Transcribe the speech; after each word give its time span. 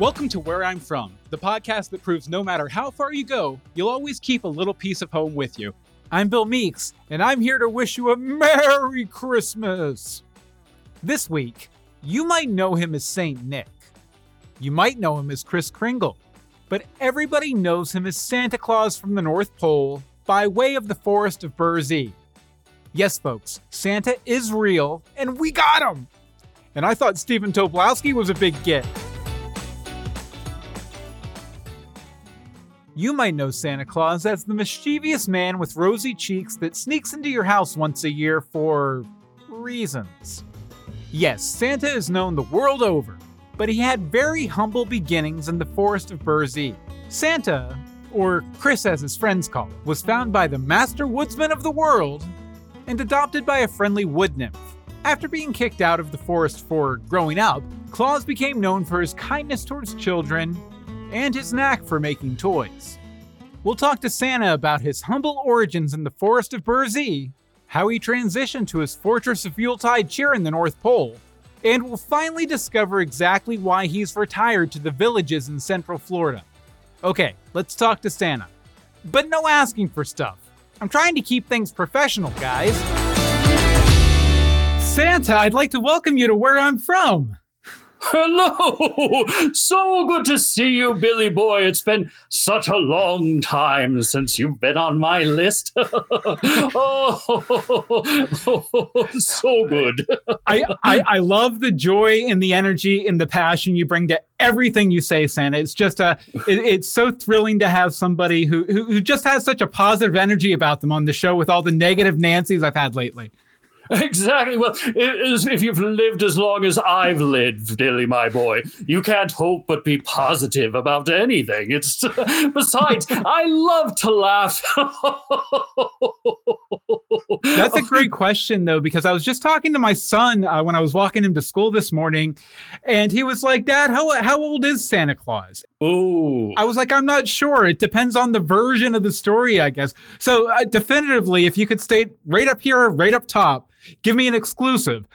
Welcome 0.00 0.30
to 0.30 0.40
Where 0.40 0.64
I'm 0.64 0.80
From, 0.80 1.12
the 1.28 1.36
podcast 1.36 1.90
that 1.90 2.02
proves 2.02 2.26
no 2.26 2.42
matter 2.42 2.68
how 2.68 2.90
far 2.90 3.12
you 3.12 3.22
go, 3.22 3.60
you'll 3.74 3.90
always 3.90 4.18
keep 4.18 4.44
a 4.44 4.48
little 4.48 4.72
piece 4.72 5.02
of 5.02 5.10
home 5.10 5.34
with 5.34 5.58
you. 5.58 5.74
I'm 6.10 6.30
Bill 6.30 6.46
Meeks, 6.46 6.94
and 7.10 7.22
I'm 7.22 7.38
here 7.38 7.58
to 7.58 7.68
wish 7.68 7.98
you 7.98 8.10
a 8.10 8.16
Merry 8.16 9.04
Christmas! 9.04 10.22
This 11.02 11.28
week, 11.28 11.68
you 12.02 12.24
might 12.24 12.48
know 12.48 12.74
him 12.74 12.94
as 12.94 13.04
St. 13.04 13.44
Nick. 13.44 13.68
You 14.58 14.70
might 14.70 14.98
know 14.98 15.18
him 15.18 15.30
as 15.30 15.44
Kris 15.44 15.70
Kringle, 15.70 16.16
but 16.70 16.86
everybody 16.98 17.52
knows 17.52 17.92
him 17.92 18.06
as 18.06 18.16
Santa 18.16 18.56
Claus 18.56 18.96
from 18.96 19.14
the 19.14 19.20
North 19.20 19.54
Pole 19.58 20.02
by 20.24 20.46
way 20.46 20.76
of 20.76 20.88
the 20.88 20.94
Forest 20.94 21.44
of 21.44 21.54
Burzee. 21.58 22.12
Yes, 22.94 23.18
folks, 23.18 23.60
Santa 23.68 24.16
is 24.24 24.50
real, 24.50 25.02
and 25.18 25.38
we 25.38 25.52
got 25.52 25.82
him! 25.82 26.06
And 26.74 26.86
I 26.86 26.94
thought 26.94 27.18
Stephen 27.18 27.52
Tobolowsky 27.52 28.14
was 28.14 28.30
a 28.30 28.34
big 28.34 28.54
get. 28.64 28.86
You 32.96 33.12
might 33.12 33.36
know 33.36 33.52
Santa 33.52 33.84
Claus 33.84 34.26
as 34.26 34.44
the 34.44 34.54
mischievous 34.54 35.28
man 35.28 35.58
with 35.58 35.76
rosy 35.76 36.12
cheeks 36.12 36.56
that 36.56 36.74
sneaks 36.74 37.12
into 37.12 37.28
your 37.28 37.44
house 37.44 37.76
once 37.76 38.02
a 38.02 38.10
year 38.10 38.40
for 38.40 39.04
reasons. 39.48 40.44
Yes, 41.12 41.44
Santa 41.44 41.86
is 41.86 42.10
known 42.10 42.34
the 42.34 42.42
world 42.42 42.82
over, 42.82 43.16
but 43.56 43.68
he 43.68 43.78
had 43.78 44.10
very 44.10 44.44
humble 44.46 44.84
beginnings 44.84 45.48
in 45.48 45.56
the 45.56 45.66
forest 45.66 46.10
of 46.10 46.24
Burzee. 46.24 46.74
Santa, 47.08 47.78
or 48.12 48.44
Kris 48.58 48.84
as 48.86 49.00
his 49.02 49.16
friends 49.16 49.48
call 49.48 49.68
was 49.84 50.02
found 50.02 50.32
by 50.32 50.48
the 50.48 50.58
master 50.58 51.06
woodsman 51.06 51.52
of 51.52 51.62
the 51.62 51.70
world 51.70 52.24
and 52.88 53.00
adopted 53.00 53.46
by 53.46 53.60
a 53.60 53.68
friendly 53.68 54.04
wood 54.04 54.36
nymph. 54.36 54.58
After 55.04 55.28
being 55.28 55.52
kicked 55.52 55.80
out 55.80 56.00
of 56.00 56.10
the 56.10 56.18
forest 56.18 56.66
for 56.66 56.96
growing 56.96 57.38
up, 57.38 57.62
Claus 57.92 58.24
became 58.24 58.60
known 58.60 58.84
for 58.84 59.00
his 59.00 59.14
kindness 59.14 59.64
towards 59.64 59.94
children 59.94 60.56
and 61.12 61.34
his 61.34 61.52
knack 61.52 61.84
for 61.84 62.00
making 62.00 62.36
toys. 62.36 62.98
We'll 63.62 63.74
talk 63.74 64.00
to 64.00 64.10
Santa 64.10 64.54
about 64.54 64.80
his 64.80 65.02
humble 65.02 65.42
origins 65.44 65.92
in 65.92 66.04
the 66.04 66.10
forest 66.10 66.54
of 66.54 66.64
Burzee, 66.64 67.32
how 67.66 67.88
he 67.88 68.00
transitioned 68.00 68.68
to 68.68 68.78
his 68.78 68.94
fortress 68.94 69.44
of 69.44 69.58
Yuletide 69.58 70.08
cheer 70.08 70.34
in 70.34 70.42
the 70.42 70.50
North 70.50 70.80
Pole, 70.80 71.16
and 71.62 71.82
we'll 71.82 71.96
finally 71.96 72.46
discover 72.46 73.00
exactly 73.00 73.58
why 73.58 73.86
he's 73.86 74.16
retired 74.16 74.72
to 74.72 74.78
the 74.78 74.90
villages 74.90 75.48
in 75.48 75.60
central 75.60 75.98
Florida. 75.98 76.42
Okay, 77.04 77.34
let's 77.52 77.74
talk 77.74 78.00
to 78.00 78.10
Santa. 78.10 78.46
But 79.04 79.28
no 79.28 79.46
asking 79.46 79.90
for 79.90 80.04
stuff. 80.04 80.38
I'm 80.80 80.88
trying 80.88 81.14
to 81.14 81.20
keep 81.22 81.46
things 81.46 81.70
professional, 81.70 82.30
guys. 82.32 82.74
Santa, 84.82 85.36
I'd 85.36 85.54
like 85.54 85.70
to 85.72 85.80
welcome 85.80 86.16
you 86.16 86.26
to 86.26 86.34
where 86.34 86.58
I'm 86.58 86.78
from. 86.78 87.36
Hello! 88.02 89.26
So 89.52 90.06
good 90.06 90.24
to 90.24 90.38
see 90.38 90.70
you, 90.70 90.94
Billy 90.94 91.28
boy. 91.28 91.62
It's 91.62 91.82
been 91.82 92.10
such 92.30 92.68
a 92.68 92.76
long 92.76 93.40
time 93.40 94.02
since 94.02 94.38
you've 94.38 94.58
been 94.58 94.76
on 94.78 94.98
my 94.98 95.24
list. 95.24 95.72
oh, 95.76 97.18
so 99.18 99.66
good. 99.68 100.06
I, 100.46 100.64
I, 100.82 101.02
I 101.06 101.18
love 101.18 101.60
the 101.60 101.70
joy 101.70 102.20
and 102.26 102.42
the 102.42 102.54
energy 102.54 103.06
and 103.06 103.20
the 103.20 103.26
passion 103.26 103.76
you 103.76 103.84
bring 103.84 104.08
to 104.08 104.20
everything 104.38 104.90
you 104.90 105.02
say, 105.02 105.26
Santa. 105.26 105.58
It's 105.58 105.74
just 105.74 106.00
a 106.00 106.18
it, 106.48 106.58
it's 106.58 106.88
so 106.88 107.10
thrilling 107.10 107.58
to 107.58 107.68
have 107.68 107.94
somebody 107.94 108.46
who, 108.46 108.64
who 108.64 108.84
who 108.84 109.00
just 109.00 109.24
has 109.24 109.44
such 109.44 109.60
a 109.60 109.66
positive 109.66 110.16
energy 110.16 110.52
about 110.52 110.80
them 110.80 110.90
on 110.90 111.04
the 111.04 111.12
show 111.12 111.36
with 111.36 111.50
all 111.50 111.62
the 111.62 111.72
negative 111.72 112.18
Nancy's 112.18 112.62
I've 112.62 112.74
had 112.74 112.96
lately. 112.96 113.30
Exactly. 114.10 114.56
Well, 114.56 114.74
if 114.84 115.62
you've 115.62 115.80
lived 115.80 116.22
as 116.22 116.38
long 116.38 116.64
as 116.64 116.78
I've 116.78 117.20
lived, 117.20 117.76
Dilly, 117.76 118.06
my 118.06 118.28
boy, 118.28 118.62
you 118.86 119.02
can't 119.02 119.32
hope 119.32 119.66
but 119.66 119.84
be 119.84 119.98
positive 119.98 120.76
about 120.76 121.08
anything. 121.08 121.72
It's 121.72 122.04
besides, 122.54 123.06
I 123.10 123.46
love 123.46 123.96
to 123.96 124.10
laugh. 124.12 124.62
That's 127.42 127.74
a 127.74 127.82
great 127.82 128.12
question, 128.12 128.64
though, 128.64 128.78
because 128.78 129.04
I 129.04 129.10
was 129.12 129.24
just 129.24 129.42
talking 129.42 129.72
to 129.72 129.80
my 129.80 129.92
son 129.92 130.44
uh, 130.44 130.62
when 130.62 130.76
I 130.76 130.80
was 130.80 130.94
walking 130.94 131.24
him 131.24 131.34
to 131.34 131.42
school 131.42 131.72
this 131.72 131.90
morning, 131.90 132.38
and 132.84 133.10
he 133.10 133.24
was 133.24 133.42
like, 133.42 133.64
"Dad, 133.64 133.90
how 133.90 134.22
how 134.22 134.38
old 134.38 134.64
is 134.64 134.84
Santa 134.84 135.16
Claus?" 135.16 135.64
Oh, 135.80 136.52
I 136.56 136.64
was 136.64 136.76
like, 136.76 136.92
"I'm 136.92 137.06
not 137.06 137.26
sure. 137.26 137.66
It 137.66 137.80
depends 137.80 138.14
on 138.14 138.30
the 138.32 138.40
version 138.40 138.94
of 138.94 139.02
the 139.02 139.12
story, 139.12 139.60
I 139.60 139.70
guess." 139.70 139.94
So, 140.20 140.48
uh, 140.50 140.64
definitively, 140.64 141.46
if 141.46 141.58
you 141.58 141.66
could 141.66 141.80
state 141.80 142.12
right 142.24 142.46
up 142.46 142.60
here, 142.60 142.88
right 142.88 143.14
up 143.14 143.26
top 143.26 143.66
Give 144.02 144.16
me 144.16 144.28
an 144.28 144.34
exclusive. 144.34 145.06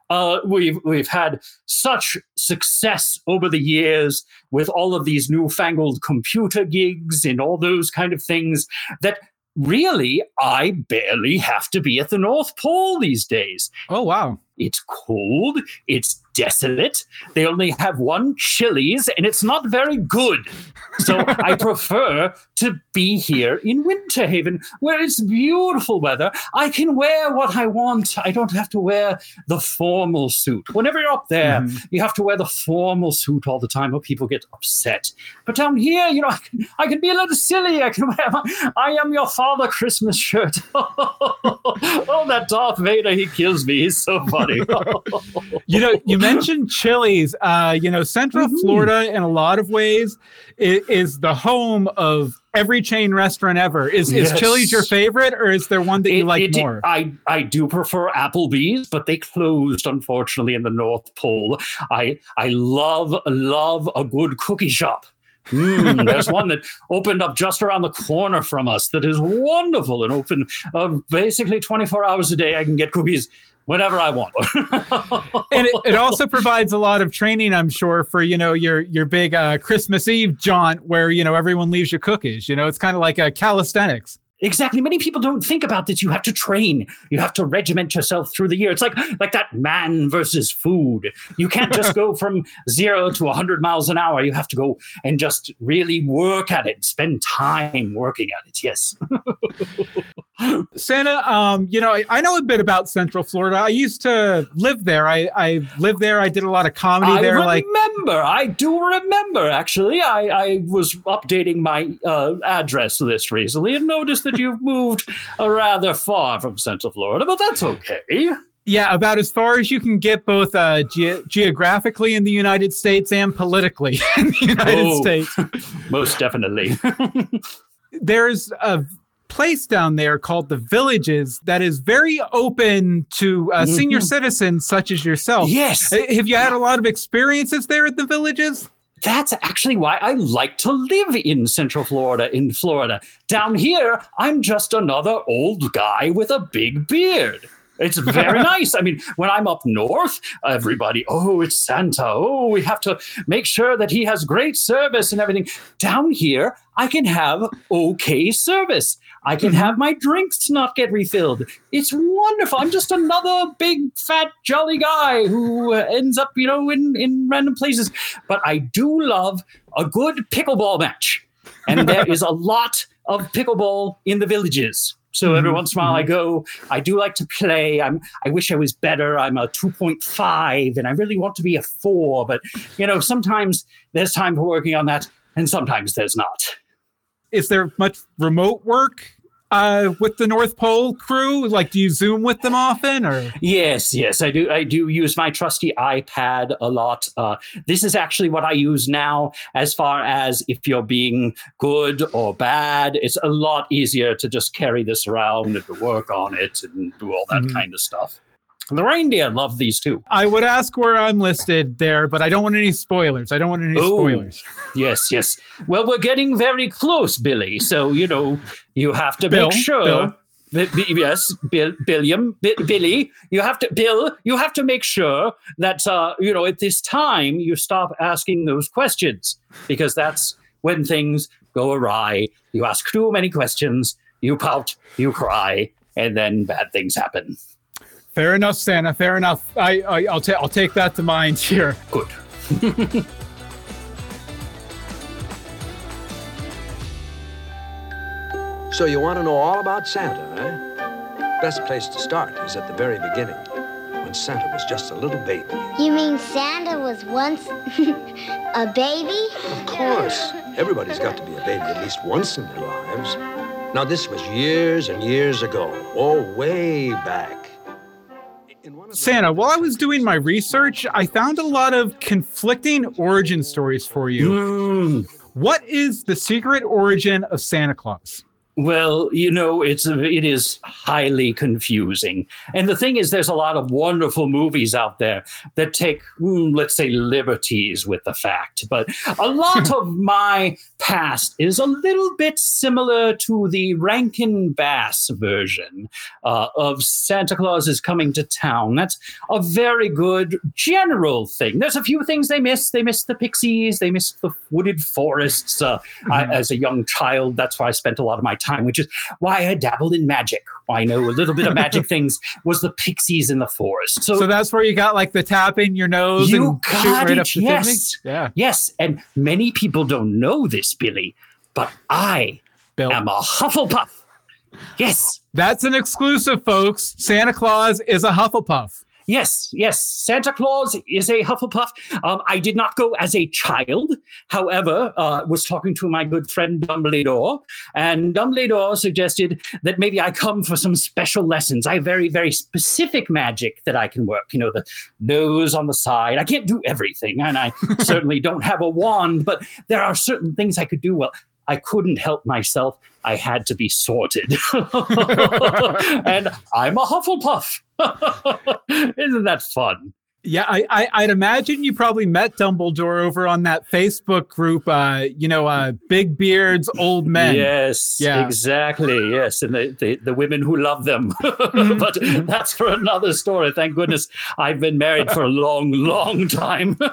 Uh, 0.09 0.39
we've 0.45 0.77
we've 0.83 1.07
had 1.07 1.39
such 1.68 2.18
success 2.36 3.18
over 3.25 3.47
the 3.47 3.59
years 3.59 4.25
with 4.51 4.68
all 4.68 4.94
of 4.94 5.06
these 5.06 5.30
newfangled 5.30 6.01
computer 6.01 6.65
gigs 6.65 7.24
and 7.24 7.39
all 7.39 7.57
those 7.57 7.89
kind 7.89 8.12
of 8.12 8.21
things 8.21 8.68
that 9.01 9.19
really 9.56 10.21
I 10.39 10.71
barely 10.71 11.38
have 11.38 11.69
to 11.69 11.80
be 11.80 12.00
at 12.00 12.09
the 12.09 12.18
North 12.18 12.57
Pole 12.57 13.00
these 13.00 13.25
days. 13.25 13.71
Oh 13.88 14.03
wow! 14.03 14.39
It's 14.60 14.84
cold. 14.88 15.60
It's 15.88 16.22
desolate. 16.34 17.06
They 17.34 17.46
only 17.46 17.72
have 17.80 18.00
one 18.00 18.36
Chili's, 18.38 19.10
and 19.18 19.26
it's 19.26 19.44
not 19.44 19.68
very 19.68 19.98
good. 19.98 20.48
So 21.00 21.20
I 21.28 21.56
prefer 21.56 22.34
to 22.58 22.80
be 22.94 23.18
here 23.18 23.56
in 23.58 23.84
Winter 23.84 24.28
Haven, 24.28 24.62
where 24.80 25.02
it's 25.02 25.22
beautiful 25.22 26.00
weather. 26.00 26.32
I 26.54 26.70
can 26.70 26.96
wear 26.96 27.34
what 27.34 27.56
I 27.56 27.68
want. 27.68 28.18
I 28.20 28.32
don't 28.32 28.52
have 28.52 28.70
to 28.70 28.80
wear 28.80 29.20
the 29.48 29.60
formal 29.60 30.30
suit. 30.30 30.74
Whenever 30.74 31.00
you're 31.00 31.12
up 31.12 31.28
there, 31.30 31.62
mm-hmm. 31.62 31.78
you 31.92 32.02
have 32.02 32.14
to 32.16 32.24
wear 32.24 32.38
the 32.38 32.46
formal 32.46 33.12
suit 33.12 33.48
all 33.48 33.60
the 33.60 33.68
time, 33.68 33.94
or 33.94 34.00
people 34.00 34.28
get 34.28 34.46
upset. 34.54 35.12
But 35.46 35.56
down 35.56 35.76
here, 35.78 36.08
you 36.08 36.22
know, 36.22 36.30
I 36.30 36.38
can, 36.38 36.68
I 36.80 36.88
can 36.88 37.02
be 37.02 37.10
a 37.10 37.14
little 37.14 37.36
silly. 37.36 37.84
I 37.84 37.90
can 37.90 38.08
wear 38.08 38.30
my 38.32 38.72
I 38.78 38.92
am 38.92 39.14
your 39.14 39.28
father 39.28 39.68
Christmas 39.68 40.18
shirt. 40.18 40.58
oh, 40.76 42.26
that 42.28 42.48
Darth 42.48 42.80
Vader, 42.80 43.12
he 43.12 43.28
kills 43.28 43.66
me. 43.66 43.82
He's 43.82 43.98
so 43.98 44.26
funny. 44.28 44.49
you 45.66 45.80
know, 45.80 46.00
you 46.06 46.18
mentioned 46.18 46.69
Chili's. 46.69 47.36
Uh, 47.42 47.78
you 47.80 47.90
know, 47.90 48.04
Central 48.04 48.48
mm-hmm. 48.48 48.57
Florida, 48.60 49.13
in 49.13 49.22
a 49.22 49.28
lot 49.28 49.60
of 49.60 49.69
ways, 49.69 50.18
is, 50.57 50.88
is, 50.90 51.19
the 51.19 51.34
home 51.34 51.88
of 51.98 52.34
every 52.54 52.81
chain 52.81 53.13
restaurant 53.13 53.57
ever. 53.57 53.88
Is, 53.88 54.12
yes. 54.12 54.31
is 54.31 54.40
Chili's 54.40 54.72
your 54.72 54.84
favorite, 54.84 55.34
or 55.34 55.51
is 55.51 55.68
there 55.68 55.81
one 55.81 56.01
that 56.04 56.12
you 56.12 56.25
like 56.25 56.42
it, 56.42 56.56
more? 56.56 56.81
I, 56.84 57.13
I 57.28 57.42
do 57.42 57.68
prefer 57.68 58.10
Applebee's, 58.12 58.88
but 58.88 59.06
they 59.06 59.18
closed, 59.18 59.86
unfortunately, 59.86 60.54
in 60.54 60.63
the 60.63 60.69
North 60.69 61.13
Pole. 61.16 61.60
I, 61.92 62.19
I 62.38 62.50
love, 62.50 63.16
love 63.25 63.90
a 63.96 64.04
good 64.04 64.38
cookie 64.38 64.69
shop. 64.69 65.06
Mm, 65.50 66.06
there's 66.06 66.30
one 66.30 66.48
that 66.50 66.66
opened 66.90 67.22
up 67.22 67.36
just 67.36 67.62
around 67.62 67.81
the 67.81 67.90
corner 67.90 68.42
from 68.42 68.68
us 68.68 68.90
that 68.90 69.06
is 69.06 69.19
wonderful 69.19 70.04
and 70.04 70.13
open 70.13 70.48
uh, 70.74 70.98
basically 71.10 71.60
24 71.60 72.06
hours 72.06 72.31
a 72.31 72.36
day. 72.36 72.56
I 72.56 72.63
can 72.63 72.75
get 72.75 72.92
cookies 72.92 73.30
whenever 73.66 74.00
I 74.00 74.10
want. 74.10 74.34
and 75.51 75.68
it, 75.68 75.81
it, 75.86 75.96
also 75.96 76.25
provides 76.25 76.74
a 76.74 76.78
lot 76.80 77.01
of 77.01 77.12
training, 77.12 77.54
I'm 77.54 77.69
sure, 77.69 78.04
for 78.04 78.24
you 78.24 78.38
know 78.38 78.54
your 78.54 78.81
your 78.81 79.06
big 79.06 79.36
uh, 79.36 79.60
Christmas 79.60 80.07
Eve 80.07 80.38
jaunt 80.38 80.86
where 80.86 81.12
you 81.12 81.24
know 81.24 81.36
everyone 81.36 81.69
leaves 81.69 81.92
you 81.92 82.00
cookies. 82.00 82.50
You 82.50 82.56
know, 82.56 82.68
it's 82.68 82.80
kind 82.80 82.96
of 82.96 83.01
like 83.01 83.19
a 83.19 83.31
calisthenics. 83.31 84.18
Exactly. 84.41 84.80
Many 84.81 85.00
people 85.00 85.21
don't 85.21 85.41
think 85.41 85.63
about 85.63 85.88
this. 85.88 86.01
You 86.01 86.09
have 86.09 86.21
to 86.24 86.33
train. 86.33 86.88
You 87.09 87.19
have 87.19 87.33
to 87.33 87.45
regiment 87.45 87.94
yourself 87.94 88.31
through 88.33 88.47
the 88.47 88.56
year. 88.56 88.71
It's 88.71 88.81
like 88.81 88.95
like 89.19 89.31
that 89.33 89.53
man 89.53 90.09
versus 90.09 90.51
food. 90.51 91.12
You 91.38 91.50
can't 91.50 91.74
just 91.74 91.94
go 91.94 92.15
from 92.19 92.45
zero 92.69 93.09
to 93.12 93.25
100 93.25 93.62
miles 93.62 93.89
an 93.89 93.97
hour. 93.97 94.24
You 94.24 94.33
have 94.33 94.47
to 94.50 94.56
go 94.56 94.80
and 95.03 95.19
just 95.19 95.51
really 95.59 96.06
work 96.06 96.51
at 96.51 96.68
it. 96.68 96.86
Spend 96.86 97.21
time 97.21 97.94
working 97.94 98.30
at 98.31 98.47
it. 98.47 98.63
Yes. 98.63 98.95
Santa, 100.75 101.30
um, 101.30 101.68
you 101.69 101.81
know, 101.81 101.91
I, 101.91 102.06
I, 102.07 102.21
know 102.21 102.38
a 102.38 102.41
bit 102.41 102.62
about 102.62 102.89
Central 102.89 103.25
Florida. 103.25 103.57
I 103.57 103.68
used 103.68 104.01
to 104.03 104.47
live 104.56 104.86
there. 104.86 105.06
I, 105.06 105.30
I 105.36 105.68
lived 105.80 106.00
there. 106.00 106.21
I 106.21 106.30
did 106.30 106.44
a 106.44 106.50
lot 106.50 106.65
of 106.65 106.75
comedy 106.75 107.12
there. 107.21 107.39
I 107.39 107.62
there. 107.62 107.68
remember. 107.68 108.13
Like, 108.13 108.39
I 108.39 108.45
do 108.47 108.81
remember. 108.81 109.50
Actually, 109.50 110.00
I, 110.00 110.27
I 110.27 110.63
was 110.65 110.95
updating 110.95 111.57
my 111.57 111.89
uh, 112.06 112.36
address 112.45 113.01
list 113.01 113.31
recently 113.31 113.75
and 113.75 113.86
noticed 113.86 114.25
that 114.31 114.40
you've 114.40 114.62
moved 114.62 115.10
rather 115.40 115.94
far 115.94 116.40
from 116.40 116.58
Central 116.58 116.92
Florida, 116.92 117.26
but 117.26 117.38
that's 117.38 117.64
okay. 117.64 118.02
Yeah, 118.70 118.94
about 118.94 119.18
as 119.18 119.31
far 119.31 119.58
as 119.58 119.72
you 119.72 119.80
can 119.80 119.98
get 119.98 120.26
both 120.26 120.54
uh, 120.54 120.84
ge- 120.84 121.26
geographically 121.28 122.14
in 122.14 122.24
the 122.24 122.31
United 122.31 122.72
States 122.72 123.12
and 123.12 123.36
politically 123.36 124.00
in 124.18 124.28
the 124.28 124.38
United 124.42 124.86
oh, 124.86 125.02
States. 125.02 125.36
Most 125.90 126.20
definitely. 126.20 126.78
There's 127.92 128.52
a 128.62 128.86
place 129.28 129.66
down 129.66 129.96
there 129.96 130.20
called 130.20 130.50
the 130.50 130.58
Villages 130.58 131.40
that 131.46 131.64
is 131.64 131.80
very 131.80 132.22
open 132.32 133.08
to 133.12 133.52
uh, 133.54 133.64
mm-hmm. 133.64 133.74
senior 133.74 134.02
citizens 134.02 134.68
such 134.68 134.92
as 134.92 135.04
yourself. 135.04 135.50
Yes. 135.50 135.92
Have 135.92 136.28
you 136.28 136.36
had 136.36 136.54
a 136.54 136.58
lot 136.60 136.78
of 136.78 136.86
experiences 136.86 137.66
there 137.66 137.88
at 137.88 137.96
the 137.96 138.06
Villages? 138.06 138.70
That's 139.04 139.34
actually 139.34 139.78
why 139.78 139.98
I 139.98 140.13
like 140.13 140.57
to 140.60 140.72
live 140.72 141.16
in 141.16 141.48
Central 141.48 141.84
Florida, 141.84 142.34
in 142.36 142.51
Florida. 142.51 143.01
Down 143.28 143.56
here, 143.56 144.01
I'm 144.18 144.42
just 144.42 144.74
another 144.74 145.19
old 145.28 145.72
guy 145.74 146.10
with 146.10 146.31
a 146.31 146.40
big 146.40 146.88
beard. 146.88 147.48
It's 147.80 147.98
very 147.98 148.40
nice. 148.44 148.76
I 148.76 148.81
mean, 148.81 149.02
when 149.16 149.30
I'm 149.30 149.48
up 149.48 149.62
north, 149.66 150.20
everybody, 150.46 151.06
oh, 151.08 151.42
it's 151.42 151.56
Santa. 151.56 152.06
Oh, 152.06 152.48
we 152.48 152.62
have 152.64 152.80
to 152.81 153.00
make 153.28 153.46
sure 153.46 153.78
that 153.78 153.92
he 153.92 154.06
has 154.06 154.24
great 154.26 154.58
service 154.58 155.12
and 155.12 155.22
everything. 155.22 155.48
Down 155.78 156.12
here, 156.12 156.58
I 156.78 156.88
can 156.88 157.06
have 157.06 157.50
okay 157.72 158.31
service. 158.31 158.98
I 159.24 159.36
can 159.36 159.50
mm-hmm. 159.50 159.58
have 159.58 159.78
my 159.78 159.94
drinks 159.94 160.50
not 160.50 160.76
get 160.76 160.92
refilled. 160.92 161.44
It's 161.72 161.92
wonderful. 161.94 162.60
I'm 162.60 162.72
just 162.72 162.92
another 162.92 163.52
big, 163.58 163.96
fat, 163.98 164.32
jolly 164.44 164.78
guy 164.78 165.28
who 165.28 165.74
ends 165.74 166.18
up, 166.18 166.32
you 166.36 166.48
know, 166.48 166.70
in, 166.70 166.96
in 166.96 167.28
random 167.30 167.56
places. 167.56 167.92
But 168.28 168.42
I 168.46 168.60
do 168.60 169.02
love 169.02 169.42
a 169.78 169.86
good 169.86 170.30
pickleball 170.32 170.80
match. 170.80 171.25
And 171.68 171.88
there 171.88 172.06
is 172.12 172.22
a 172.22 172.30
lot 172.30 172.86
of 173.08 173.22
pickleball 173.32 173.98
in 174.06 174.20
the 174.20 174.25
villages. 174.25 174.96
So 175.12 175.36
every 175.36 175.50
mm-hmm. 175.50 175.56
once 175.56 175.74
in 175.74 175.80
a 175.80 175.84
while 175.84 175.96
I 175.96 176.02
mm-hmm. 176.02 176.12
go, 176.12 176.46
I 176.70 176.80
do 176.80 176.98
like 176.98 177.16
to 177.16 177.28
play. 177.28 177.82
I'm 177.82 178.00
I 178.26 178.30
wish 178.30 178.52
I 178.52 178.56
was 178.56 178.74
better. 178.74 179.18
I'm 179.18 179.38
a 179.38 179.48
2.5 179.48 180.78
and 180.78 180.88
I 180.88 180.92
really 180.92 181.18
want 181.18 181.36
to 181.36 181.44
be 181.44 181.56
a 181.56 181.62
4, 181.62 182.26
but 182.26 182.42
you 182.78 182.86
know, 182.86 183.00
sometimes 183.00 183.66
there's 183.94 184.14
time 184.14 184.36
for 184.36 184.44
working 184.44 184.76
on 184.76 184.86
that 184.86 185.10
and 185.36 185.50
sometimes 185.50 185.94
there's 185.94 186.16
not 186.16 186.56
is 187.32 187.48
there 187.48 187.72
much 187.78 188.00
remote 188.18 188.66
work 188.66 189.12
uh, 189.51 189.94
with 190.00 190.18
the 190.18 190.28
North 190.28 190.57
Pole 190.57 190.94
crew? 190.94 191.48
Like, 191.48 191.72
do 191.72 191.80
you 191.80 191.90
Zoom 191.90 192.24
with 192.24 192.42
them 192.42 192.56
often? 192.56 193.06
Or 193.06 193.31
yes, 193.42 193.94
yes, 193.94 194.22
I 194.22 194.31
do. 194.31 194.50
I 194.50 194.63
do 194.63 194.88
use 194.88 195.18
my 195.18 195.30
trusty 195.30 195.74
iPad 195.78 196.56
a 196.62 196.69
lot. 196.69 197.07
Uh, 197.18 197.38
this 197.66 197.84
is 197.84 197.96
actually 197.96 198.30
what 198.30 198.44
I 198.44 198.51
use 198.51 198.88
now. 198.88 199.31
As 199.56 199.74
far 199.74 200.04
as 200.04 200.44
if 200.48 200.68
you're 200.68 200.84
being 200.84 201.36
good 201.57 202.04
or 202.13 202.34
bad, 202.34 202.98
it's 203.01 203.18
a 203.24 203.30
lot 203.30 203.68
easier 203.72 204.16
to 204.16 204.30
just 204.30 204.54
carry 204.54 204.84
this 204.84 205.07
around 205.07 205.56
and 205.56 205.66
to 205.66 205.74
work 205.74 206.10
on 206.10 206.38
it 206.38 206.63
and 206.63 206.98
do 207.00 207.13
all 207.13 207.25
that 207.30 207.44
mm-hmm. 207.44 207.56
kind 207.56 207.74
of 207.74 207.80
stuff. 207.80 208.19
The 208.71 208.83
reindeer 208.83 209.30
love 209.30 209.57
these 209.57 209.80
too. 209.80 210.04
I 210.12 210.25
would 210.25 210.44
ask 210.44 210.77
where 210.77 210.95
I'm 210.95 211.19
listed 211.19 211.80
there, 211.80 212.07
but 212.07 212.21
I 212.21 212.30
don't 212.30 212.44
want 212.44 212.56
any 212.56 212.71
spoilers. 212.71 213.31
I 213.31 213.38
don't 213.38 213.50
want 213.50 213.63
any 213.63 213.80
Ooh, 213.80 213.98
spoilers. 213.98 214.44
Yes, 214.75 215.12
yes. 215.12 215.39
Well, 215.68 215.88
we're 215.88 215.98
getting 215.98 216.38
very 216.38 216.70
close, 216.70 217.17
Billy. 217.17 217.60
So, 217.60 217.91
you 217.91 218.08
know, 218.08 218.39
you 218.75 218.94
have 218.94 219.17
to 219.17 219.29
Bill, 219.29 219.50
make 219.50 219.58
sure. 219.58 220.13
Bill. 220.51 220.67
yes, 220.88 221.34
Bill, 221.50 221.74
Billiam, 221.86 222.36
B- 222.41 222.55
Billy, 222.65 223.12
you 223.32 223.41
have 223.41 223.60
to, 223.60 223.70
Bill, 223.74 224.15
you 224.24 224.38
have 224.38 224.53
to 224.53 224.63
make 224.63 224.84
sure 224.84 225.34
that, 225.58 225.86
uh, 225.88 226.15
you 226.20 226.34
know, 226.34 226.46
at 226.46 226.60
this 226.60 226.82
time 226.82 227.39
you 227.39 227.55
stop 227.55 227.96
asking 228.00 228.46
those 228.46 228.67
questions 228.67 229.39
because 229.67 229.96
that's 229.96 230.36
when 230.62 230.84
things 230.84 231.29
go 231.53 231.72
awry. 231.74 232.27
You 232.51 232.65
ask 232.65 232.89
too 232.91 233.12
many 233.12 233.29
questions, 233.29 233.96
you 234.22 234.38
pout, 234.38 234.75
you 234.98 235.12
cry, 235.12 235.72
and 235.96 236.15
then 236.15 236.46
bad 236.46 236.72
things 236.72 236.96
happen. 236.96 237.38
Fair 238.20 238.36
enough, 238.36 238.58
Santa. 238.58 238.94
Fair 238.94 239.16
enough. 239.16 239.42
I, 239.56 239.80
I 239.80 240.02
will 240.02 240.20
take 240.20 240.36
I'll 240.36 240.50
take 240.50 240.74
that 240.74 240.94
to 240.96 241.02
mind 241.02 241.40
here. 241.40 241.78
Good. 241.90 242.10
so 248.74 248.84
you 248.84 249.00
want 249.00 249.20
to 249.20 249.24
know 249.24 249.38
all 249.38 249.62
about 249.62 249.88
Santa, 249.88 250.20
eh? 250.38 250.52
Best 251.42 251.64
place 251.64 251.88
to 251.88 251.98
start 251.98 252.38
is 252.40 252.58
at 252.58 252.68
the 252.68 252.74
very 252.74 253.00
beginning, 253.00 253.38
when 254.04 254.14
Santa 254.14 254.50
was 254.52 254.66
just 254.66 254.92
a 254.92 254.96
little 254.96 255.26
baby. 255.26 255.46
You 255.82 255.94
mean 255.94 256.20
Santa 256.20 256.78
was 256.78 257.06
once 257.06 257.48
a 258.54 258.68
baby? 258.76 259.28
Of 259.50 259.66
course. 259.66 260.34
Everybody's 260.58 261.00
got 261.00 261.16
to 261.16 261.24
be 261.24 261.38
a 261.38 261.46
baby 261.46 261.62
at 261.62 261.82
least 261.82 262.04
once 262.04 262.38
in 262.38 262.46
their 262.48 262.68
lives. 262.68 263.16
Now, 263.74 263.86
this 263.86 264.10
was 264.10 264.22
years 264.28 264.90
and 264.90 265.02
years 265.02 265.42
ago. 265.42 265.72
Oh, 265.96 266.22
way 266.34 266.90
back. 266.90 267.38
Santa, 268.91 269.31
while 269.31 269.51
I 269.51 269.58
was 269.58 269.75
doing 269.75 270.03
my 270.03 270.15
research, 270.15 270.86
I 270.93 271.05
found 271.05 271.39
a 271.39 271.46
lot 271.46 271.74
of 271.74 272.00
conflicting 272.00 272.86
origin 272.98 273.43
stories 273.43 273.86
for 273.86 274.10
you. 274.10 274.29
Mm. 274.29 275.10
What 275.34 275.63
is 275.65 276.03
the 276.03 276.15
secret 276.15 276.63
origin 276.63 277.24
of 277.25 277.41
Santa 277.41 277.75
Claus? 277.75 278.24
Well, 278.56 279.10
you 279.13 279.32
know, 279.32 279.62
it's 279.62 279.86
it 279.86 280.25
is 280.25 280.60
highly 280.63 281.32
confusing. 281.32 282.27
And 282.53 282.68
the 282.68 282.75
thing 282.75 282.98
is, 282.98 283.10
there's 283.10 283.29
a 283.29 283.34
lot 283.34 283.56
of 283.56 283.72
wonderful 283.72 284.27
movies 284.27 284.75
out 284.75 285.00
there 285.00 285.24
that 285.56 285.74
take, 285.74 286.01
mm, 286.20 286.53
let's 286.53 286.75
say, 286.75 286.89
liberties 286.89 287.88
with 287.88 288.03
the 288.03 288.13
fact. 288.13 288.68
But 288.70 288.89
a 289.18 289.29
lot 289.29 289.72
of 289.75 289.88
my 289.96 290.58
past 290.77 291.36
is 291.39 291.58
a 291.58 291.65
little 291.65 292.18
bit 292.18 292.38
similar 292.38 293.15
to 293.15 293.48
the 293.48 293.75
Rankin 293.75 294.51
Bass 294.51 295.10
version 295.13 295.88
uh, 296.25 296.48
of 296.58 296.84
Santa 296.84 297.38
Claus 297.38 297.68
is 297.70 297.79
coming 297.79 298.12
to 298.12 298.24
town. 298.24 298.75
That's 298.75 299.00
a 299.29 299.41
very 299.41 299.88
good 299.88 300.38
general 300.53 301.27
thing. 301.27 301.60
There's 301.60 301.77
a 301.77 301.84
few 301.84 302.03
things 302.03 302.27
they 302.27 302.41
miss. 302.41 302.72
They 302.72 302.84
miss 302.84 303.06
the 303.06 303.15
pixies. 303.15 303.79
They 303.79 303.91
miss 303.91 304.12
the 304.22 304.32
wooded 304.51 304.82
forests. 304.82 305.62
Uh, 305.62 305.77
mm-hmm. 305.77 306.12
I, 306.12 306.25
as 306.25 306.51
a 306.51 306.58
young 306.58 306.84
child, 306.84 307.38
that's 307.38 307.58
where 307.58 307.70
I 307.70 307.72
spent 307.72 308.00
a 308.00 308.03
lot 308.03 308.18
of 308.18 308.24
my 308.24 308.36
time 308.36 308.49
time, 308.50 308.65
which 308.65 308.79
is 308.79 308.88
why 309.20 309.48
I 309.48 309.53
dabbled 309.56 309.94
in 309.94 310.08
magic. 310.08 310.44
I 310.70 310.84
know 310.86 311.00
a 311.00 311.12
little 311.12 311.34
bit 311.34 311.48
of 311.48 311.53
magic 311.53 311.88
things 311.94 312.20
was 312.44 312.62
the 312.62 312.72
pixies 312.72 313.29
in 313.29 313.39
the 313.39 313.48
forest. 313.48 314.03
So, 314.03 314.20
So 314.20 314.27
that's 314.27 314.51
where 314.53 314.63
you 314.63 314.74
got 314.74 314.96
like 314.96 315.12
the 315.12 315.24
tapping 315.24 315.75
your 315.75 315.88
nose 315.88 316.29
You 316.29 316.51
and 316.51 316.65
shoot 316.65 316.72
got 316.84 317.06
right 317.06 317.18
it, 317.18 317.20
up 317.20 317.27
the 317.27 317.41
yes. 317.41 317.91
chimney. 317.94 318.13
Yeah, 318.15 318.29
yes, 318.36 318.72
and 318.79 319.01
many 319.15 319.51
people 319.51 319.84
don't 319.84 320.20
know 320.20 320.48
this, 320.48 320.74
Billy, 320.74 321.15
but 321.53 321.72
I 321.89 322.39
Bill. 322.75 322.91
am 322.91 323.08
a 323.08 323.20
Hufflepuff. 323.20 323.89
Yes. 324.77 325.22
That's 325.34 325.63
an 325.63 325.75
exclusive, 325.75 326.44
folks. 326.44 326.96
Santa 326.98 327.34
Claus 327.34 327.79
is 327.82 328.03
a 328.03 328.12
Hufflepuff. 328.12 328.84
Yes, 329.10 329.50
yes. 329.51 329.84
Santa 329.84 330.32
Claus 330.32 330.78
is 330.88 331.10
a 331.10 331.24
Hufflepuff. 331.24 331.70
Um, 332.04 332.22
I 332.28 332.38
did 332.38 332.56
not 332.56 332.75
go 332.75 332.92
as 333.00 333.16
a 333.16 333.25
child. 333.25 333.96
However, 334.28 334.94
uh, 334.98 335.25
was 335.28 335.46
talking 335.46 335.74
to 335.78 335.89
my 335.89 336.06
good 336.06 336.30
friend 336.30 336.62
Dumbledore, 336.62 337.39
and 337.74 338.13
Dumbledore 338.13 338.78
suggested 338.78 339.42
that 339.63 339.80
maybe 339.80 340.00
I 340.00 340.12
come 340.12 340.44
for 340.44 340.56
some 340.56 340.75
special 340.75 341.25
lessons. 341.25 341.66
I 341.66 341.74
have 341.74 341.84
very, 341.84 342.08
very 342.08 342.32
specific 342.32 343.10
magic 343.10 343.63
that 343.63 343.75
I 343.75 343.88
can 343.88 344.06
work. 344.06 344.32
You 344.32 344.38
know, 344.42 344.51
the 344.54 344.63
nose 345.00 345.56
on 345.56 345.66
the 345.66 345.74
side. 345.74 346.20
I 346.20 346.24
can't 346.24 346.46
do 346.46 346.62
everything, 346.63 347.20
and 347.20 347.36
I 347.36 347.51
certainly 347.80 348.20
don't 348.20 348.44
have 348.44 348.62
a 348.62 348.70
wand, 348.70 349.25
but 349.25 349.44
there 349.70 349.82
are 349.82 349.96
certain 349.96 350.36
things 350.36 350.60
I 350.60 350.66
could 350.66 350.82
do 350.82 350.96
well. 350.96 351.13
I 351.48 351.56
couldn't 351.56 351.98
help 351.98 352.28
myself. 352.28 352.78
I 353.04 353.16
had 353.16 353.48
to 353.48 353.56
be 353.56 353.70
sorted. 353.70 354.34
and 354.54 356.30
I'm 356.54 356.78
a 356.78 356.86
Hufflepuff. 356.86 357.62
Isn't 358.98 359.24
that 359.24 359.41
fun? 359.53 359.93
Yeah, 360.21 360.43
I, 360.50 360.65
I 360.69 360.88
I'd 360.91 361.09
imagine 361.12 361.63
you 361.63 361.71
probably 361.71 362.05
met 362.05 362.36
Dumbledore 362.36 363.01
over 363.05 363.25
on 363.25 363.43
that 363.43 363.71
Facebook 363.71 364.27
group. 364.27 364.67
Uh, 364.67 365.05
you 365.17 365.29
know, 365.29 365.48
uh, 365.48 365.71
big 365.88 366.17
beards, 366.17 366.69
old 366.77 367.07
men. 367.07 367.36
Yes, 367.36 368.00
Yeah. 368.01 368.25
exactly. 368.25 369.12
Yes, 369.12 369.41
and 369.41 369.55
the, 369.55 369.74
the, 369.79 369.95
the 369.95 370.13
women 370.13 370.41
who 370.41 370.57
love 370.57 370.83
them. 370.83 371.13
Mm-hmm. 371.50 371.77
but 371.79 371.98
that's 372.27 372.53
for 372.53 372.67
another 372.67 373.12
story. 373.13 373.51
Thank 373.51 373.75
goodness 373.75 374.07
I've 374.38 374.59
been 374.59 374.77
married 374.77 375.09
for 375.12 375.24
a 375.24 375.27
long, 375.29 375.71
long 375.71 376.27
time. 376.27 376.77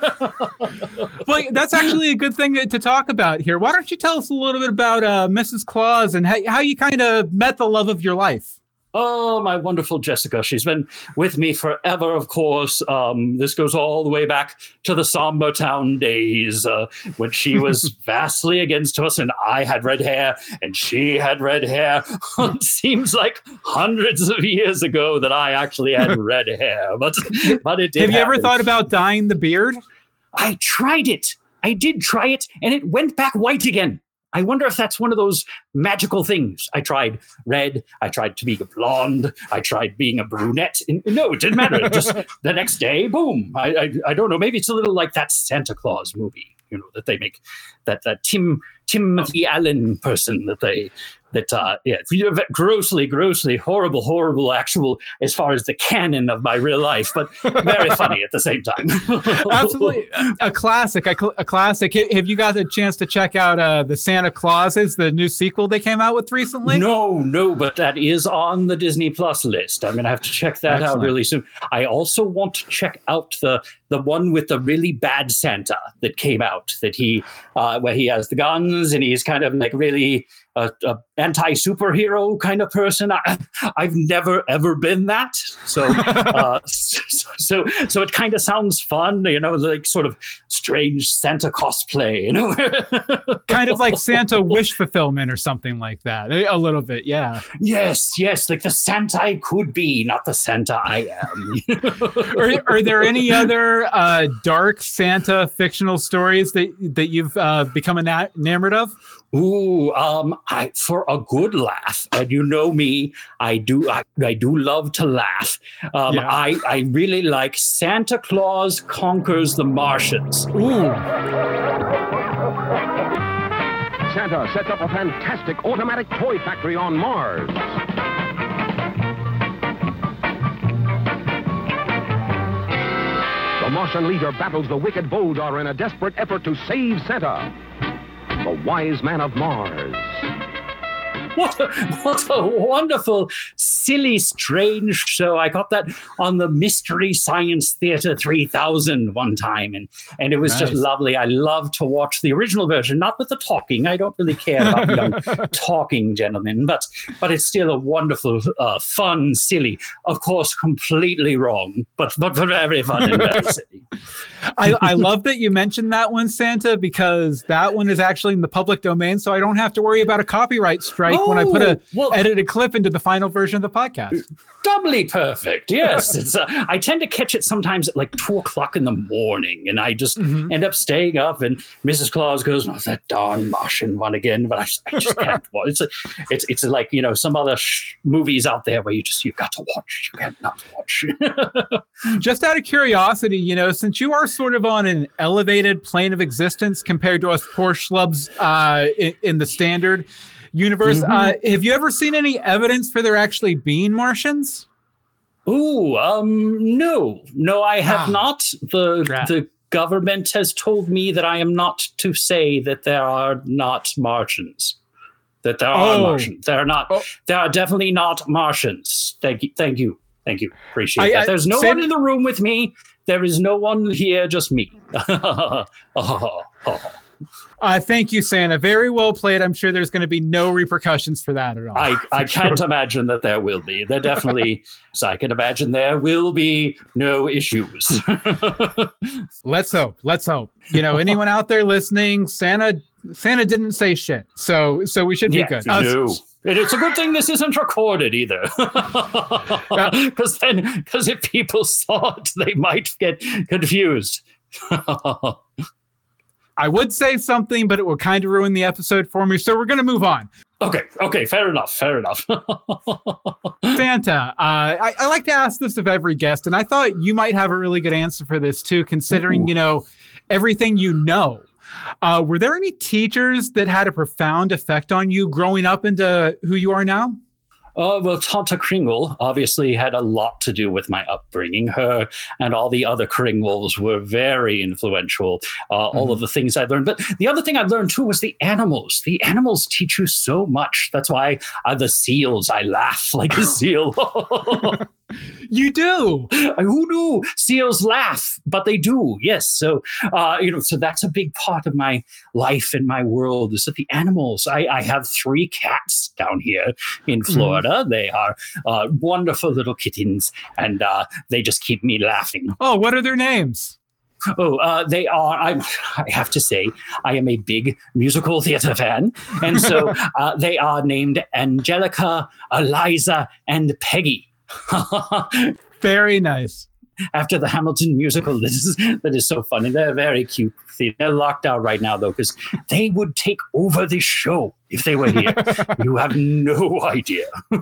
Well, 1.26 1.42
that's 1.50 1.74
actually 1.74 2.10
a 2.10 2.14
good 2.14 2.34
thing 2.34 2.54
to, 2.54 2.66
to 2.66 2.78
talk 2.78 3.08
about 3.08 3.40
here. 3.40 3.58
Why 3.58 3.72
don't 3.72 3.90
you 3.90 3.96
tell 3.96 4.18
us 4.18 4.30
a 4.30 4.34
little 4.34 4.60
bit 4.60 4.70
about 4.70 5.02
uh, 5.02 5.26
Mrs. 5.28 5.64
Claus 5.66 6.14
and 6.14 6.24
how, 6.26 6.36
how 6.46 6.60
you 6.60 6.76
kind 6.76 7.02
of 7.02 7.32
met 7.32 7.56
the 7.56 7.68
love 7.68 7.88
of 7.88 8.02
your 8.02 8.14
life? 8.14 8.60
Oh, 8.98 9.42
my 9.42 9.56
wonderful 9.56 9.98
Jessica. 9.98 10.42
She's 10.42 10.64
been 10.64 10.88
with 11.16 11.36
me 11.36 11.52
forever, 11.52 12.14
of 12.14 12.28
course. 12.28 12.80
Um, 12.88 13.36
this 13.36 13.54
goes 13.54 13.74
all 13.74 14.02
the 14.02 14.08
way 14.08 14.24
back 14.24 14.58
to 14.84 14.94
the 14.94 15.04
Somber 15.04 15.52
Town 15.52 15.98
days 15.98 16.64
uh, 16.64 16.86
when 17.18 17.30
she 17.30 17.58
was 17.66 17.94
vastly 18.06 18.58
against 18.58 18.98
us 18.98 19.18
and 19.18 19.30
I 19.46 19.64
had 19.64 19.84
red 19.84 20.00
hair 20.00 20.36
and 20.62 20.74
she 20.74 21.18
had 21.18 21.42
red 21.42 21.62
hair. 21.62 22.04
it 22.38 22.62
seems 22.62 23.12
like 23.12 23.42
hundreds 23.64 24.30
of 24.30 24.42
years 24.42 24.82
ago 24.82 25.18
that 25.18 25.30
I 25.30 25.52
actually 25.52 25.92
had 25.92 26.16
red 26.16 26.48
hair, 26.48 26.96
but, 26.96 27.14
but 27.62 27.78
it 27.78 27.92
did 27.92 28.00
Have 28.00 28.12
you 28.12 28.18
ever 28.18 28.38
thought 28.38 28.62
about 28.62 28.88
dyeing 28.88 29.28
the 29.28 29.34
beard? 29.34 29.76
I 30.32 30.56
tried 30.62 31.06
it. 31.06 31.36
I 31.62 31.74
did 31.74 32.00
try 32.00 32.28
it, 32.28 32.46
and 32.62 32.72
it 32.72 32.88
went 32.88 33.14
back 33.14 33.34
white 33.34 33.66
again. 33.66 34.00
I 34.36 34.42
wonder 34.42 34.66
if 34.66 34.76
that's 34.76 35.00
one 35.00 35.12
of 35.12 35.16
those 35.16 35.46
magical 35.72 36.22
things. 36.22 36.68
I 36.74 36.82
tried 36.82 37.20
red. 37.46 37.82
I 38.02 38.10
tried 38.10 38.36
to 38.36 38.44
be 38.44 38.58
a 38.60 38.66
blonde. 38.66 39.32
I 39.50 39.60
tried 39.60 39.96
being 39.96 40.20
a 40.20 40.24
brunette. 40.24 40.82
And 40.86 41.02
no, 41.06 41.32
it 41.32 41.40
didn't 41.40 41.56
matter. 41.56 41.88
Just 41.88 42.12
the 42.42 42.52
next 42.52 42.76
day, 42.76 43.08
boom. 43.08 43.54
I, 43.56 43.74
I 43.74 43.92
I 44.08 44.14
don't 44.14 44.28
know. 44.28 44.36
Maybe 44.36 44.58
it's 44.58 44.68
a 44.68 44.74
little 44.74 44.92
like 44.92 45.14
that 45.14 45.32
Santa 45.32 45.74
Claus 45.74 46.14
movie, 46.14 46.54
you 46.68 46.76
know, 46.76 46.84
that 46.94 47.06
they 47.06 47.16
make 47.16 47.40
that 47.86 48.02
that 48.02 48.24
Tim 48.24 48.60
Timothy 48.86 49.46
Allen 49.46 49.96
person 49.96 50.44
that 50.44 50.60
they 50.60 50.90
that 51.32 51.52
uh 51.52 51.76
yeah 51.84 51.96
grossly 52.52 53.06
grossly 53.06 53.56
horrible 53.56 54.02
horrible 54.02 54.52
actual 54.52 54.98
as 55.20 55.34
far 55.34 55.52
as 55.52 55.64
the 55.64 55.74
canon 55.74 56.30
of 56.30 56.42
my 56.42 56.54
real 56.54 56.78
life 56.78 57.10
but 57.14 57.28
very 57.64 57.90
funny 57.96 58.22
at 58.22 58.30
the 58.32 58.40
same 58.40 58.62
time 58.62 58.86
Absolutely, 59.50 60.08
a 60.40 60.50
classic, 60.50 61.06
a, 61.06 61.14
cl- 61.18 61.34
a 61.38 61.44
classic. 61.44 61.92
Ha- 61.94 62.08
Have 62.12 62.26
you 62.26 62.36
got 62.36 62.56
a 62.56 62.64
chance 62.64 62.96
to 62.96 63.06
check 63.06 63.36
out 63.36 63.58
uh, 63.58 63.82
the 63.82 63.96
Santa 63.96 64.30
Clauses, 64.30 64.96
the 64.96 65.10
new 65.12 65.28
sequel 65.28 65.68
they 65.68 65.80
came 65.80 66.00
out 66.00 66.14
with 66.14 66.30
recently? 66.32 66.78
No, 66.78 67.18
no, 67.20 67.54
but 67.54 67.76
that 67.76 67.96
is 67.98 68.26
on 68.26 68.66
the 68.66 68.76
Disney 68.76 69.10
Plus 69.10 69.44
list. 69.44 69.84
I'm 69.84 69.96
gonna 69.96 70.08
have 70.08 70.20
to 70.22 70.30
check 70.30 70.60
that 70.60 70.82
out 70.82 71.00
really 71.00 71.24
soon. 71.24 71.44
I 71.72 71.84
also 71.84 72.22
want 72.22 72.54
to 72.54 72.66
check 72.68 73.02
out 73.08 73.36
the 73.40 73.62
the 73.88 74.00
one 74.00 74.32
with 74.32 74.48
the 74.48 74.60
really 74.60 74.92
bad 74.92 75.30
Santa 75.30 75.78
that 76.00 76.16
came 76.16 76.42
out. 76.42 76.74
That 76.82 76.94
he 76.94 77.22
uh, 77.54 77.80
where 77.80 77.94
he 77.94 78.06
has 78.06 78.28
the 78.28 78.36
guns 78.36 78.92
and 78.92 79.02
he's 79.02 79.22
kind 79.22 79.44
of 79.44 79.54
like 79.54 79.72
really 79.72 80.26
a, 80.56 80.70
a 80.84 80.96
anti 81.16 81.52
superhero 81.52 82.38
kind 82.40 82.62
of 82.62 82.70
person. 82.70 83.12
I, 83.12 83.38
I've 83.76 83.94
never 83.94 84.42
ever 84.48 84.74
been 84.74 85.06
that, 85.06 85.36
so 85.64 85.84
uh, 85.92 86.60
so 86.66 87.00
so, 87.38 87.64
so 87.88 88.02
it 88.02 88.12
kind 88.12 88.34
of 88.34 88.40
sounds 88.40 88.80
fun, 88.80 89.24
you 89.24 89.38
know, 89.38 89.52
like 89.52 89.86
sort 89.86 90.06
of 90.06 90.16
strange 90.48 91.12
Santa 91.12 91.50
cosplay, 91.50 92.22
you 92.22 92.32
know. 92.32 92.54
kind 93.48 93.70
of 93.70 93.78
like 93.78 93.98
Santa 93.98 94.40
wish 94.40 94.72
fulfillment 94.72 95.30
or 95.30 95.36
something 95.36 95.78
like 95.78 96.02
that. 96.02 96.32
A 96.32 96.46
a 96.46 96.56
little 96.56 96.82
bit, 96.82 97.06
yeah. 97.06 97.40
Yes, 97.60 98.18
yes, 98.18 98.48
like 98.48 98.62
the 98.62 98.70
Santa 98.70 99.22
I 99.22 99.36
could 99.36 99.72
be, 99.72 100.04
not 100.04 100.24
the 100.24 100.34
Santa 100.34 100.80
I 100.82 101.08
am. 101.22 101.62
Are, 102.38 102.62
are 102.66 102.82
there 102.82 103.02
any 103.02 103.30
other 103.30 103.75
uh, 103.84 104.28
dark 104.42 104.80
Santa 104.82 105.46
fictional 105.48 105.98
stories 105.98 106.52
that 106.52 106.74
that 106.80 107.08
you've 107.08 107.36
uh, 107.36 107.64
become 107.64 107.98
enamored 107.98 108.74
of? 108.74 108.94
Ooh, 109.34 109.92
um, 109.94 110.34
I 110.48 110.72
for 110.74 111.04
a 111.08 111.18
good 111.18 111.54
laugh, 111.54 112.08
and 112.12 112.30
you 112.30 112.42
know 112.42 112.72
me, 112.72 113.12
I 113.40 113.58
do, 113.58 113.90
I, 113.90 114.02
I 114.24 114.34
do 114.34 114.56
love 114.56 114.92
to 114.92 115.04
laugh. 115.04 115.58
Um, 115.94 116.14
Yeah. 116.14 116.28
I, 116.28 116.56
I 116.66 116.78
really 116.90 117.22
like 117.22 117.56
Santa 117.58 118.18
Claus 118.18 118.80
conquers 118.80 119.54
the 119.56 119.64
Martians. 119.64 120.46
Ooh, 120.46 120.92
Santa 124.14 124.48
sets 124.54 124.70
up 124.70 124.80
a 124.80 124.88
fantastic 124.88 125.62
automatic 125.64 126.08
toy 126.18 126.38
factory 126.38 126.76
on 126.76 126.96
Mars. 126.96 127.50
The 133.66 133.72
Martian 133.72 134.06
leader 134.06 134.30
battles 134.30 134.68
the 134.68 134.76
wicked 134.76 135.10
Voldar 135.10 135.60
in 135.60 135.66
a 135.66 135.74
desperate 135.74 136.14
effort 136.16 136.44
to 136.44 136.54
save 136.68 137.00
Santa. 137.00 137.52
The 138.44 138.62
wise 138.64 139.02
man 139.02 139.20
of 139.20 139.34
Mars. 139.34 139.92
What 141.46 141.60
a, 141.60 141.66
what 142.02 142.26
a 142.30 142.46
wonderful, 142.46 143.30
silly, 143.56 144.18
strange 144.18 144.96
show. 144.96 145.36
I 145.36 145.50
got 145.50 145.68
that 145.68 145.86
on 146.18 146.38
the 146.38 146.48
Mystery 146.48 147.12
Science 147.12 147.72
Theater 147.72 148.16
3000 148.16 149.14
one 149.14 149.36
time, 149.36 149.74
and, 149.74 149.86
and 150.18 150.32
it 150.32 150.38
was 150.38 150.56
just 150.58 150.72
lovely. 150.72 151.14
I 151.14 151.26
love 151.26 151.70
to 151.72 151.84
watch 151.84 152.22
the 152.22 152.32
original 152.32 152.66
version, 152.66 152.98
not 152.98 153.18
with 153.18 153.28
the 153.28 153.36
talking. 153.36 153.86
I 153.86 153.98
don't 153.98 154.14
really 154.18 154.34
care 154.34 154.66
about 154.66 154.88
young 154.96 155.48
talking 155.52 156.16
gentlemen, 156.16 156.64
but 156.64 156.86
but 157.20 157.30
it's 157.30 157.44
still 157.44 157.70
a 157.70 157.78
wonderful, 157.78 158.40
uh, 158.58 158.78
fun, 158.78 159.34
silly, 159.34 159.78
of 160.06 160.20
course, 160.20 160.54
completely 160.54 161.36
wrong, 161.36 161.84
but 161.98 162.14
but 162.16 162.34
very 162.34 162.82
fun 162.82 163.12
and 163.12 163.22
very 163.22 163.42
silly. 163.52 163.82
I, 164.58 164.74
I 164.80 164.92
love 164.94 165.24
that 165.24 165.38
you 165.38 165.50
mentioned 165.50 165.92
that 165.92 166.12
one, 166.12 166.28
Santa, 166.28 166.76
because 166.76 167.42
that 167.48 167.74
one 167.74 167.88
is 167.88 168.00
actually 168.00 168.34
in 168.34 168.40
the 168.40 168.48
public 168.48 168.82
domain, 168.82 169.18
so 169.18 169.32
I 169.32 169.40
don't 169.40 169.56
have 169.56 169.72
to 169.74 169.82
worry 169.82 170.00
about 170.00 170.20
a 170.20 170.24
copyright 170.24 170.82
strike 170.82 171.25
when 171.28 171.38
I 171.38 171.44
put 171.44 171.62
a 171.62 171.80
well- 171.94 172.12
edited 172.14 172.46
clip 172.48 172.74
into 172.74 172.90
the 172.90 173.00
final 173.00 173.28
version 173.28 173.56
of 173.56 173.62
the 173.62 173.70
podcast. 173.70 174.22
doubly 174.62 175.04
perfect. 175.04 175.70
Yes, 175.70 176.14
it's. 176.16 176.34
Uh, 176.34 176.44
I 176.68 176.78
tend 176.78 177.00
to 177.00 177.06
catch 177.06 177.34
it 177.36 177.44
sometimes 177.44 177.88
at 177.88 177.96
like 177.96 178.10
two 178.16 178.38
o'clock 178.38 178.74
in 178.76 178.84
the 178.84 178.92
morning, 178.92 179.68
and 179.68 179.78
I 179.78 179.92
just 179.94 180.18
Mhm. 180.18 180.52
end 180.52 180.64
up 180.64 180.74
staying 180.74 181.18
up. 181.18 181.40
And 181.42 181.58
Mrs. 181.84 182.10
Claus 182.10 182.42
goes, 182.42 182.68
"Oh, 182.68 182.76
that 182.86 183.06
darn 183.08 183.48
Martian 183.50 183.96
one 183.98 184.14
again!" 184.14 184.46
But 184.48 184.58
I, 184.58 184.66
I 184.92 184.98
just 184.98 185.16
can't 185.18 185.44
watch. 185.52 185.68
It's 185.68 185.80
a, 185.80 185.88
it's 186.30 186.44
it's 186.48 186.64
like 186.64 186.88
you 186.92 187.00
know 187.00 187.14
some 187.14 187.36
other 187.36 187.56
sh- 187.56 187.94
movies 188.04 188.44
out 188.46 188.64
there 188.64 188.82
where 188.82 188.92
you 188.94 189.02
just 189.04 189.24
you've 189.24 189.36
got 189.36 189.52
to 189.52 189.64
watch. 189.76 190.10
You 190.12 190.18
can't 190.18 190.40
not 190.42 190.62
watch. 190.76 191.04
Just 192.18 192.44
out 192.44 192.56
of 192.58 192.64
curiosity, 192.64 193.38
you 193.38 193.54
know, 193.56 193.72
since 193.72 194.00
you 194.00 194.12
are 194.12 194.26
sort 194.26 194.54
of 194.54 194.64
on 194.66 194.84
an 194.86 195.06
elevated 195.18 195.82
plane 195.82 196.12
of 196.12 196.20
existence 196.20 196.82
compared 196.82 197.20
to 197.22 197.30
us 197.30 197.42
poor 197.54 197.72
schlubs 197.72 198.28
uh, 198.38 198.88
in, 198.98 199.14
in 199.22 199.38
the 199.38 199.46
standard 199.46 200.04
universe, 200.56 201.02
uh, 201.02 201.34
have 201.44 201.64
you 201.64 201.72
ever 201.72 201.90
seen 201.90 202.14
any 202.14 202.38
evidence 202.40 202.90
for 202.90 203.02
there 203.02 203.16
actually 203.16 203.54
being 203.54 203.92
Martians? 203.92 204.66
Ooh, 205.48 205.96
um, 205.96 206.76
no, 206.76 207.22
no, 207.34 207.62
I 207.62 207.80
have 207.80 208.08
Ah. 208.08 208.12
not. 208.12 208.52
The 208.62 209.04
Drat. 209.04 209.28
the 209.28 209.46
government 209.70 210.32
has 210.32 210.52
told 210.52 210.88
me 210.88 211.12
that 211.12 211.24
I 211.24 211.38
am 211.38 211.54
not 211.54 211.86
to 211.98 212.14
say 212.14 212.60
that 212.60 212.82
there 212.84 213.02
are 213.04 213.42
not 213.44 213.92
Martians. 213.96 214.76
That 215.42 215.58
there 215.60 215.68
are 215.68 215.94
Oh. 215.96 216.02
Martians. 216.02 216.46
There 216.46 216.58
are 216.58 216.64
not. 216.64 216.86
Oh. 216.90 217.02
There 217.26 217.38
are 217.38 217.48
definitely 217.48 217.92
not 217.92 218.28
Martians. 218.28 219.16
Thank 219.22 219.42
you. 219.44 219.50
Thank 219.56 219.78
you. 219.78 219.98
Thank 220.24 220.40
you. 220.40 220.50
Appreciate 220.72 221.04
I- 221.04 221.10
that. 221.20 221.26
There's 221.26 221.46
no 221.46 221.60
one 221.60 221.80
in 221.80 221.88
the 221.90 221.98
room 221.98 222.24
with 222.24 222.40
me. 222.40 222.74
There 223.06 223.22
is 223.22 223.38
no 223.38 223.56
one 223.56 223.88
here, 223.92 224.26
just 224.26 224.50
me. 224.50 224.72
Oh, 225.08 225.64
oh, 225.94 226.42
oh. 226.66 226.80
Uh, 227.60 227.80
thank 227.80 228.12
you, 228.12 228.22
Santa. 228.22 228.58
Very 228.58 228.90
well 228.90 229.12
played. 229.12 229.42
I'm 229.42 229.52
sure 229.52 229.72
there's 229.72 229.90
going 229.90 230.02
to 230.02 230.06
be 230.06 230.20
no 230.20 230.50
repercussions 230.50 231.22
for 231.22 231.32
that 231.32 231.56
at 231.56 231.66
all. 231.66 231.76
I, 231.76 231.96
I 232.12 232.24
can't 232.24 232.60
imagine 232.60 233.06
that 233.06 233.22
there 233.22 233.40
will 233.40 233.60
be. 233.60 233.84
There 233.84 234.00
definitely, 234.00 234.64
so 234.94 235.06
I 235.08 235.16
can 235.16 235.30
imagine 235.30 235.72
there 235.72 235.98
will 235.98 236.32
be 236.32 236.78
no 236.94 237.28
issues. 237.28 238.00
Let's 239.44 239.72
hope. 239.72 239.98
Let's 240.02 240.26
hope. 240.26 240.52
You 240.70 240.82
know, 240.82 240.98
anyone 240.98 241.28
out 241.28 241.48
there 241.48 241.64
listening, 241.64 242.26
Santa 242.26 242.80
Santa 243.12 243.44
didn't 243.44 243.72
say 243.72 243.94
shit. 243.94 244.26
So 244.36 244.84
so 244.84 245.04
we 245.04 245.16
should 245.16 245.32
be 245.32 245.38
yeah, 245.38 245.48
good. 245.48 245.68
Uh, 245.68 245.80
no. 245.80 246.16
And 246.46 246.56
it's 246.56 246.72
a 246.72 246.76
good 246.76 246.94
thing 246.94 247.12
this 247.12 247.28
isn't 247.28 247.56
recorded 247.56 248.14
either. 248.14 248.42
Because 250.06 250.38
then, 250.38 250.62
because 250.76 251.08
if 251.08 251.22
people 251.22 251.64
saw 251.64 252.14
it, 252.16 252.30
they 252.36 252.54
might 252.54 252.94
get 252.98 253.20
confused. 253.48 254.22
I 256.56 256.68
would 256.68 256.92
say 256.92 257.16
something, 257.18 257.68
but 257.68 257.78
it 257.78 257.86
will 257.86 257.96
kind 257.96 258.24
of 258.24 258.30
ruin 258.30 258.52
the 258.52 258.64
episode 258.64 259.08
for 259.08 259.26
me. 259.26 259.38
So 259.38 259.56
we're 259.56 259.66
going 259.66 259.78
to 259.78 259.84
move 259.84 260.02
on. 260.02 260.28
okay, 260.62 260.82
okay, 261.00 261.26
fair 261.26 261.50
enough, 261.50 261.72
fair 261.72 261.98
enough. 261.98 262.24
Santa, 263.64 264.12
uh, 264.12 264.32
I, 264.38 264.94
I 264.98 265.06
like 265.06 265.24
to 265.26 265.32
ask 265.32 265.60
this 265.60 265.76
of 265.76 265.86
every 265.86 266.14
guest, 266.14 266.46
and 266.46 266.56
I 266.56 266.62
thought 266.62 266.98
you 267.00 267.12
might 267.12 267.34
have 267.34 267.50
a 267.50 267.56
really 267.56 267.80
good 267.80 267.92
answer 267.92 268.24
for 268.24 268.38
this 268.38 268.62
too, 268.62 268.84
considering, 268.84 269.46
you 269.48 269.54
know, 269.54 269.86
everything 270.30 270.78
you 270.78 270.94
know. 270.94 271.42
Uh, 272.00 272.24
were 272.26 272.38
there 272.38 272.56
any 272.56 272.72
teachers 272.72 273.50
that 273.50 273.68
had 273.68 273.86
a 273.86 273.92
profound 273.92 274.52
effect 274.52 274.92
on 274.92 275.10
you 275.10 275.28
growing 275.28 275.66
up 275.66 275.84
into 275.84 276.38
who 276.42 276.54
you 276.54 276.70
are 276.70 276.84
now? 276.84 277.14
Uh, 277.76 278.00
well, 278.02 278.18
Tanta 278.18 278.56
Kringle 278.56 279.16
obviously 279.20 279.74
had 279.74 279.94
a 279.94 280.00
lot 280.00 280.40
to 280.42 280.52
do 280.52 280.70
with 280.70 280.88
my 280.88 281.04
upbringing. 281.06 281.68
Her 281.68 282.08
and 282.40 282.54
all 282.54 282.68
the 282.68 282.84
other 282.84 283.06
Kringles 283.06 283.78
were 283.78 284.00
very 284.00 284.62
influential. 284.62 285.40
Uh, 285.70 285.88
All 285.88 286.12
of 286.12 286.20
the 286.20 286.28
things 286.28 286.56
I 286.56 286.64
learned, 286.64 286.86
but 286.86 287.00
the 287.18 287.28
other 287.28 287.42
thing 287.42 287.56
I 287.56 287.62
learned 287.62 287.90
too 287.90 288.04
was 288.04 288.20
the 288.20 288.36
animals. 288.40 289.02
The 289.04 289.22
animals 289.22 289.66
teach 289.66 289.98
you 289.98 290.06
so 290.06 290.46
much. 290.46 290.90
That's 290.92 291.10
why 291.10 291.38
uh, 291.64 291.74
the 291.74 291.88
seals. 291.88 292.50
I 292.50 292.62
laugh 292.62 293.12
like 293.14 293.36
a 293.36 293.44
seal. 293.44 293.94
You 295.48 295.72
do. 295.72 296.26
Who 296.30 296.86
knew 296.90 297.22
seals 297.36 297.84
laugh? 297.84 298.40
But 298.46 298.64
they 298.64 298.76
do. 298.76 299.16
Yes. 299.20 299.48
So, 299.48 299.82
uh, 300.12 300.38
you 300.40 300.50
know, 300.50 300.60
so 300.60 300.76
that's 300.76 301.04
a 301.04 301.08
big 301.08 301.32
part 301.34 301.66
of 301.66 301.74
my 301.74 302.02
life 302.34 302.74
and 302.74 302.86
my 302.86 303.04
world 303.04 303.52
is 303.52 303.64
that 303.64 303.76
the 303.76 303.86
animals. 303.90 304.46
I, 304.46 304.66
I 304.66 304.82
have 304.82 305.08
three 305.08 305.48
cats 305.48 306.08
down 306.16 306.40
here 306.40 306.72
in 307.06 307.22
Florida. 307.22 307.86
They 307.88 308.10
are 308.10 308.36
uh, 308.66 308.88
wonderful 309.00 309.52
little 309.52 309.74
kittens, 309.74 310.32
and 310.58 310.82
uh, 310.82 311.06
they 311.30 311.42
just 311.42 311.62
keep 311.62 311.84
me 311.84 311.98
laughing. 311.98 312.48
Oh, 312.60 312.76
what 312.76 312.94
are 312.94 313.02
their 313.02 313.16
names? 313.16 313.78
Oh, 314.38 314.56
uh, 314.56 314.84
they 314.84 315.06
are. 315.06 315.36
I'm, 315.38 315.60
I 315.96 316.10
have 316.10 316.30
to 316.30 316.40
say, 316.40 316.70
I 317.04 317.16
am 317.16 317.28
a 317.28 317.36
big 317.36 317.76
musical 317.94 318.40
theater 318.40 318.74
fan, 318.74 319.12
and 319.42 319.60
so 319.60 319.94
uh, 320.18 320.36
they 320.36 320.58
are 320.58 320.82
named 320.82 321.24
Angelica, 321.34 322.28
Eliza, 322.52 323.28
and 323.46 323.76
Peggy. 323.80 324.28
Very 325.80 326.20
nice. 326.20 326.68
After 327.12 327.38
the 327.38 327.48
Hamilton 327.48 327.96
musical, 327.96 328.40
this 328.40 328.64
is 328.64 328.76
that 328.76 329.14
is 329.14 329.28
so 329.28 329.42
funny. 329.42 329.68
They're 329.70 329.94
very 329.94 330.24
cute. 330.24 330.54
They're 330.98 331.10
locked 331.10 331.44
out 331.44 331.62
right 331.62 331.80
now 331.80 331.96
though, 331.96 332.10
because 332.10 332.34
they 332.70 332.90
would 332.90 333.16
take 333.16 333.40
over 333.52 333.86
this 333.86 334.02
show 334.02 334.54
if 334.70 334.84
they 334.84 334.96
were 334.96 335.10
here. 335.10 335.34
you 335.84 335.96
have 335.96 336.16
no 336.16 336.82
idea. 336.82 337.26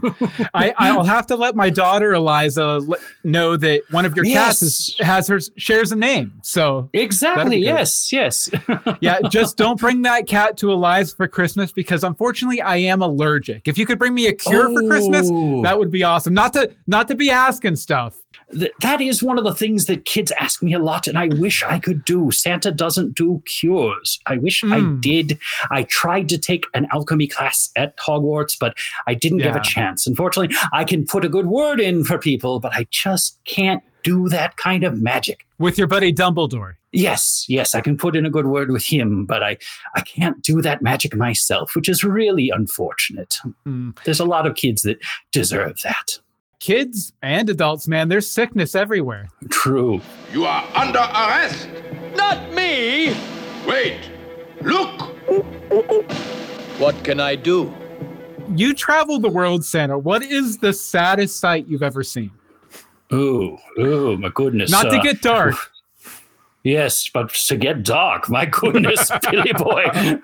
I, 0.54 0.74
I'll 0.78 1.04
have 1.04 1.26
to 1.28 1.36
let 1.36 1.54
my 1.54 1.70
daughter 1.70 2.14
Eliza 2.14 2.80
know 3.24 3.56
that 3.56 3.82
one 3.90 4.04
of 4.04 4.16
your 4.16 4.24
cats 4.24 4.62
is, 4.62 4.96
has 5.00 5.28
her 5.28 5.40
shares 5.56 5.92
a 5.92 5.96
name. 5.96 6.32
So 6.42 6.88
Exactly. 6.92 7.58
Yes. 7.58 8.12
Yes. 8.12 8.50
yeah, 9.00 9.18
just 9.30 9.56
don't 9.56 9.78
bring 9.78 10.02
that 10.02 10.26
cat 10.26 10.56
to 10.58 10.70
Eliza 10.72 11.14
for 11.16 11.28
Christmas 11.28 11.72
because 11.72 12.04
unfortunately 12.04 12.60
I 12.60 12.76
am 12.76 13.02
allergic. 13.02 13.66
If 13.68 13.78
you 13.78 13.86
could 13.86 13.98
bring 13.98 14.14
me 14.14 14.26
a 14.26 14.32
cure 14.32 14.72
for 14.72 14.86
Christmas, 14.88 15.28
Oh. 15.32 15.62
that 15.62 15.78
would 15.78 15.90
be 15.90 16.02
awesome. 16.04 16.34
Not 16.34 16.52
to 16.54 16.70
not 16.86 17.08
to 17.08 17.14
be 17.14 17.30
asking 17.30 17.76
stuff. 17.76 18.16
Th- 18.52 18.72
that 18.82 19.00
is 19.00 19.22
one 19.22 19.38
of 19.38 19.44
the 19.44 19.54
things 19.54 19.86
that 19.86 20.04
kids 20.04 20.30
ask 20.38 20.62
me 20.62 20.74
a 20.74 20.78
lot, 20.78 21.06
and 21.08 21.16
I 21.18 21.28
wish 21.28 21.62
I 21.62 21.78
could 21.78 22.04
do. 22.04 22.30
Santa 22.30 22.70
doesn't 22.70 23.14
do 23.14 23.42
cures. 23.46 24.20
I 24.26 24.36
wish 24.36 24.62
I 24.64 24.80
Mm. 24.80 25.00
did. 25.00 25.38
I 25.70 25.84
tried 25.84 26.28
to 26.28 26.38
take 26.38 26.66
an 26.74 26.86
alchemy 26.94 27.26
class 27.26 27.70
at 27.76 27.96
Hogwarts, 27.98 28.56
but 28.58 28.74
I 29.06 29.14
didn't 29.14 29.38
give 29.38 29.54
Yeah. 29.54 29.60
a 29.60 29.62
chance. 29.62 30.06
Unfortunately, 30.06 30.54
I 30.72 30.84
can 30.84 31.04
put 31.04 31.24
a 31.24 31.28
good 31.28 31.46
word 31.46 31.80
in 31.80 32.04
for 32.04 32.16
people, 32.18 32.60
but 32.60 32.72
I 32.74 32.86
just 32.90 33.38
can't 33.44 33.82
do 34.04 34.28
that 34.28 34.56
kind 34.56 34.84
of 34.84 35.00
magic. 35.00 35.46
With 35.58 35.78
your 35.78 35.86
buddy 35.88 36.12
Dumbledore. 36.12 36.74
Yes, 36.92 37.44
yes, 37.48 37.74
I 37.74 37.80
can 37.80 37.96
put 37.96 38.14
in 38.14 38.24
a 38.26 38.30
good 38.30 38.46
word 38.46 38.70
with 38.70 38.84
him, 38.84 39.24
but 39.26 39.42
I, 39.42 39.56
I 39.96 40.02
can't 40.02 40.40
do 40.42 40.62
that 40.62 40.80
magic 40.82 41.16
myself, 41.16 41.74
which 41.74 41.88
is 41.88 42.04
really 42.04 42.50
unfortunate. 42.50 43.38
Mm. 43.66 43.98
There's 44.04 44.20
a 44.20 44.24
lot 44.24 44.46
of 44.46 44.54
kids 44.54 44.82
that 44.82 44.98
deserve 45.32 45.80
that. 45.82 46.18
Kids 46.60 47.12
and 47.22 47.50
adults, 47.50 47.88
man, 47.88 48.08
there's 48.08 48.30
sickness 48.30 48.74
everywhere. 48.74 49.28
True. 49.50 50.00
You 50.32 50.44
are 50.44 50.64
under 50.76 51.00
arrest. 51.00 51.68
Not 52.14 52.52
me! 52.54 53.16
Wait. 53.66 53.98
Look. 54.62 54.90
Mm, 55.26 55.42
mm, 55.68 55.86
mm, 55.88 56.43
What 56.78 57.04
can 57.04 57.20
I 57.20 57.36
do? 57.36 57.72
You 58.56 58.74
travel 58.74 59.20
the 59.20 59.28
world, 59.28 59.64
Santa. 59.64 59.96
What 59.96 60.22
is 60.22 60.58
the 60.58 60.72
saddest 60.72 61.38
sight 61.38 61.66
you've 61.68 61.82
ever 61.82 62.02
seen? 62.02 62.30
Oh, 63.10 63.58
oh, 63.78 64.16
my 64.16 64.28
goodness. 64.30 64.70
Not 64.70 64.90
to 64.90 64.98
uh, 64.98 65.02
get 65.02 65.22
dark. 65.22 65.54
Yes, 66.64 67.10
but 67.12 67.28
to 67.28 67.58
get 67.58 67.82
dark, 67.82 68.30
my 68.30 68.46
goodness, 68.46 69.10
Billy 69.30 69.52
boy, 69.52 69.84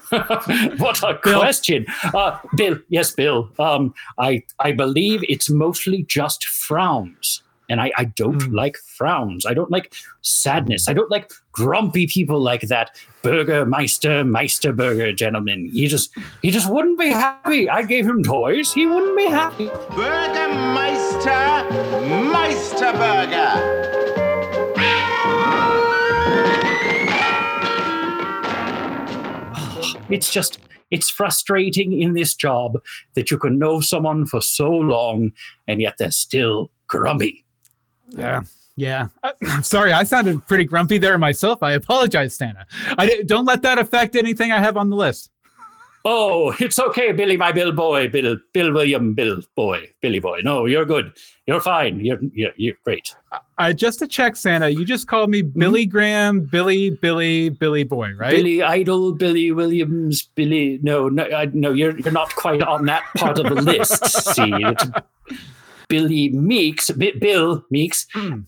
what 0.78 1.02
a 1.02 1.20
Bill. 1.22 1.38
question, 1.38 1.84
uh, 2.14 2.38
Bill. 2.56 2.78
Yes, 2.88 3.10
Bill. 3.10 3.50
Um, 3.58 3.92
I 4.16 4.42
I 4.58 4.72
believe 4.72 5.22
it's 5.28 5.50
mostly 5.50 6.02
just 6.04 6.46
frowns, 6.46 7.42
and 7.70 7.80
I 7.80 7.90
I 7.96 8.04
don't 8.04 8.42
Hmm. 8.42 8.54
like 8.54 8.76
frowns. 8.76 9.46
I 9.46 9.54
don't 9.54 9.70
like 9.70 9.94
sadness. 10.22 10.88
I 10.88 10.92
don't 10.92 11.10
like 11.10 11.30
grumpy 11.52 12.06
people 12.06 12.40
like 12.40 12.62
that 12.62 12.90
Burgermeister 13.22 14.24
Meisterburger 14.24 15.14
gentleman. 15.16 15.70
He 15.72 15.86
just 15.86 16.10
he 16.42 16.50
just 16.50 16.70
wouldn't 16.70 16.98
be 16.98 17.08
happy. 17.08 17.68
I 17.70 17.82
gave 17.82 18.06
him 18.06 18.22
toys. 18.22 18.72
He 18.72 18.86
wouldn't 18.86 19.16
be 19.16 19.26
happy. 19.26 19.68
Bürgermeister 19.68 21.68
Meisterburger. 22.34 23.90
it's 30.10 30.32
just 30.32 30.58
it's 30.90 31.08
frustrating 31.08 32.00
in 32.02 32.14
this 32.14 32.34
job 32.34 32.80
that 33.14 33.30
you 33.30 33.38
can 33.38 33.58
know 33.58 33.80
someone 33.80 34.26
for 34.26 34.40
so 34.40 34.68
long 34.70 35.32
and 35.68 35.80
yet 35.80 35.94
they're 35.98 36.10
still 36.10 36.70
grumpy 36.88 37.44
Yeah. 38.10 38.42
Yeah. 38.76 39.08
Sorry, 39.62 39.92
I 39.92 40.04
sounded 40.04 40.46
pretty 40.46 40.64
grumpy 40.64 40.98
there 40.98 41.18
myself. 41.18 41.62
I 41.62 41.72
apologize, 41.72 42.34
Santa. 42.34 42.66
I 42.98 43.22
don't 43.26 43.44
let 43.44 43.62
that 43.62 43.78
affect 43.78 44.16
anything 44.16 44.52
I 44.52 44.58
have 44.58 44.76
on 44.76 44.90
the 44.90 44.96
list. 44.96 45.30
oh 46.04 46.54
it's 46.60 46.78
okay 46.78 47.12
billy 47.12 47.36
my 47.36 47.52
bill 47.52 47.72
boy 47.72 48.08
bill 48.08 48.36
bill 48.54 48.72
william 48.72 49.12
bill 49.12 49.40
boy 49.54 49.86
billy 50.00 50.18
boy 50.18 50.40
no 50.42 50.64
you're 50.64 50.86
good 50.86 51.12
you're 51.46 51.60
fine 51.60 52.00
you're 52.00 52.18
you're, 52.32 52.52
you're 52.56 52.74
great 52.84 53.14
I 53.58 53.74
just 53.74 53.98
to 53.98 54.08
check, 54.08 54.36
Santa, 54.36 54.70
you 54.70 54.84
just 54.86 55.06
called 55.06 55.28
me 55.28 55.42
mm-hmm. 55.42 55.60
Billy 55.60 55.86
Graham, 55.86 56.40
Billy, 56.40 56.90
Billy, 56.90 57.50
Billy 57.50 57.84
Boy, 57.84 58.12
right? 58.14 58.34
billy 58.34 58.62
idol 58.62 59.12
billy 59.12 59.52
williams 59.52 60.22
billy 60.34 60.80
no 60.82 61.08
no 61.10 61.24
I, 61.24 61.44
no 61.52 61.72
you're 61.72 61.98
you're 61.98 62.12
not 62.12 62.34
quite 62.34 62.62
on 62.62 62.86
that 62.86 63.04
part 63.16 63.38
of 63.38 63.54
the 63.54 63.60
list 63.60 64.06
see 64.34 64.50
billy 65.90 66.30
meeks 66.30 66.90
Bi- 66.92 67.12
bill 67.18 67.62
meeks 67.70 68.06
Mm. 68.14 68.44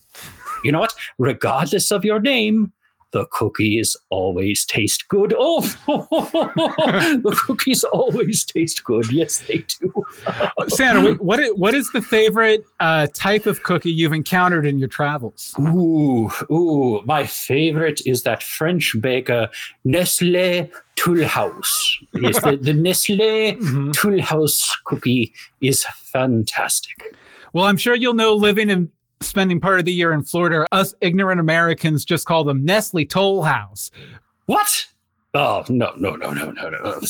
you 0.65 0.73
know 0.73 0.81
what? 0.81 0.95
Regardless 1.19 1.91
of 1.93 2.05
your 2.05 2.21
name, 2.21 2.73
the 3.11 3.27
cookies 3.27 3.95
always 4.09 4.65
taste 4.65 5.07
good. 5.09 5.35
Oh, 5.45 5.61
the 7.27 7.37
cookies 7.47 7.85
always 7.85 8.45
taste 8.45 8.83
good. 8.85 9.11
Yes, 9.13 9.41
they 9.47 9.59
do. 9.81 9.93
Santa, 10.69 11.03
what, 11.03 11.21
what 11.21 11.41
i- 11.41 11.51
what 11.63 11.75
is 11.75 11.91
the 11.93 12.01
favorite 12.01 12.65
uh, 12.81 13.07
type 13.13 13.45
of 13.47 13.63
cookie 13.65 13.91
you've 13.91 14.15
encountered 14.15 14.65
in 14.67 14.79
your 14.79 14.89
travels? 14.89 15.55
Ooh, 15.61 16.31
ooh, 16.51 17.03
my 17.05 17.27
favorite 17.27 18.01
is 18.07 18.23
that 18.23 18.43
French 18.43 18.97
baker 19.01 19.49
Nestle 19.85 20.71
Tool 20.97 21.25
House. 21.27 21.99
Yes, 22.15 22.41
the, 22.43 22.57
the 22.57 22.73
Nestle 22.87 23.57
Mhm. 23.57 23.93
Toolhouse 23.93 24.71
cookie 24.85 25.33
is 25.61 25.85
fantastic. 26.13 27.15
Well, 27.53 27.65
I'm 27.65 27.77
sure 27.77 27.95
you'll 27.95 28.15
know 28.15 28.35
living 28.35 28.71
and 28.71 28.89
spending 29.21 29.61
part 29.61 29.79
of 29.79 29.85
the 29.85 29.93
year 29.93 30.13
in 30.13 30.23
Florida, 30.23 30.67
us 30.73 30.95
ignorant 31.01 31.41
Americans 31.41 32.05
just 32.05 32.27
call 32.27 32.45
them 32.45 32.65
Nestle 32.65 33.05
Toll 33.05 33.43
House. 33.43 33.91
What? 34.47 34.87
Oh 35.35 35.65
no, 35.69 35.93
no, 35.97 36.17
no, 36.17 36.31
no, 36.33 36.51
no, 36.51 36.71
no. 36.71 37.01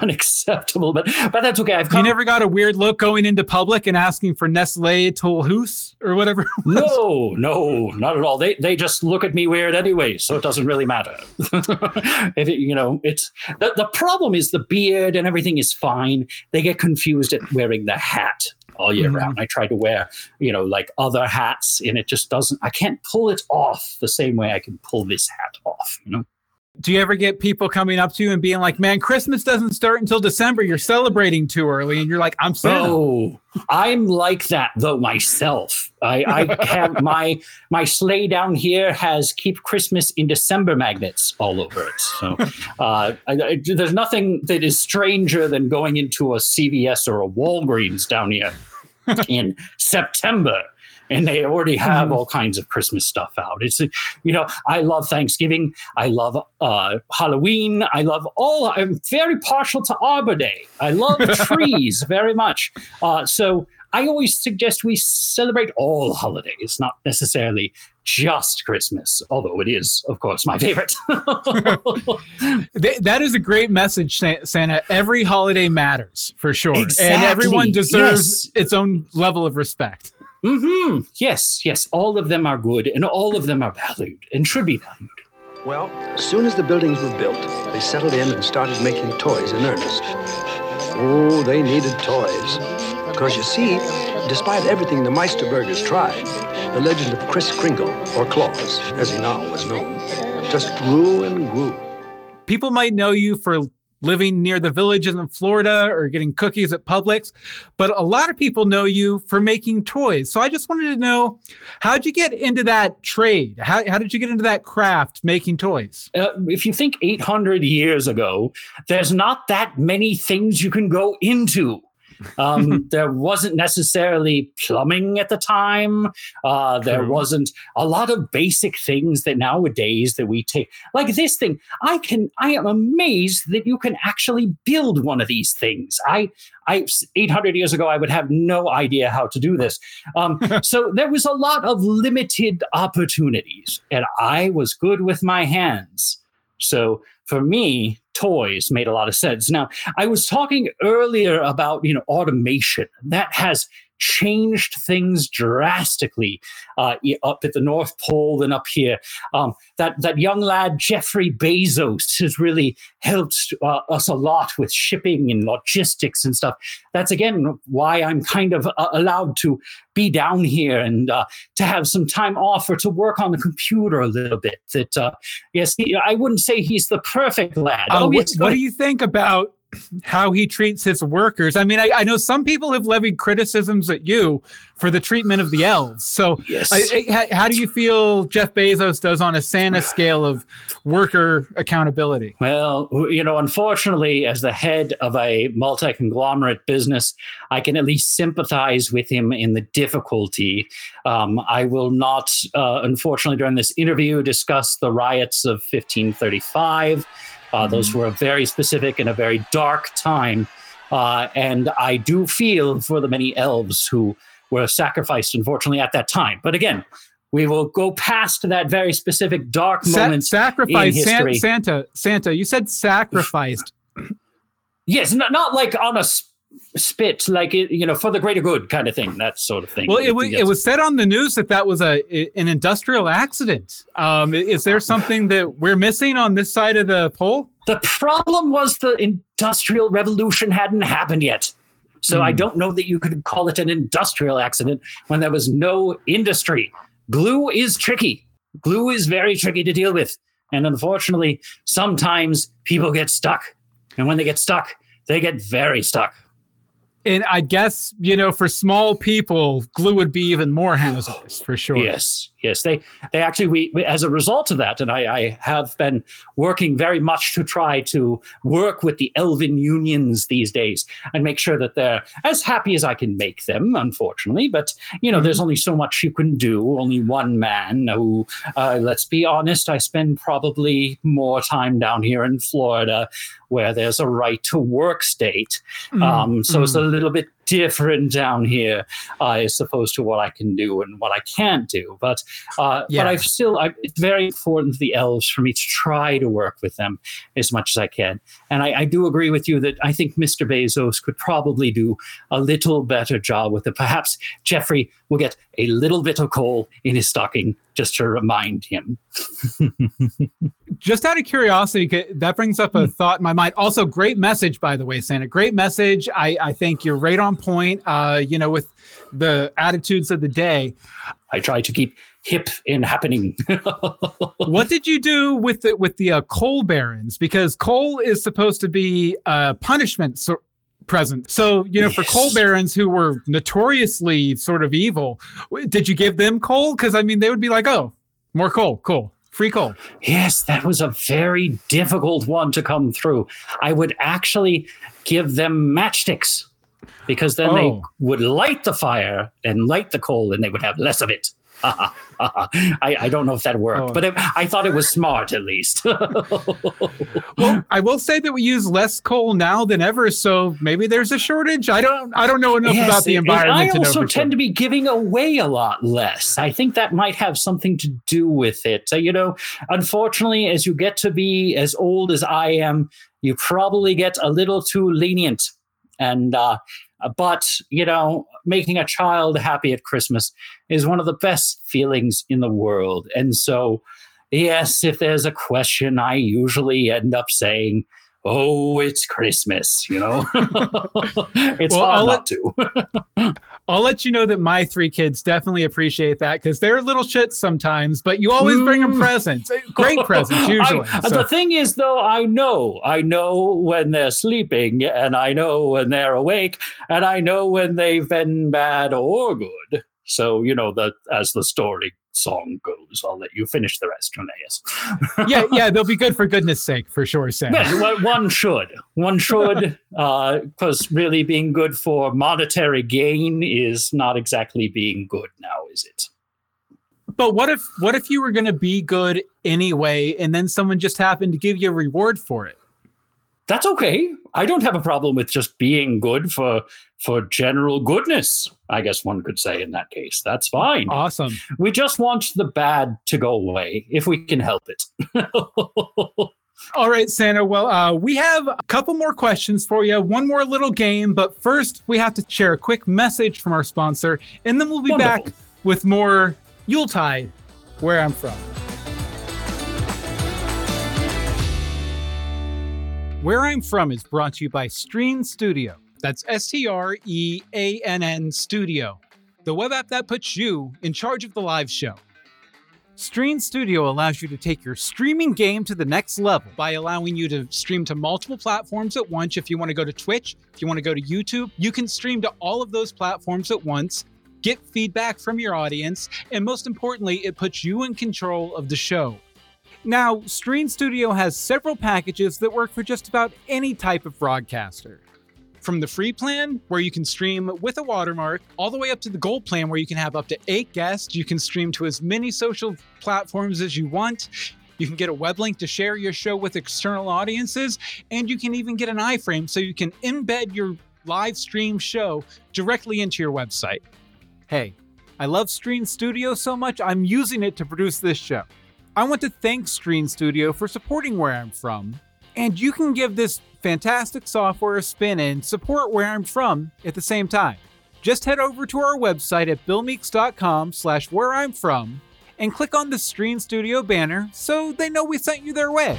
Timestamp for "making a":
378.44-378.84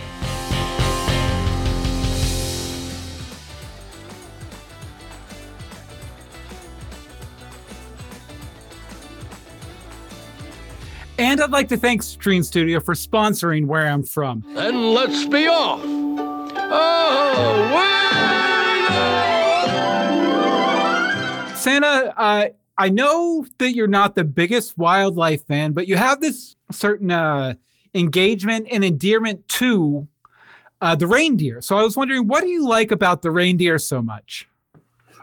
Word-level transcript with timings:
And 11.19 11.39
I'd 11.39 11.51
like 11.51 11.67
to 11.67 11.77
thank 11.77 12.01
Stream 12.01 12.41
Studio 12.41 12.79
for 12.79 12.95
sponsoring 12.95 13.67
where 13.67 13.85
I'm 13.85 14.01
from. 14.01 14.43
Then 14.55 14.95
let's 14.95 15.23
be 15.25 15.45
off. 15.45 16.30
Oh, 16.73 17.67
Santa, 21.55 22.13
uh, 22.17 22.47
I 22.77 22.89
know 22.89 23.45
that 23.59 23.73
you're 23.73 23.87
not 23.87 24.15
the 24.15 24.23
biggest 24.23 24.77
wildlife 24.77 25.45
fan, 25.45 25.73
but 25.73 25.87
you 25.87 25.97
have 25.97 26.21
this 26.21 26.55
certain 26.71 27.11
uh, 27.11 27.53
engagement 27.93 28.67
and 28.71 28.83
endearment 28.83 29.47
to 29.49 30.07
uh, 30.81 30.95
the 30.95 31.05
reindeer. 31.05 31.61
So 31.61 31.77
I 31.77 31.83
was 31.83 31.95
wondering, 31.95 32.27
what 32.27 32.41
do 32.41 32.47
you 32.47 32.67
like 32.67 32.91
about 32.91 33.21
the 33.21 33.29
reindeer 33.29 33.77
so 33.77 34.01
much? 34.01 34.47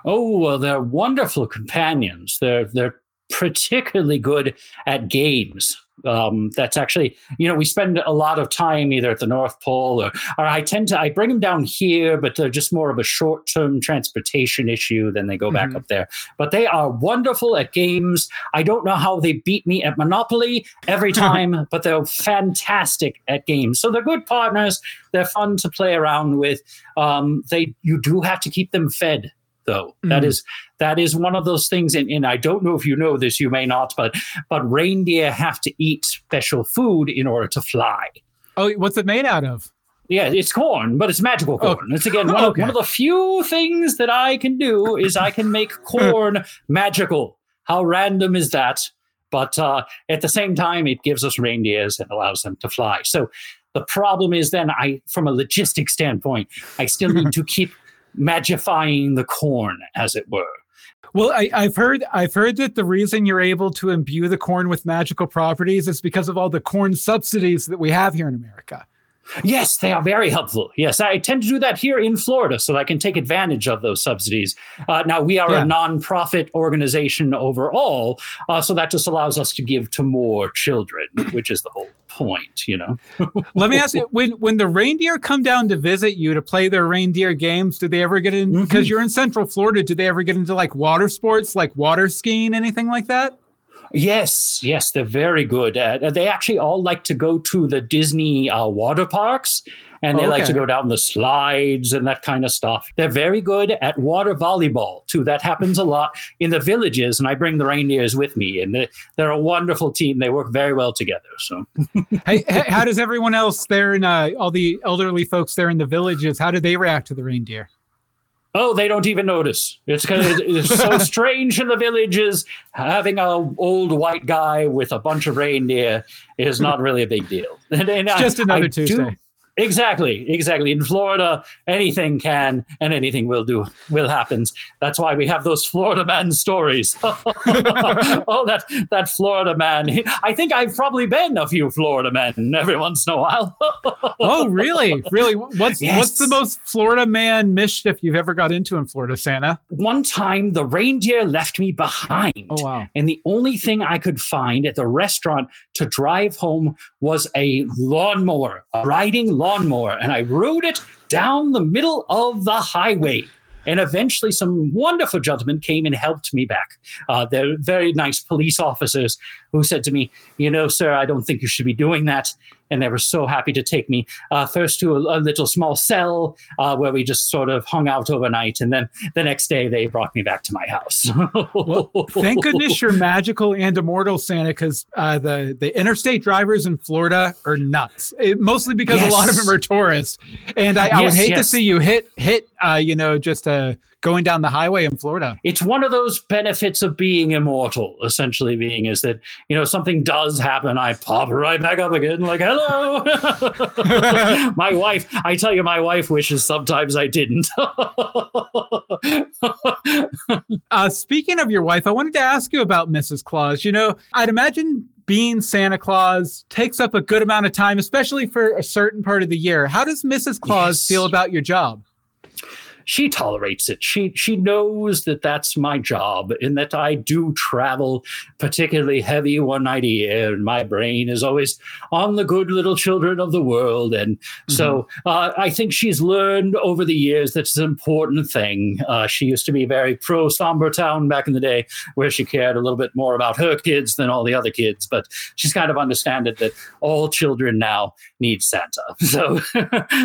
Oh, 0.04 0.38
well, 0.38 0.58
they're 0.58 0.80
wonderful 0.80 1.46
companions. 1.46 2.38
They're 2.40 2.66
they're 2.66 3.00
particularly 3.30 4.18
good 4.18 4.54
at 4.86 5.08
games. 5.08 5.76
Um, 6.04 6.50
that's 6.50 6.76
actually, 6.76 7.16
you 7.38 7.48
know, 7.48 7.54
we 7.54 7.64
spend 7.64 7.98
a 8.04 8.12
lot 8.12 8.38
of 8.38 8.50
time 8.50 8.92
either 8.92 9.10
at 9.10 9.18
the 9.18 9.26
North 9.26 9.60
Pole 9.60 10.02
or, 10.02 10.12
or 10.38 10.46
I 10.46 10.60
tend 10.62 10.88
to, 10.88 11.00
I 11.00 11.10
bring 11.10 11.28
them 11.30 11.40
down 11.40 11.64
here, 11.64 12.16
but 12.16 12.36
they're 12.36 12.48
just 12.48 12.72
more 12.72 12.90
of 12.90 12.98
a 12.98 13.02
short 13.02 13.46
term 13.46 13.80
transportation 13.80 14.68
issue. 14.68 15.10
Then 15.10 15.26
they 15.26 15.36
go 15.36 15.50
back 15.50 15.70
Mhm. 15.70 15.76
up 15.76 15.88
there. 15.88 16.08
But 16.36 16.50
they 16.50 16.66
are 16.66 16.90
wonderful 16.90 17.56
at 17.56 17.72
games. 17.72 18.28
I 18.54 18.62
don't 18.62 18.84
know 18.84 18.96
how 18.96 19.20
they 19.20 19.34
beat 19.34 19.66
me 19.66 19.82
at 19.82 19.98
Monopoly 19.98 20.66
every 20.86 21.12
time, 21.24 21.66
but 21.70 21.82
they're 21.82 22.04
fantastic 22.06 23.20
at 23.28 23.46
games. 23.46 23.80
So 23.80 23.90
they're 23.90 24.02
good 24.02 24.24
partners. 24.26 24.80
They're 25.12 25.24
fun 25.24 25.56
to 25.58 25.68
play 25.68 25.94
around 25.94 26.38
with. 26.38 26.60
Um, 26.96 27.42
they, 27.50 27.74
you 27.82 28.00
do 28.00 28.20
have 28.20 28.40
to 28.40 28.50
keep 28.50 28.70
them 28.72 28.90
fed 28.90 29.32
though. 29.68 29.94
That 30.02 30.22
Mm. 30.24 30.26
is 30.26 30.42
that 30.80 30.98
is 30.98 31.14
one 31.14 31.36
of 31.36 31.44
those 31.44 31.68
things, 31.68 31.94
and, 31.94 32.10
and 32.10 32.26
I 32.26 32.36
don't 32.36 32.64
know 32.64 32.74
if 32.74 32.84
you 32.84 32.96
know 32.96 33.16
this, 33.16 33.38
you 33.38 33.50
may 33.50 33.66
not, 33.66 33.94
but 33.96 34.14
but 34.50 34.68
reindeer 34.68 35.30
have 35.30 35.60
to 35.60 35.72
eat 35.78 36.04
special 36.06 36.64
food 36.64 37.08
in 37.08 37.26
order 37.28 37.46
to 37.48 37.60
fly. 37.62 38.06
Oh, 38.56 38.72
what's 38.72 38.96
it 38.96 39.06
made 39.06 39.24
out 39.26 39.44
of? 39.44 39.70
Yeah, 40.08 40.28
it's 40.28 40.52
corn, 40.52 40.96
but 40.98 41.10
it's 41.10 41.20
magical 41.20 41.54
Oh, 41.62 41.74
corn. 41.76 41.90
It's 41.92 42.06
again 42.06 42.26
one, 42.28 42.44
okay. 42.46 42.62
of, 42.62 42.68
one 42.68 42.70
of 42.70 42.74
the 42.76 42.82
few 42.82 43.44
things 43.44 43.98
that 43.98 44.10
I 44.10 44.38
can 44.38 44.56
do 44.58 44.96
is 44.96 45.16
I 45.16 45.30
can 45.30 45.52
make 45.52 45.70
corn 45.84 46.44
magical. 46.68 47.38
How 47.64 47.84
random 47.84 48.34
is 48.34 48.50
that? 48.50 48.80
But 49.30 49.58
uh, 49.58 49.84
at 50.08 50.22
the 50.22 50.28
same 50.28 50.54
time, 50.54 50.86
it 50.86 51.02
gives 51.02 51.22
us 51.22 51.38
reindeers 51.38 52.00
and 52.00 52.10
allows 52.10 52.40
them 52.42 52.56
to 52.60 52.70
fly. 52.70 53.00
So 53.04 53.28
the 53.74 53.82
problem 53.82 54.32
is 54.32 54.50
then 54.50 54.70
I, 54.70 55.02
from 55.06 55.28
a 55.28 55.32
logistic 55.32 55.90
standpoint, 55.90 56.48
I 56.78 56.86
still 56.86 57.10
need 57.12 57.32
to 57.38 57.44
keep 57.44 57.70
magifying 58.16 59.16
the 59.16 59.24
corn, 59.24 59.78
as 59.96 60.14
it 60.14 60.28
were. 60.28 60.46
Well, 61.14 61.32
I, 61.32 61.48
I've 61.54 61.74
heard 61.74 62.04
I've 62.12 62.34
heard 62.34 62.56
that 62.58 62.74
the 62.74 62.84
reason 62.84 63.24
you're 63.26 63.40
able 63.40 63.70
to 63.72 63.90
imbue 63.90 64.28
the 64.28 64.36
corn 64.38 64.68
with 64.68 64.84
magical 64.84 65.26
properties 65.26 65.88
is 65.88 66.00
because 66.00 66.28
of 66.28 66.36
all 66.36 66.50
the 66.50 66.60
corn 66.60 66.94
subsidies 66.94 67.66
that 67.66 67.78
we 67.78 67.90
have 67.90 68.14
here 68.14 68.28
in 68.28 68.34
America. 68.34 68.86
Yes, 69.44 69.76
they 69.78 69.92
are 69.92 70.00
very 70.02 70.30
helpful. 70.30 70.70
Yes, 70.76 71.00
I 71.00 71.18
tend 71.18 71.42
to 71.42 71.48
do 71.48 71.58
that 71.58 71.78
here 71.78 71.98
in 71.98 72.16
Florida 72.16 72.58
so 72.58 72.72
that 72.72 72.78
I 72.78 72.84
can 72.84 72.98
take 72.98 73.16
advantage 73.16 73.68
of 73.68 73.82
those 73.82 74.02
subsidies. 74.02 74.56
Uh, 74.88 75.02
now, 75.06 75.20
we 75.20 75.38
are 75.38 75.50
Yeah. 75.50 75.62
a 75.62 75.66
nonprofit 75.66 76.48
organization 76.54 77.34
overall, 77.34 78.18
uh, 78.48 78.62
so 78.62 78.72
that 78.74 78.90
just 78.90 79.06
allows 79.06 79.38
us 79.38 79.52
to 79.54 79.62
give 79.62 79.90
to 79.92 80.02
more 80.02 80.50
children, 80.52 81.08
which 81.32 81.50
is 81.50 81.60
the 81.62 81.68
whole 81.70 81.90
point, 82.18 82.66
you 82.66 82.76
know? 82.76 82.98
Let 83.54 83.70
me 83.70 83.78
ask 83.78 83.94
you: 83.94 84.08
when 84.10 84.32
when 84.32 84.56
the 84.56 84.66
reindeer 84.66 85.18
come 85.18 85.44
down 85.44 85.68
to 85.68 85.76
visit 85.76 86.16
you 86.16 86.34
to 86.34 86.42
play 86.42 86.68
their 86.68 86.86
reindeer 86.86 87.32
games, 87.32 87.78
do 87.78 87.86
they 87.86 88.02
ever 88.02 88.18
get 88.18 88.34
in? 88.34 88.50
Mm-hmm. 88.50 88.62
Because 88.64 88.88
you're 88.88 89.00
in 89.00 89.08
Central 89.08 89.46
Florida, 89.46 89.84
do 89.84 89.94
they 89.94 90.08
ever 90.08 90.24
get 90.24 90.36
into 90.36 90.54
like 90.54 90.74
water 90.74 91.08
sports, 91.08 91.54
like 91.54 91.74
water 91.76 92.08
skiing, 92.08 92.54
anything 92.54 92.88
like 92.88 93.06
that? 93.06 93.38
Yes, 93.92 94.62
yes, 94.62 94.90
they're 94.90 95.04
very 95.04 95.44
good. 95.44 95.76
Uh, 95.76 96.10
they 96.10 96.28
actually 96.28 96.58
all 96.58 96.82
like 96.82 97.04
to 97.04 97.14
go 97.14 97.38
to 97.38 97.66
the 97.66 97.80
Disney 97.80 98.50
uh, 98.50 98.66
water 98.66 99.06
parks. 99.06 99.62
And 100.02 100.18
they 100.18 100.26
Oh, 100.26 100.28
like 100.28 100.44
to 100.44 100.52
go 100.52 100.64
down 100.66 100.88
the 100.88 100.98
slides 100.98 101.92
and 101.92 102.06
that 102.06 102.22
kind 102.22 102.44
of 102.44 102.52
stuff. 102.52 102.88
They're 102.96 103.08
very 103.08 103.40
good 103.40 103.72
at 103.82 103.98
water 103.98 104.34
volleyball 104.34 105.06
too. 105.06 105.24
That 105.24 105.42
happens 105.42 105.78
a 105.78 105.84
lot 105.84 106.16
in 106.40 106.50
the 106.50 106.60
villages, 106.60 107.18
and 107.18 107.28
I 107.28 107.34
bring 107.34 107.58
the 107.58 107.66
reindeers 107.66 108.14
with 108.16 108.36
me. 108.36 108.60
And 108.60 108.74
they, 108.74 108.88
they're 109.16 109.30
a 109.30 109.38
wonderful 109.38 109.90
team. 109.92 110.18
They 110.18 110.30
work 110.30 110.52
very 110.52 110.72
well 110.72 110.92
together. 110.92 111.28
So 111.38 111.66
hey, 112.26 112.44
how 112.68 112.84
does 112.84 112.98
everyone 112.98 113.34
else 113.34 113.66
there 113.66 113.94
in 113.94 114.04
uh, 114.04 114.30
all 114.38 114.50
the 114.50 114.78
elderly 114.84 115.24
folks 115.24 115.54
there 115.54 115.68
in 115.70 115.78
the 115.78 115.86
villages? 115.86 116.38
How 116.38 116.50
do 116.50 116.60
they 116.60 116.76
react 116.76 117.08
to 117.08 117.14
the 117.14 117.24
reindeer? 117.24 117.68
Oh, 118.54 118.72
they 118.72 118.88
don't 118.88 119.06
even 119.06 119.26
notice. 119.26 119.78
It's 119.86 120.06
kind 120.06 120.22
of 120.22 120.40
it's 120.40 120.74
so 120.74 120.96
strange 120.98 121.60
in 121.60 121.68
the 121.68 121.76
villages. 121.76 122.46
Having 122.72 123.18
a 123.18 123.26
old 123.28 123.92
white 123.92 124.24
guy 124.26 124.66
with 124.66 124.90
a 124.90 124.98
bunch 124.98 125.26
of 125.26 125.36
reindeer 125.36 126.04
is 126.38 126.60
not 126.60 126.80
really 126.80 127.02
a 127.02 127.06
big 127.06 127.28
deal. 127.28 127.58
And, 127.70 127.88
and 127.90 128.08
It's 128.08 128.16
I- 128.16 128.20
just 128.22 128.38
another 128.38 128.64
I 128.64 128.68
do- 128.68 128.86
Tuesday. 128.86 129.16
Exactly, 129.58 130.28
exactly. 130.30 130.72
In 130.72 130.82
Florida, 130.82 131.44
anything 131.66 132.18
can 132.18 132.64
and 132.80 132.94
anything 132.94 133.26
will 133.28 133.44
do 133.44 133.66
will 133.90 134.08
happens. 134.08 134.52
That's 134.80 134.98
why 134.98 135.14
we 135.14 135.26
have 135.26 135.44
those 135.44 135.64
Florida 135.64 136.04
man 136.04 136.32
stories. 136.32 136.96
oh, 137.02 138.44
that 138.46 138.64
that 138.90 139.08
Florida 139.08 139.56
man. 139.56 139.90
I 140.22 140.34
think 140.34 140.52
I've 140.52 140.74
probably 140.74 141.06
been 141.06 141.36
a 141.36 141.46
few 141.46 141.70
Florida 141.70 142.10
men 142.10 142.54
every 142.54 142.76
once 142.76 143.06
in 143.06 143.12
a 143.12 143.16
while. 143.16 143.56
Oh, 144.20 144.48
really? 144.48 145.02
Really? 145.12 145.34
What's 145.34 145.80
what's 145.80 146.18
the 146.18 146.26
most 146.28 146.60
Florida 146.64 147.06
man 147.06 147.54
mischief 147.54 147.98
you've 148.02 148.16
ever 148.16 148.34
got 148.34 148.50
into 148.50 148.76
in 148.76 148.86
Florida, 148.86 149.16
Santa? 149.16 149.60
One 149.68 150.02
time, 150.02 150.52
the 150.52 150.64
reindeer 150.64 151.24
left 151.24 151.58
me 151.58 151.72
behind. 151.72 152.46
Oh, 152.50 152.62
wow. 152.62 152.88
And 152.94 153.08
the 153.08 153.20
only 153.24 153.56
thing 153.56 153.82
I 153.82 153.98
could 153.98 154.20
find 154.20 154.66
at 154.66 154.74
the 154.74 154.86
restaurant 154.86 155.48
to 155.74 155.86
drive 155.86 156.36
home 156.36 156.76
was 157.00 157.28
a 157.36 157.64
lawnmower, 157.78 158.64
a 158.74 158.84
riding 158.84 159.32
lawnmower. 159.32 159.47
And 159.56 160.12
I 160.12 160.22
rode 160.22 160.64
it 160.64 160.80
down 161.08 161.52
the 161.52 161.60
middle 161.60 162.04
of 162.08 162.44
the 162.44 162.60
highway. 162.60 163.24
And 163.66 163.80
eventually, 163.80 164.32
some 164.32 164.72
wonderful 164.72 165.20
gentlemen 165.20 165.60
came 165.60 165.84
and 165.84 165.94
helped 165.94 166.32
me 166.32 166.46
back. 166.46 166.78
Uh, 167.08 167.26
they're 167.26 167.56
very 167.58 167.92
nice 167.92 168.20
police 168.20 168.58
officers 168.58 169.18
who 169.52 169.62
said 169.62 169.84
to 169.84 169.90
me, 169.90 170.10
You 170.38 170.50
know, 170.50 170.68
sir, 170.68 170.92
I 170.92 171.04
don't 171.04 171.22
think 171.22 171.42
you 171.42 171.48
should 171.48 171.66
be 171.66 171.74
doing 171.74 172.06
that. 172.06 172.32
And 172.70 172.82
they 172.82 172.88
were 172.88 172.98
so 172.98 173.26
happy 173.26 173.52
to 173.52 173.62
take 173.62 173.88
me 173.88 174.06
uh, 174.30 174.46
first 174.46 174.80
to 174.80 174.94
a, 174.96 175.18
a 175.18 175.20
little 175.20 175.46
small 175.46 175.76
cell 175.76 176.36
uh, 176.58 176.76
where 176.76 176.92
we 176.92 177.04
just 177.04 177.30
sort 177.30 177.48
of 177.48 177.64
hung 177.64 177.88
out 177.88 178.10
overnight. 178.10 178.60
And 178.60 178.72
then 178.72 178.88
the 179.14 179.24
next 179.24 179.48
day, 179.48 179.68
they 179.68 179.86
brought 179.86 180.14
me 180.14 180.22
back 180.22 180.42
to 180.44 180.52
my 180.52 180.66
house. 180.68 181.08
Well, 181.54 181.90
thank 182.10 182.42
goodness 182.42 182.80
you're 182.80 182.92
magical 182.98 183.54
and 183.54 183.76
immortal, 183.76 184.18
Santa, 184.18 184.50
because 184.50 184.86
uh, 184.96 185.18
the 185.18 185.56
the 185.58 185.76
interstate 185.78 186.22
drivers 186.22 186.66
in 186.66 186.78
Florida 186.78 187.34
are 187.44 187.56
nuts. 187.56 188.12
It- 188.18 188.40
mostly 188.40 188.74
because 188.74 189.00
a 189.02 189.06
lot 189.10 189.28
of 189.28 189.36
them 189.36 189.48
are 189.48 189.58
tourists, 189.58 190.18
and 190.56 190.78
I, 190.78 190.88
I 190.88 191.00
would 191.02 191.14
Yes, 191.14 191.16
hate 191.16 191.34
to 191.36 191.44
see 191.44 191.62
you 191.62 191.78
hit 191.78 192.08
hit 192.16 192.48
uh, 192.62 192.74
you 192.74 192.96
know 192.96 193.18
just 193.18 193.46
uh, 193.48 193.74
going 194.00 194.22
down 194.22 194.42
the 194.42 194.48
highway 194.48 194.84
in 194.84 194.96
Florida. 194.96 195.36
it's 195.42 195.60
one 195.60 195.82
of 195.82 195.90
those 195.90 196.20
benefits 196.28 196.82
of 196.82 196.96
being 196.96 197.32
immortal 197.32 197.96
essentially 198.04 198.54
being 198.56 198.86
is 198.86 199.00
that 199.00 199.18
you 199.48 199.56
know 199.56 199.64
something 199.64 200.02
does 200.04 200.38
happen 200.38 200.78
i 200.78 200.92
pop 200.94 201.28
right 201.30 201.60
back 201.60 201.78
up 201.80 201.90
again 201.92 202.20
like 202.20 202.40
hello 202.40 203.02
my 204.56 204.72
wife 204.72 205.08
i 205.24 205.34
tell 205.34 205.52
you 205.52 205.62
my 205.64 205.80
wife 205.80 206.10
wishes 206.10 206.44
sometimes 206.44 206.94
i 206.96 207.06
didn't 207.06 207.48
Uh, 210.70 210.88
speaking 210.90 211.38
of 211.40 211.50
your 211.50 211.62
wife, 211.62 211.86
I 211.86 211.90
wanted 211.90 212.12
to 212.14 212.18
ask 212.20 212.52
you 212.52 212.60
about 212.60 212.90
Mrs. 212.92 213.24
Claus. 213.24 213.64
You 213.64 213.72
know, 213.72 213.96
I'd 214.12 214.28
imagine 214.28 214.86
being 215.06 215.40
Santa 215.40 215.78
Claus 215.78 216.44
takes 216.50 216.78
up 216.78 216.94
a 216.94 217.00
good 217.00 217.22
amount 217.22 217.46
of 217.46 217.52
time, 217.52 217.78
especially 217.78 218.26
for 218.26 218.50
a 218.56 218.62
certain 218.62 219.02
part 219.02 219.22
of 219.22 219.30
the 219.30 219.36
year. 219.36 219.66
How 219.66 219.84
does 219.84 220.02
Mrs. 220.02 220.38
Claus 220.38 220.76
Yes. 220.78 220.86
feel 220.88 221.04
about 221.06 221.32
your 221.32 221.40
job? 221.42 221.82
She 222.88 223.08
tolerates 223.10 223.68
it. 223.68 223.84
She 223.84 224.12
she 224.16 224.34
knows 224.34 225.04
that 225.04 225.20
that's 225.20 225.58
my 225.58 225.78
job 225.78 226.32
and 226.40 226.56
that 226.56 226.72
I 226.72 226.94
do 226.94 227.34
travel 227.34 228.02
particularly 228.38 229.02
heavy 229.02 229.38
one 229.38 229.64
night 229.64 229.84
a 229.84 229.88
year, 229.88 230.32
and 230.32 230.42
my 230.42 230.64
brain 230.64 231.10
is 231.10 231.22
always 231.22 231.58
on 231.92 232.16
the 232.16 232.24
good 232.24 232.50
little 232.50 232.76
children 232.76 233.20
of 233.20 233.30
the 233.30 233.42
world. 233.42 233.92
And 233.92 234.18
so 234.48 234.88
uh, 235.04 235.32
I 235.36 235.50
think 235.50 235.72
she's 235.72 236.00
learned 236.00 236.56
over 236.56 236.82
the 236.82 236.94
years 236.94 237.34
that 237.34 237.40
it's 237.40 237.58
an 237.58 237.64
important 237.64 238.30
thing. 238.30 238.78
Uh, 238.88 239.06
she 239.06 239.26
used 239.26 239.44
to 239.46 239.52
be 239.52 239.66
very 239.66 239.94
pro 239.94 240.30
Somber 240.30 240.70
Town 240.70 241.08
back 241.08 241.28
in 241.28 241.34
the 241.34 241.40
day, 241.40 241.66
where 241.94 242.10
she 242.10 242.24
cared 242.24 242.56
a 242.56 242.60
little 242.60 242.78
bit 242.78 242.92
more 242.94 243.14
about 243.14 243.36
her 243.36 243.56
kids 243.56 243.96
than 243.96 244.08
all 244.08 244.24
the 244.24 244.34
other 244.34 244.50
kids. 244.50 244.86
But 244.86 245.06
she's 245.36 245.52
kind 245.52 245.70
of 245.70 245.76
understood 245.76 246.08
that 246.08 246.52
all 246.80 247.08
children 247.08 247.58
now 247.58 247.94
need 248.18 248.42
Santa. 248.42 248.82
So 249.08 249.40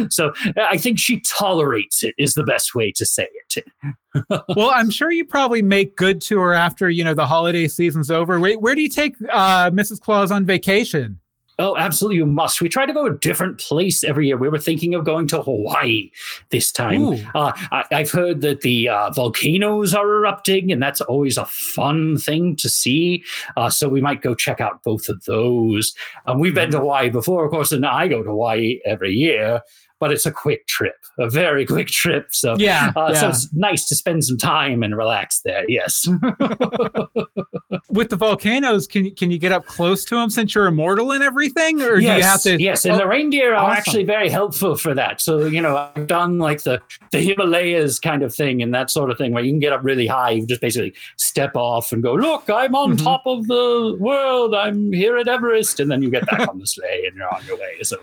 so 0.10 0.34
I 0.58 0.78
think 0.78 0.98
she 0.98 1.22
tolerates 1.22 2.04
it 2.04 2.16
is 2.18 2.34
the 2.34 2.44
best 2.44 2.73
way 2.76 2.92
to 2.94 3.06
say 3.06 3.28
it. 3.56 3.66
well, 4.56 4.72
I'm 4.72 4.90
sure 4.90 5.12
you 5.12 5.26
probably 5.26 5.62
make 5.62 5.96
good 5.96 6.22
to 6.24 6.40
her 6.40 6.54
after 6.54 6.90
you 6.90 7.04
know 7.04 7.14
the 7.14 7.28
holiday 7.28 7.68
season's 7.68 8.12
over. 8.12 8.40
Where, 8.40 8.60
where 8.60 8.76
do 8.76 8.82
you 8.82 8.90
take 8.90 9.16
uh, 9.32 9.72
Mrs. 9.72 10.00
Claus 10.00 10.32
on 10.32 10.46
vacation? 10.46 11.20
Oh, 11.60 11.78
absolutely, 11.78 12.18
you 12.18 12.26
must. 12.26 12.62
We 12.62 12.70
try 12.70 12.88
to 12.88 12.94
go 12.94 13.06
a 13.06 13.14
different 13.14 13.60
place 13.60 14.04
every 14.04 14.28
year. 14.28 14.38
We 14.38 14.50
were 14.50 14.58
thinking 14.58 14.96
of 14.96 15.06
going 15.06 15.28
to 15.28 15.42
Hawaii 15.42 16.10
this 16.50 16.72
time. 16.72 17.24
Uh, 17.36 17.52
I, 17.72 17.86
I've 17.92 18.10
heard 18.10 18.42
that 18.42 18.62
the 18.62 18.90
uh, 18.90 19.12
volcanoes 19.12 19.94
are 19.94 20.08
erupting, 20.08 20.72
and 20.72 20.82
that's 20.82 21.02
always 21.02 21.38
a 21.38 21.46
fun 21.46 22.18
thing 22.18 22.56
to 22.56 22.70
see. 22.70 23.24
Uh, 23.56 23.70
so 23.70 23.88
we 23.88 24.02
might 24.02 24.24
go 24.24 24.34
check 24.34 24.62
out 24.62 24.82
both 24.82 25.10
of 25.10 25.24
those. 25.26 25.94
Um, 26.26 26.40
we've 26.40 26.56
been 26.56 26.72
to 26.72 26.80
Hawaii 26.80 27.10
before, 27.10 27.46
of 27.46 27.52
course, 27.52 27.72
and 27.72 27.86
I 27.86 28.08
go 28.08 28.24
to 28.24 28.30
Hawaii 28.30 28.80
every 28.84 29.14
year. 29.14 29.62
But 30.04 30.12
it's 30.12 30.26
a 30.26 30.34
quick 30.34 30.68
trip, 30.68 30.98
a 31.18 31.30
very 31.30 31.66
quick 31.74 31.88
trip. 31.88 32.28
So 32.32 32.58
Yeah, 32.58 32.92
uh, 32.94 33.14
so 33.14 33.30
it's 33.30 33.54
nice 33.54 33.88
to 33.88 33.96
spend 33.96 34.26
some 34.26 34.38
time 34.38 34.84
and 34.84 34.98
relax 34.98 35.40
there. 35.46 35.64
Yes. 35.70 36.06
With 37.90 38.10
the 38.10 38.16
volcanoes, 38.16 38.88
can 38.88 39.12
can 39.12 39.32
you 39.32 39.38
get 39.38 39.52
up 39.52 39.66
close 39.66 40.04
to 40.06 40.16
them 40.16 40.30
since 40.30 40.54
you're 40.56 40.68
immortal 40.68 41.12
and 41.12 41.24
everything, 41.24 41.82
or 41.82 41.98
yes, 41.98 42.14
do 42.14 42.18
you 42.18 42.24
have 42.24 42.42
to? 42.60 42.64
Yes, 42.64 42.86
and 42.86 42.96
Oh, 42.96 42.98
the 43.00 43.08
reindeer 43.08 43.54
are 43.54 43.56
awesome. 43.66 43.78
actually 43.78 44.04
very 44.06 44.30
helpful 44.30 44.76
for 44.76 44.94
that. 44.94 45.22
So 45.22 45.46
you 45.46 45.62
know, 45.62 45.90
I've 45.96 46.08
done 46.08 46.40
like 46.40 46.64
the 46.64 46.82
the 47.12 47.20
Himalayas 47.20 48.00
kind 48.00 48.24
of 48.24 48.34
thing 48.34 48.62
and 48.62 48.74
that 48.74 48.90
sort 48.90 49.10
of 49.12 49.18
thing, 49.18 49.32
where 49.34 49.44
you 49.44 49.52
can 49.52 49.60
get 49.60 49.74
up 49.74 49.82
really 49.84 50.08
high. 50.08 50.32
You 50.32 50.46
just 50.46 50.62
basically 50.62 50.94
step 51.18 51.56
off 51.56 51.92
and 51.92 52.02
go, 52.04 52.14
"Look, 52.14 52.50
I'm 52.50 52.76
on 52.76 52.98
Mhm. 52.98 53.04
top 53.04 53.24
of 53.26 53.48
the 53.48 53.96
world. 54.00 54.54
I'm 54.56 54.92
here 54.94 55.18
at 55.18 55.28
Everest," 55.28 55.80
and 55.80 55.90
then 55.92 56.02
you 56.02 56.10
get 56.10 56.26
back 56.26 56.48
on 56.48 56.60
the 56.60 56.68
sleigh 56.68 57.06
and 57.08 57.16
you're 57.16 57.34
on 57.34 57.46
your 57.46 57.58
way. 57.58 57.78
So 57.84 57.98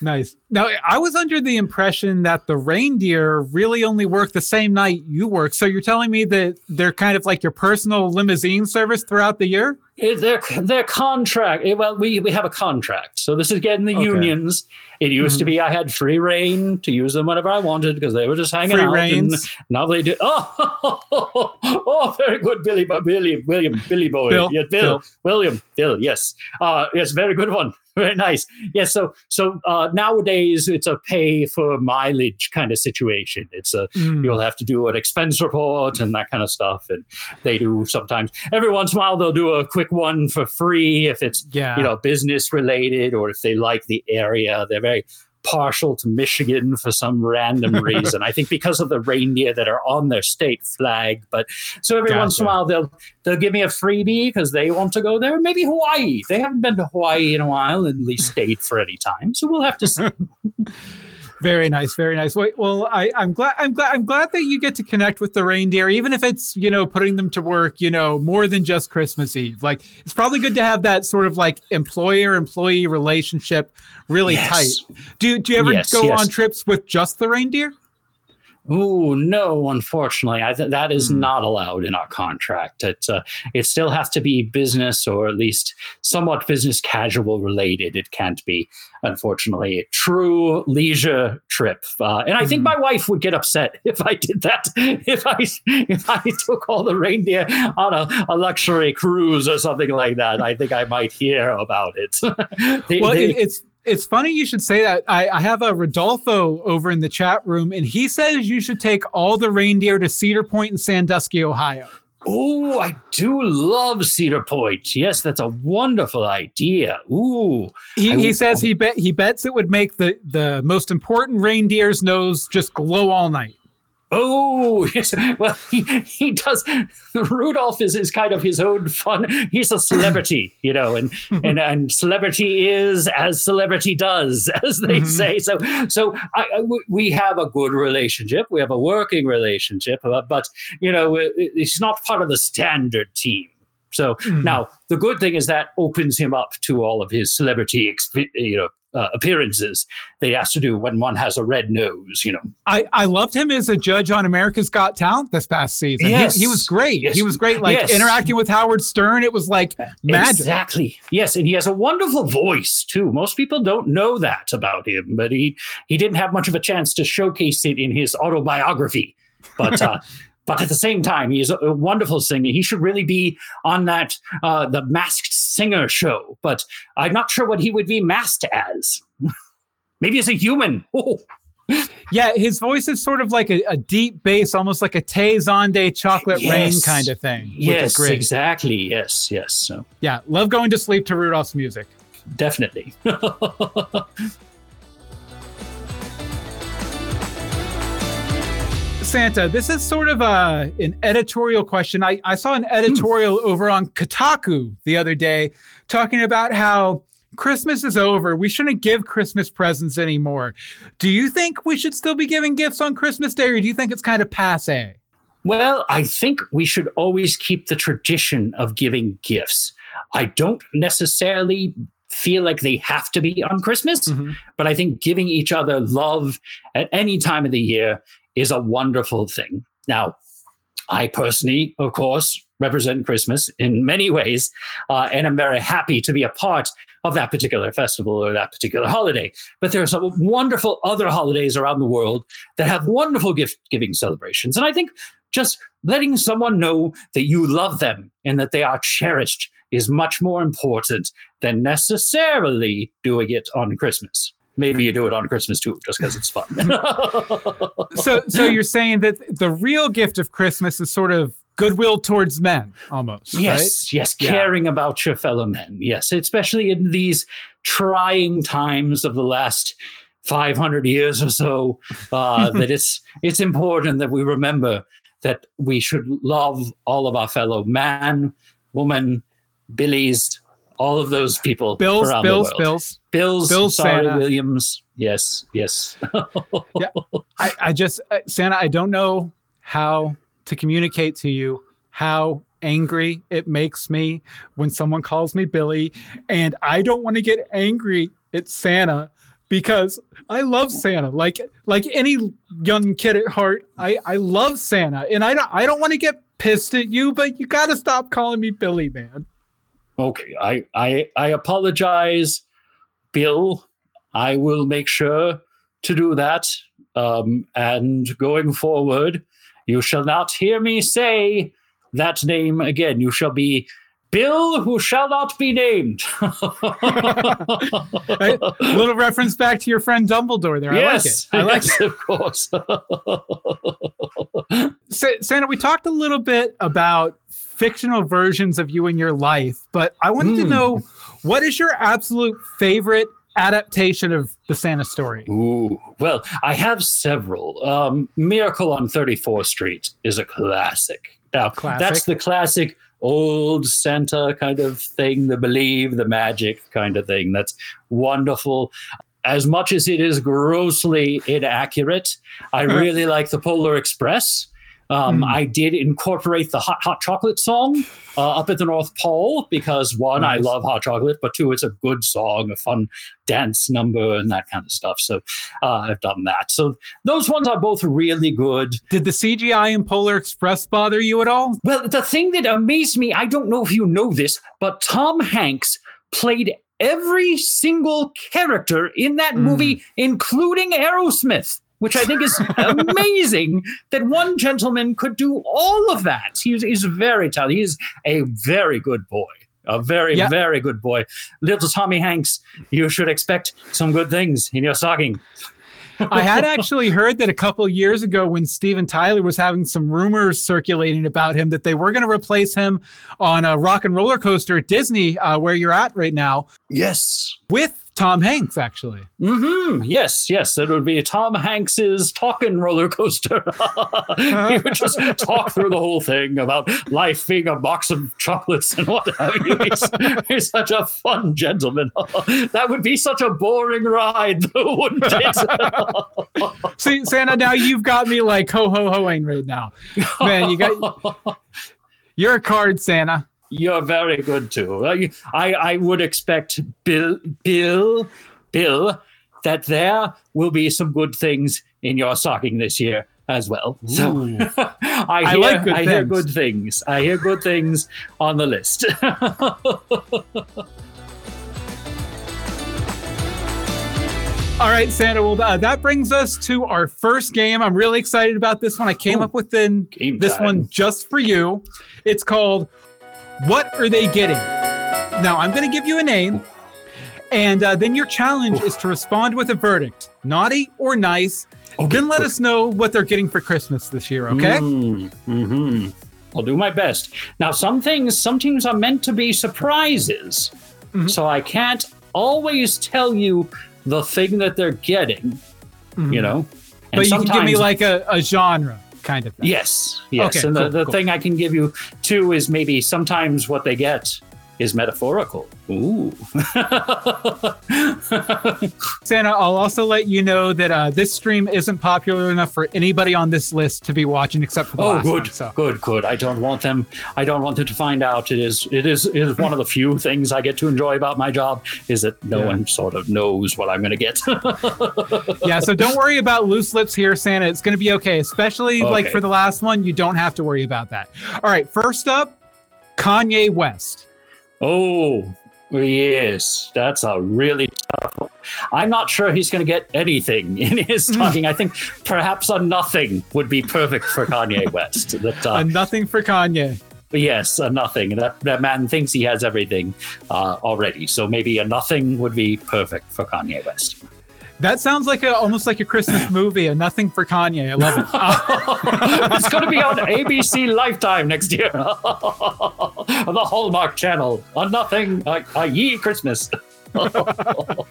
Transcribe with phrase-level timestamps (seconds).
[0.00, 0.36] Nice.
[0.50, 5.02] Now, I was under the impression that the reindeer really only work the same night
[5.06, 5.52] you work.
[5.54, 9.46] So you're telling me that they're kind of like your personal limousine service throughout the
[9.46, 9.78] year?
[9.96, 11.64] It- their their contract.
[11.66, 14.04] eh, Well, we we have a contract, so this is getting the Okay.
[14.04, 14.64] unions.
[15.00, 18.14] It used to be I had free reign to use them whenever I wanted because
[18.14, 18.86] they were just hanging Free out.
[18.86, 19.48] and reigns.
[19.70, 20.14] now they do.
[20.20, 25.02] Oh, oh, very good, Billy, Billy, William, Billy boy, Bill, yeah, Bill, Bill.
[25.24, 26.00] William, Bill.
[26.00, 27.72] Yes, uh, yes, very good one.
[27.98, 28.46] Very nice.
[28.74, 28.92] Yes.
[28.92, 33.48] So, so uh, nowadays it's a pay for mileage kind of situation.
[33.52, 34.22] It's a Mm.
[34.24, 36.86] you'll have to do an expense report and that kind of stuff.
[36.90, 37.04] And
[37.42, 38.30] they do sometimes.
[38.52, 41.76] Every once in a while, they'll do a quick one for free if it's Yeah.
[41.76, 44.66] you know business related or if they like the area.
[44.68, 45.04] They're very
[45.42, 48.22] partial to Michigan for some random reason.
[48.22, 51.24] I think because of the reindeer that are on their state flag.
[51.30, 51.46] But
[51.82, 54.92] so every once in a while they'll they'll give me a freebie because they want
[54.94, 55.40] to go there.
[55.40, 56.22] Maybe Hawaii.
[56.28, 59.34] They haven't been to Hawaii in a while, at least stayed for any time.
[59.34, 60.08] So we'll have to see.
[61.40, 62.34] Very nice, very nice.
[62.34, 65.34] Wait, well, I, I'm glad, I'm glad, I'm glad that you get to connect with
[65.34, 68.64] the reindeer, even if it's you know putting them to work, you know, more than
[68.64, 69.62] just Christmas Eve.
[69.62, 73.72] Like it's probably good to have that sort of like employer-employee relationship
[74.08, 74.48] really Yes.
[74.48, 74.96] tight.
[75.18, 76.20] Do do you ever Yes, go yes.
[76.20, 77.72] on trips with just the reindeer?
[78.70, 79.70] Oh no!
[79.70, 81.20] Unfortunately, I th- that is Hmm.
[81.20, 82.84] not allowed in our contract.
[82.84, 83.22] It uh,
[83.54, 87.96] it still has to be business or at least somewhat business casual related.
[87.96, 88.68] It can't be,
[89.02, 91.84] unfortunately, a true leisure trip.
[92.00, 92.64] Uh, and I think Hmm.
[92.64, 94.66] my wife would get upset if I did that.
[95.06, 97.46] If I if I took all the reindeer
[97.76, 101.94] on a, a luxury cruise or something like that, I think I might hear about
[101.96, 102.16] it.
[102.88, 105.04] They- well, they- it, it's it's funny you should say that.
[105.08, 108.80] I, I have a Rodolfo over in the chat room, and he says you should
[108.80, 111.88] take all the reindeer to Cedar Point in Sandusky, Ohio.
[112.26, 114.94] Oh, I do love Cedar Point.
[114.94, 117.00] Yes, that's a wonderful idea.
[117.10, 117.70] Ooh.
[117.96, 122.02] He, he says he bet he bets it would make the the most important reindeer's
[122.02, 123.54] nose just glow all night.
[124.10, 125.14] Oh, yes.
[125.38, 126.64] Well, he, he does.
[127.14, 129.26] Rudolph is, is kind of his own fun.
[129.52, 131.12] He's a celebrity, you know, and,
[131.44, 135.06] and, and celebrity is as celebrity does, as they Mhm.
[135.06, 135.38] say.
[135.38, 138.46] So, so I, I- we- we have a good relationship.
[138.50, 140.48] We have a working relationship, uh, but,
[140.80, 143.48] you know, it, it's not part of the standard team.
[143.90, 144.42] So Mhm.
[144.44, 147.94] now the good thing is that opens him up to all of his celebrity,
[148.34, 149.86] you know, uh, appearances
[150.20, 152.40] he has to do when one has a red nose, you know.
[152.66, 156.06] I, I loved him as a judge on America's Got Talent this past season.
[156.06, 156.34] He- Yes.
[156.36, 157.02] He, was great.
[157.02, 157.14] Yes.
[157.14, 157.60] He was great.
[157.60, 157.90] Like Yes.
[157.94, 160.40] interacting with Howard Stern, it was like magic.
[160.40, 160.98] Exactly.
[161.10, 163.12] Yes, and he has a wonderful voice too.
[163.12, 166.60] Most people don't know that about him, but he he didn't have much of a
[166.60, 169.14] chance to showcase it in his autobiography.
[169.56, 170.00] But uh,
[170.48, 172.50] but at the same time, he is a, wonderful singer.
[172.50, 176.38] He should really be on that uh, the Masked Singer show.
[176.42, 176.64] But
[176.96, 179.00] I'm not sure what he would be masked as.
[180.00, 180.84] Maybe as a human.
[180.94, 181.18] Oh,
[182.10, 185.38] Yeah, his voice is sort of like a, a deep bass, almost like a Tay
[185.90, 187.52] chocolate rain kind of thing.
[187.54, 188.74] yes, exactly.
[188.74, 189.52] Yes, yes.
[189.52, 191.86] So Yeah, love going to sleep to Rudolph's music.
[192.36, 192.94] definitely.
[199.08, 202.02] Santa, this is sort of a, an editorial question.
[202.02, 205.52] I, I saw an editorial over on Kotaku the other day
[205.88, 207.02] talking about how
[207.36, 208.36] Christmas is over.
[208.36, 210.54] We shouldn't give Christmas presents anymore.
[210.98, 213.72] Do you think we should still be giving gifts on Christmas Day, or do you
[213.72, 214.94] think it's kind of passe?
[215.42, 219.72] Well, I think we should always keep the tradition of giving gifts.
[220.12, 221.72] I don't necessarily
[222.10, 224.36] feel like they have to be on Christmas, Mhm.
[224.58, 226.38] but I think giving each other love
[226.74, 228.02] at any time of the year
[228.40, 229.64] is a wonderful thing.
[229.86, 230.16] Now,
[230.88, 234.50] I personally, of course, represent Christmas in many ways,
[234.88, 236.68] uh, and I'm very happy to be a part
[237.04, 239.32] of that particular festival or that particular holiday.
[239.60, 242.24] But there are some wonderful other holidays around the world
[242.56, 244.56] that have wonderful gift giving celebrations.
[244.56, 244.90] And I think
[245.30, 250.20] just letting someone know that you love them and that they are cherished is much
[250.22, 254.32] more important than necessarily doing it on Christmas.
[254.58, 256.46] Maybe you do it on Christmas too, just because it's fun.
[257.94, 262.40] So, so you're saying that the real gift of Christmas is sort of goodwill towards
[262.40, 263.34] men, almost.
[263.34, 264.30] Yes, yes, Yeah.
[264.30, 265.78] caring about your fellow men.
[265.80, 267.26] Yes, especially in these
[267.64, 269.74] trying times of the last
[270.24, 271.80] 500 years or so,
[272.12, 274.84] uh, that it's it's important that we remember
[275.22, 278.32] that we should love all of our fellow man,
[278.74, 279.22] woman,
[279.74, 280.40] Billy's,
[280.78, 281.76] all of those people.
[281.76, 282.52] Bills, Bills.
[282.56, 283.00] Bills.
[283.10, 284.18] Bills, Bills, sorry, Santa.
[284.18, 284.82] Williams.
[284.96, 285.96] Yes, yes.
[286.80, 286.88] Yeah.
[287.38, 293.22] I, I just, uh, Santa, I don't know how to communicate to you how angry
[293.30, 294.22] it makes me
[294.54, 295.92] when someone calls me Billy.
[296.28, 299.10] And I don't want to get angry at Santa
[299.48, 299.98] because
[300.28, 301.10] I love Santa.
[301.10, 302.16] Like like any
[302.62, 305.06] young kid at heart, I, I love Santa.
[305.10, 308.10] And I don't I don't want to get pissed at you, but you gotta stop
[308.10, 309.26] calling me Billy, man.
[309.98, 312.42] Okay, I, I I apologize,
[313.12, 313.64] Bill.
[314.14, 315.40] I will make sure
[315.82, 316.46] to do that.
[316.94, 319.22] Um, and going forward,
[319.66, 321.52] you shall not hear me say
[321.92, 323.00] that name again.
[323.00, 323.68] You shall be
[324.10, 326.02] Bill, who shall not be named.
[328.20, 328.40] Right?
[328.60, 330.72] Little reference back to your friend Dumbledore there.
[330.74, 331.70] yes, I like it.
[331.80, 332.60] I like yes, of
[334.90, 335.20] course.
[335.20, 337.18] Santa, we talked a little bit about
[337.58, 340.48] fictional versions of you in your life, but I wanted to Hmm.
[340.50, 340.82] know
[341.22, 345.24] what is your absolute favorite adaptation of the Santa story?
[345.28, 347.64] Ooh, well, I have several.
[347.64, 351.18] Um, Miracle on 34th Street is a classic.
[351.34, 351.78] Now, Classic.
[351.80, 357.30] that's the classic old Santa kind of thing, the believe, the magic kind of thing.
[357.32, 357.54] That's
[357.90, 358.72] wonderful.
[359.24, 362.16] As much as it is grossly inaccurate,
[362.52, 364.47] I really like the Polar Express.
[364.90, 367.84] Um, I did incorporate the hot hot chocolate song
[368.16, 371.62] uh, up at the North Pole because one, I love hot chocolate, but two, it's
[371.62, 372.88] a good song, a fun
[373.26, 374.98] dance number, and that kind of stuff.
[374.98, 375.20] So
[375.62, 376.50] uh, I've done that.
[376.50, 378.74] So those ones are both really good.
[378.88, 381.58] Did the CGI in Polar Express bother you at all?
[381.64, 385.20] Well, the thing that amazed me, I don't know if you know this, but Tom
[385.20, 385.78] Hanks
[386.12, 391.60] played every single character in that movie, including Aerosmith.
[391.80, 396.40] Which I think is amazing that one gentleman could do all of that.
[396.42, 397.58] He's, he's very talented.
[397.58, 399.26] He's a very good boy.
[399.66, 400.28] A very, Yeah.
[400.28, 401.04] very good boy.
[401.40, 405.20] Little Tommy Hanks, you should expect some good things in your stocking.
[406.00, 409.90] I had actually heard that a couple years ago when Steven Tyler was having some
[409.90, 412.80] rumors circulating about him that they were going to replace him
[413.20, 417.36] on a rock and roller coaster at Disney, uh, where you're at right now, Yes.
[417.50, 419.02] with Tom Hanks, actually.
[419.20, 419.82] Mm-hmm.
[419.82, 420.56] Yes, yes.
[420.56, 423.42] It would be Tom Hanks's talking roller coaster.
[424.16, 428.78] he would just talk through the whole thing about life being a box of chocolates
[428.78, 429.58] and what have you.
[429.64, 429.82] He's,
[430.28, 431.90] he's such a fun gentleman.
[432.52, 436.56] that would be such a boring ride, though, wouldn't it?
[436.80, 439.72] See, Santa, now you've got me like ho ho hoing right now.
[440.20, 441.36] Man, you got
[442.14, 443.28] you're a card, Santa.
[443.50, 444.86] You're very good too.
[444.86, 448.06] I, I I would expect Bill Bill
[448.52, 449.00] Bill
[449.44, 453.78] that there will be some good things in your stocking this year as well.
[453.86, 456.10] So I I hear like good I hear things.
[456.10, 456.82] good things.
[456.86, 457.88] I hear good things
[458.20, 458.84] on the list.
[464.60, 465.22] All right, Santa.
[465.22, 467.62] Well, uh, that brings us to our first game.
[467.62, 468.88] I'm really excited about this one.
[468.88, 470.44] I came Ooh, up with this time.
[470.44, 471.62] one just for you.
[472.04, 472.66] It's called
[473.46, 474.36] "What Are They Getting?"
[475.22, 476.40] Now, I'm going to give you a name,
[477.32, 481.46] and uh, then your challenge is to respond with a verdict, naughty or nice.
[481.88, 484.28] then let us know what they're getting for Christmas this year.
[484.28, 484.58] Okay?
[484.58, 485.88] Mm-hmm.
[486.36, 487.14] I'll do my best.
[487.40, 490.50] Now, some things, some things are meant to be surprises,
[490.92, 491.08] Mm-hmm.
[491.08, 491.84] so I can't
[492.14, 493.46] always tell you
[493.84, 495.38] the thing that they're getting.
[495.98, 496.54] You know, Mm-hmm.
[496.92, 499.46] And but you can give me like a, a genre kind of thing.
[499.46, 500.36] Yes, yes.
[500.36, 500.92] Okay, and the, the cool.
[500.92, 501.72] thing I can give you
[502.02, 504.20] too is maybe sometimes what they get
[504.58, 505.48] is metaphorical.
[505.70, 506.10] Ooh.
[509.04, 513.14] Santa, I'll also let you know that uh, this stream isn't popular enough for anybody
[513.14, 515.30] on this list to be watching except for the oh, last good, one.
[515.30, 515.52] So.
[515.54, 516.04] good, good.
[516.04, 516.86] I don't want them.
[517.16, 518.32] I don't want them to find out.
[518.32, 518.66] It is.
[518.72, 519.06] It is.
[519.06, 522.02] It is one of the few things I get to enjoy about my job is
[522.02, 522.46] that no Yeah.
[522.46, 524.20] one sort of knows what I'm going to get.
[525.46, 527.46] yeah, so don't worry about loose lips here, Santa.
[527.46, 528.18] It's going to be okay.
[528.18, 531.10] Especially like for the last one, you don't have to worry about that.
[531.42, 532.40] All right, first up,
[532.96, 534.07] Kanye West.
[534.60, 535.34] Oh,
[535.70, 537.68] yes, that's a really
[538.00, 538.14] tough.
[538.18, 538.30] one.
[538.72, 541.46] I'm not sure he's going to get anything in his talking.
[541.46, 545.10] I think perhaps a nothing would be perfect for Kanye West.
[545.22, 546.80] That uh, Uh, nothing for Kanye.
[547.10, 548.16] Yes, a nothing.
[548.16, 549.94] That that man thinks he has everything
[550.30, 551.06] uh, already.
[551.06, 554.04] So maybe a nothing would be perfect for Kanye West.
[554.60, 556.66] That sounds like a almost like a Christmas movie.
[556.66, 557.70] A nothing for Kanye.
[557.70, 558.06] I love it.
[558.12, 564.42] Uh, it's going to be on ABC Lifetime next year, the Hallmark Channel.
[564.56, 566.50] A nothing, a, a ye Christmas.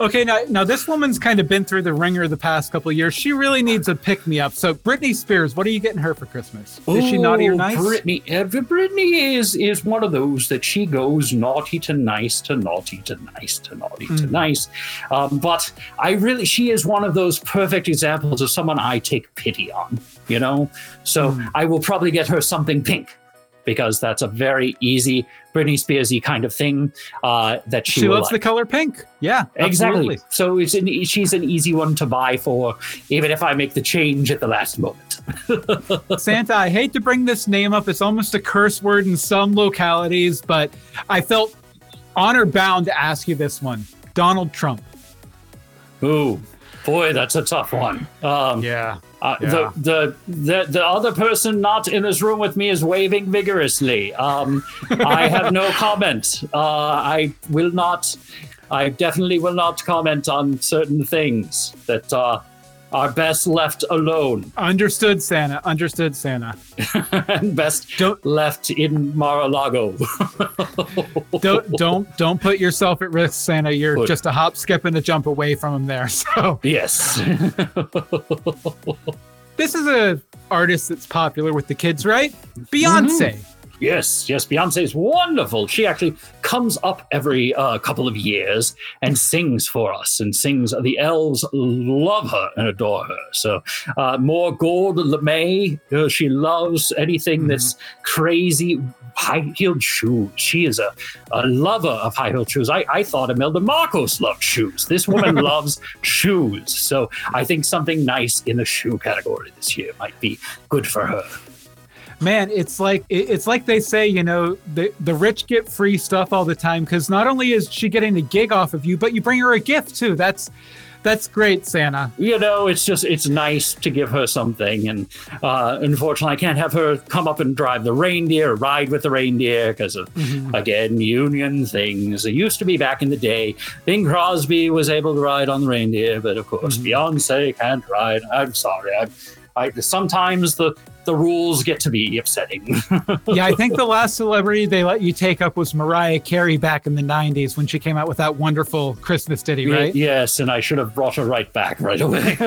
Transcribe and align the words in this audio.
Okay, 0.00 0.24
now 0.24 0.40
now 0.48 0.64
this 0.64 0.88
woman's 0.88 1.18
kind 1.20 1.38
of 1.38 1.48
been 1.48 1.64
through 1.64 1.82
the 1.82 1.92
ringer 1.94 2.26
the 2.26 2.36
past 2.36 2.72
couple 2.72 2.90
of 2.90 2.96
years. 2.96 3.14
She 3.14 3.32
really 3.32 3.62
needs 3.62 3.86
a 3.86 3.94
pick 3.94 4.26
me 4.26 4.40
up. 4.40 4.52
So 4.52 4.74
Britney 4.74 5.14
Spears, 5.14 5.54
what 5.54 5.66
are 5.66 5.70
you 5.70 5.78
getting 5.78 6.00
her 6.00 6.14
for 6.14 6.26
Christmas? 6.26 6.80
Is 6.88 7.04
she 7.04 7.16
naughty 7.16 7.46
or 7.48 7.54
nice? 7.54 7.76
Brittany, 7.76 8.22
uh, 8.30 8.44
Brittany 8.44 9.34
is 9.36 9.54
is 9.54 9.84
one 9.84 10.02
of 10.02 10.10
those 10.10 10.48
that 10.48 10.64
she 10.64 10.84
goes 10.84 11.32
naughty 11.32 11.78
to 11.80 11.92
nice 11.92 12.40
to 12.42 12.56
naughty 12.56 12.98
to 13.02 13.16
nice 13.40 13.58
to 13.60 13.76
naughty 13.76 14.06
to 14.06 14.12
Mm. 14.14 14.30
nice. 14.30 14.68
Um, 15.10 15.38
but 15.38 15.70
I 15.98 16.12
really, 16.12 16.44
she 16.44 16.70
is 16.70 16.84
one 16.84 17.04
of 17.04 17.14
those 17.14 17.38
perfect 17.40 17.86
examples 17.86 18.40
of 18.42 18.50
someone 18.50 18.78
I 18.80 18.98
take 18.98 19.32
pity 19.36 19.70
on. 19.70 20.00
You 20.28 20.40
know, 20.40 20.70
so 21.04 21.32
Mm. 21.32 21.48
I 21.54 21.66
will 21.66 21.80
probably 21.80 22.10
get 22.10 22.26
her 22.28 22.40
something 22.40 22.82
pink 22.82 23.16
because 23.64 24.00
that's 24.00 24.22
a 24.22 24.28
very 24.28 24.76
easy 24.80 25.26
Britney 25.54 25.74
Spearsy 25.74 26.22
kind 26.22 26.44
of 26.44 26.52
thing 26.54 26.92
uh, 27.22 27.58
that 27.66 27.86
she, 27.86 28.00
She 28.00 28.08
loves 28.08 28.28
the 28.28 28.38
color 28.38 28.66
pink. 28.66 29.04
Yeah, 29.20 29.44
Exactly. 29.56 29.98
absolutely. 30.16 30.18
So 30.30 30.58
it's 30.58 30.74
an, 30.74 31.04
she's 31.04 31.32
an 31.32 31.44
easy 31.44 31.72
one 31.74 31.94
to 31.96 32.06
buy 32.06 32.36
for, 32.36 32.76
even 33.08 33.30
if 33.30 33.42
I 33.42 33.54
make 33.54 33.72
the 33.74 33.80
change 33.82 34.30
at 34.30 34.40
the 34.40 34.48
last 34.48 34.78
moment. 34.78 35.20
Santa, 36.20 36.54
I 36.56 36.68
hate 36.68 36.92
to 36.94 37.00
bring 37.00 37.24
this 37.24 37.46
name 37.48 37.72
up. 37.72 37.88
It's 37.88 38.00
almost 38.02 38.34
a 38.34 38.40
curse 38.40 38.82
word 38.82 39.06
in 39.06 39.16
some 39.16 39.54
localities, 39.54 40.42
but 40.42 40.72
I 41.08 41.20
felt 41.20 41.54
honor 42.16 42.44
bound 42.46 42.86
to 42.86 42.98
ask 42.98 43.28
you 43.28 43.34
this 43.34 43.62
one. 43.62 43.84
Donald 44.14 44.52
Trump. 44.52 44.82
Ooh, 46.02 46.40
boy, 46.84 47.12
that's 47.12 47.36
a 47.36 47.42
tough 47.42 47.72
one. 47.72 48.06
Um, 48.22 48.62
Yeah. 48.62 48.98
Uh, 49.24 49.36
Yeah. 49.40 49.50
the, 49.50 49.72
the 49.76 50.16
the 50.48 50.58
the 50.76 50.84
other 50.96 51.12
person 51.12 51.60
not 51.60 51.88
in 51.88 52.02
this 52.02 52.20
room 52.22 52.38
with 52.38 52.54
me 52.56 52.68
is 52.68 52.84
waving 52.84 53.24
vigorously. 53.32 54.12
Um, 54.14 54.62
I 54.90 55.26
have 55.36 55.50
no 55.52 55.68
comment. 55.84 56.26
Uh, 56.52 56.58
I 57.16 57.32
will 57.50 57.72
not. 57.72 58.16
I 58.70 58.88
definitely 58.90 59.38
will 59.38 59.54
not 59.64 59.84
comment 59.84 60.28
on 60.28 60.60
certain 60.60 61.04
things 61.04 61.74
that 61.86 62.12
uh, 62.12 62.40
are 62.94 63.10
best 63.10 63.46
left 63.46 63.84
alone 63.90 64.52
Understood, 64.56 65.22
Santa. 65.22 65.60
Understood, 65.66 66.14
Santa. 66.14 66.56
and 67.28 67.56
best 67.56 67.88
Don't 67.98 68.24
left 68.24 68.70
in 68.70 69.16
Mar-a-Lago. 69.16 69.92
don't 71.40 71.70
don't 71.72 72.16
don't 72.16 72.40
put 72.40 72.58
yourself 72.58 73.02
at 73.02 73.10
risk, 73.10 73.34
Santa. 73.34 73.72
You're 73.72 73.96
Good. 73.96 74.06
just 74.06 74.26
a 74.26 74.30
hop, 74.30 74.56
skip, 74.56 74.84
and 74.84 74.96
a 74.96 75.00
jump 75.00 75.26
away 75.26 75.54
from 75.54 75.74
him 75.74 75.86
there. 75.86 76.08
So 76.34 76.58
yes. 76.62 77.16
this 79.56 79.74
is 79.74 79.86
a 79.86 80.20
artist 80.50 80.88
that's 80.88 81.06
popular 81.06 81.52
with 81.52 81.66
the 81.66 81.74
kids, 81.74 82.06
right? 82.06 82.32
Beyonce. 82.70 83.34
Mm-hmm. 83.34 83.53
Yes, 83.80 84.28
yes, 84.28 84.46
Beyonce 84.46 84.82
is 84.82 84.94
wonderful. 84.94 85.66
She 85.66 85.86
actually 85.86 86.16
comes 86.42 86.78
up 86.82 87.06
every 87.10 87.54
uh, 87.54 87.78
couple 87.78 88.06
of 88.06 88.16
years 88.16 88.76
and 89.02 89.18
sings 89.18 89.66
for 89.66 89.92
us 89.92 90.20
and 90.20 90.34
sings. 90.34 90.72
The 90.82 90.98
elves 90.98 91.44
love 91.52 92.30
her 92.30 92.50
and 92.56 92.68
adore 92.68 93.04
her. 93.04 93.18
So, 93.32 93.62
uh, 93.96 94.16
more 94.18 94.56
gold 94.56 94.98
lamé. 94.98 95.80
Uh, 95.92 96.08
she 96.08 96.28
loves 96.28 96.92
anything 96.96 97.48
that's 97.48 97.76
crazy. 98.02 98.80
High 99.16 99.52
heeled 99.56 99.82
shoes. 99.82 100.30
She 100.36 100.66
is 100.66 100.78
a, 100.78 100.92
a 101.32 101.46
lover 101.46 101.88
of 101.88 102.14
high 102.14 102.30
heeled 102.30 102.50
shoes. 102.50 102.70
I, 102.70 102.84
I 102.92 103.02
thought 103.02 103.30
Imelda 103.30 103.60
Marcos 103.60 104.20
loved 104.20 104.42
shoes. 104.42 104.86
This 104.86 105.08
woman 105.08 105.34
loves 105.52 105.80
shoes. 106.02 106.78
So, 106.78 107.10
I 107.32 107.44
think 107.44 107.64
something 107.64 108.04
nice 108.04 108.42
in 108.44 108.56
the 108.56 108.64
shoe 108.64 108.98
category 108.98 109.50
this 109.56 109.76
year 109.76 109.92
might 109.98 110.18
be 110.20 110.38
good 110.68 110.86
for 110.86 111.06
her. 111.06 111.24
Man, 112.24 112.50
it's 112.50 112.80
like 112.80 113.04
it's 113.10 113.46
like 113.46 113.66
they 113.66 113.80
say, 113.80 114.06
you 114.06 114.22
know, 114.22 114.56
the 114.74 114.92
the 115.00 115.14
rich 115.14 115.46
get 115.46 115.68
free 115.68 115.98
stuff 115.98 116.32
all 116.32 116.46
the 116.46 116.54
time 116.54 116.84
because 116.84 117.10
not 117.10 117.26
only 117.26 117.52
is 117.52 117.70
she 117.70 117.90
getting 117.90 118.16
a 118.16 118.22
gig 118.22 118.50
off 118.50 118.72
of 118.72 118.86
you, 118.86 118.96
but 118.96 119.14
you 119.14 119.20
bring 119.20 119.40
her 119.40 119.52
a 119.52 119.60
gift 119.60 119.94
too. 119.94 120.14
That's 120.14 120.50
that's 121.02 121.28
great, 121.28 121.66
Santa. 121.66 122.10
you 122.16 122.38
know, 122.38 122.66
it's 122.66 122.86
just 122.86 123.04
it's 123.04 123.28
nice 123.28 123.74
to 123.74 123.90
give 123.90 124.10
her 124.10 124.26
something, 124.26 124.88
and 124.88 125.06
uh, 125.42 125.78
unfortunately, 125.82 126.32
I 126.32 126.36
can't 126.36 126.56
have 126.56 126.72
her 126.72 126.96
come 126.96 127.28
up 127.28 127.40
and 127.40 127.54
drive 127.54 127.84
the 127.84 127.92
reindeer, 127.92 128.52
or 128.52 128.56
ride 128.56 128.88
with 128.88 129.02
the 129.02 129.10
reindeer, 129.10 129.74
because 129.74 129.94
of 129.94 130.08
again 130.54 130.98
union 131.02 131.66
things. 131.66 132.24
It 132.24 132.32
used 132.32 132.58
to 132.60 132.64
be 132.64 132.78
back 132.78 133.02
in 133.02 133.10
the 133.10 133.18
day. 133.18 133.54
Bing 133.84 134.06
Crosby 134.06 134.70
was 134.70 134.88
able 134.88 135.14
to 135.14 135.20
ride 135.20 135.50
on 135.50 135.60
the 135.60 135.66
reindeer, 135.66 136.22
but 136.22 136.38
of 136.38 136.46
course, 136.46 136.78
Beyonce 136.78 137.54
can't 137.58 137.86
ride. 137.86 138.22
I'm 138.32 138.54
sorry. 138.54 138.92
I, 138.96 139.08
I 139.56 139.70
sometimes 139.72 140.54
the 140.54 140.74
the 141.04 141.14
rules 141.14 141.62
get 141.62 141.80
to 141.80 141.90
be 141.90 142.18
upsetting. 142.18 142.76
Yeah, 143.26 143.46
I 143.46 143.54
think 143.54 143.76
the 143.76 143.84
last 143.84 144.14
celebrity 144.16 144.66
they 144.66 144.84
let 144.84 145.00
you 145.00 145.12
take 145.12 145.40
up 145.40 145.56
was 145.56 145.74
Mariah 145.74 146.20
Carey 146.20 146.56
back 146.56 146.86
in 146.86 146.94
the 146.94 147.02
'90s 147.02 147.56
when 147.56 147.66
she 147.66 147.78
came 147.78 147.96
out 147.96 148.06
with 148.06 148.18
that 148.18 148.36
wonderful 148.36 148.94
Christmas 148.96 149.42
ditty, 149.42 149.66
right? 149.66 149.94
Yes, 149.94 150.40
and 150.40 150.50
I 150.50 150.60
should 150.60 150.78
have 150.78 150.94
brought 150.94 151.16
her 151.16 151.24
right 151.24 151.52
back 151.52 151.80
right 151.80 152.00
away. 152.00 152.20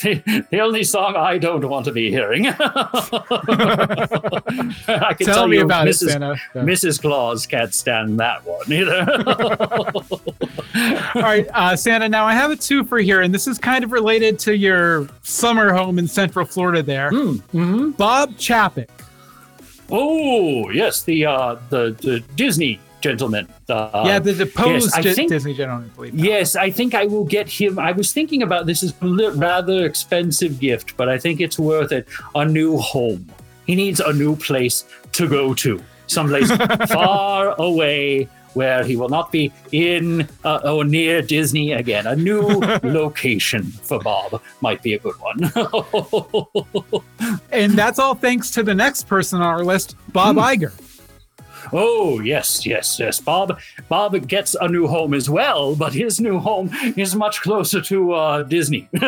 the, 0.00 0.46
the 0.50 0.60
only 0.60 0.84
song 0.84 1.16
I 1.16 1.38
don't 1.38 1.66
want 1.68 1.84
to 1.86 1.92
be 1.92 2.10
hearing. 2.10 2.46
I 4.88 5.14
can 5.14 5.26
Tell 5.26 5.34
tell, 5.34 5.48
me 5.48 5.58
you, 5.58 5.64
about 5.64 5.86
it, 5.86 5.90
Mrs. 5.90 6.10
Santa. 6.10 6.36
Mrs. 6.54 7.00
Claus 7.00 7.46
can't 7.46 7.74
stand 7.74 8.18
that 8.20 8.44
one 8.44 8.72
either. 8.72 9.00
All 11.14 11.22
right, 11.22 11.46
uh, 11.52 11.76
Santa. 11.76 12.08
Now 12.08 12.24
I 12.24 12.32
have 12.32 12.50
a 12.50 12.56
two 12.56 12.84
for 12.84 12.98
here, 12.98 13.20
and 13.20 13.32
this 13.34 13.46
is 13.46 13.58
kind 13.58 13.84
of 13.84 13.92
related 13.92 14.38
to 14.40 14.56
your 14.56 15.08
summer 15.22 15.72
home 15.72 15.98
in 15.98 16.08
Central 16.08 16.46
Florida. 16.46 16.82
There, 16.90 17.12
mm-hmm. 17.12 17.90
Bob 17.90 18.32
Chapek. 18.32 18.88
Oh 19.92 20.70
yes, 20.70 21.04
the 21.04 21.24
uh, 21.24 21.56
the 21.68 21.96
the 22.02 22.18
Disney 22.34 22.80
gentleman. 23.00 23.46
Uh, 23.68 24.02
yeah, 24.06 24.18
the 24.18 24.34
deposed 24.34 24.86
yes, 24.86 24.94
I 24.94 25.14
think- 25.14 25.30
Disney 25.30 25.54
gentleman, 25.54 25.92
I. 25.96 26.10
Yes, 26.12 26.56
I 26.56 26.68
think 26.72 26.96
I 26.96 27.06
will 27.06 27.24
get 27.24 27.48
him. 27.48 27.78
I 27.78 27.92
was 27.92 28.12
thinking 28.12 28.42
about 28.42 28.66
this 28.66 28.82
as 28.82 28.92
a 29.00 29.30
rather 29.30 29.84
expensive 29.84 30.58
gift, 30.58 30.96
but 30.96 31.08
I 31.08 31.16
think 31.16 31.40
it's 31.40 31.60
worth 31.60 31.92
it. 31.92 32.08
A 32.34 32.44
new 32.44 32.76
home. 32.78 33.24
He 33.66 33.76
needs 33.76 34.00
a 34.00 34.12
new 34.12 34.34
place 34.34 34.84
to 35.12 35.28
go 35.28 35.54
to, 35.54 35.80
someplace 36.08 36.50
far 36.88 37.54
away 37.58 38.28
where 38.54 38.82
he 38.84 38.96
will 38.96 39.08
not 39.08 39.30
be 39.32 39.52
in 39.72 40.28
uh, 40.44 40.60
or 40.64 40.84
near 40.84 41.22
Disney 41.22 41.72
again. 41.72 42.06
A 42.06 42.16
new 42.16 42.40
location 42.82 43.64
for 43.64 43.98
Bob 44.00 44.40
might 44.60 44.82
be 44.82 44.94
a 44.94 44.98
good 44.98 45.16
one. 45.20 45.52
And 47.52 47.72
that's 47.72 47.98
all 47.98 48.14
thanks 48.14 48.50
to 48.52 48.62
the 48.62 48.74
next 48.74 49.06
person 49.08 49.40
on 49.40 49.46
our 49.46 49.64
list, 49.64 49.96
Bob 50.12 50.36
Hmm. 50.36 50.42
Iger. 50.42 50.72
Oh 51.72 52.20
yes, 52.20 52.64
yes, 52.64 52.98
yes. 52.98 53.20
Bob 53.20 53.60
Bob 53.88 54.26
gets 54.26 54.54
a 54.60 54.66
new 54.66 54.86
home 54.86 55.12
as 55.14 55.28
well, 55.28 55.76
but 55.76 55.92
his 55.92 56.18
new 56.20 56.38
home 56.38 56.70
is 56.96 57.14
much 57.14 57.42
closer 57.42 57.80
to 57.82 58.12
uh, 58.12 58.42
Disney. 58.44 58.88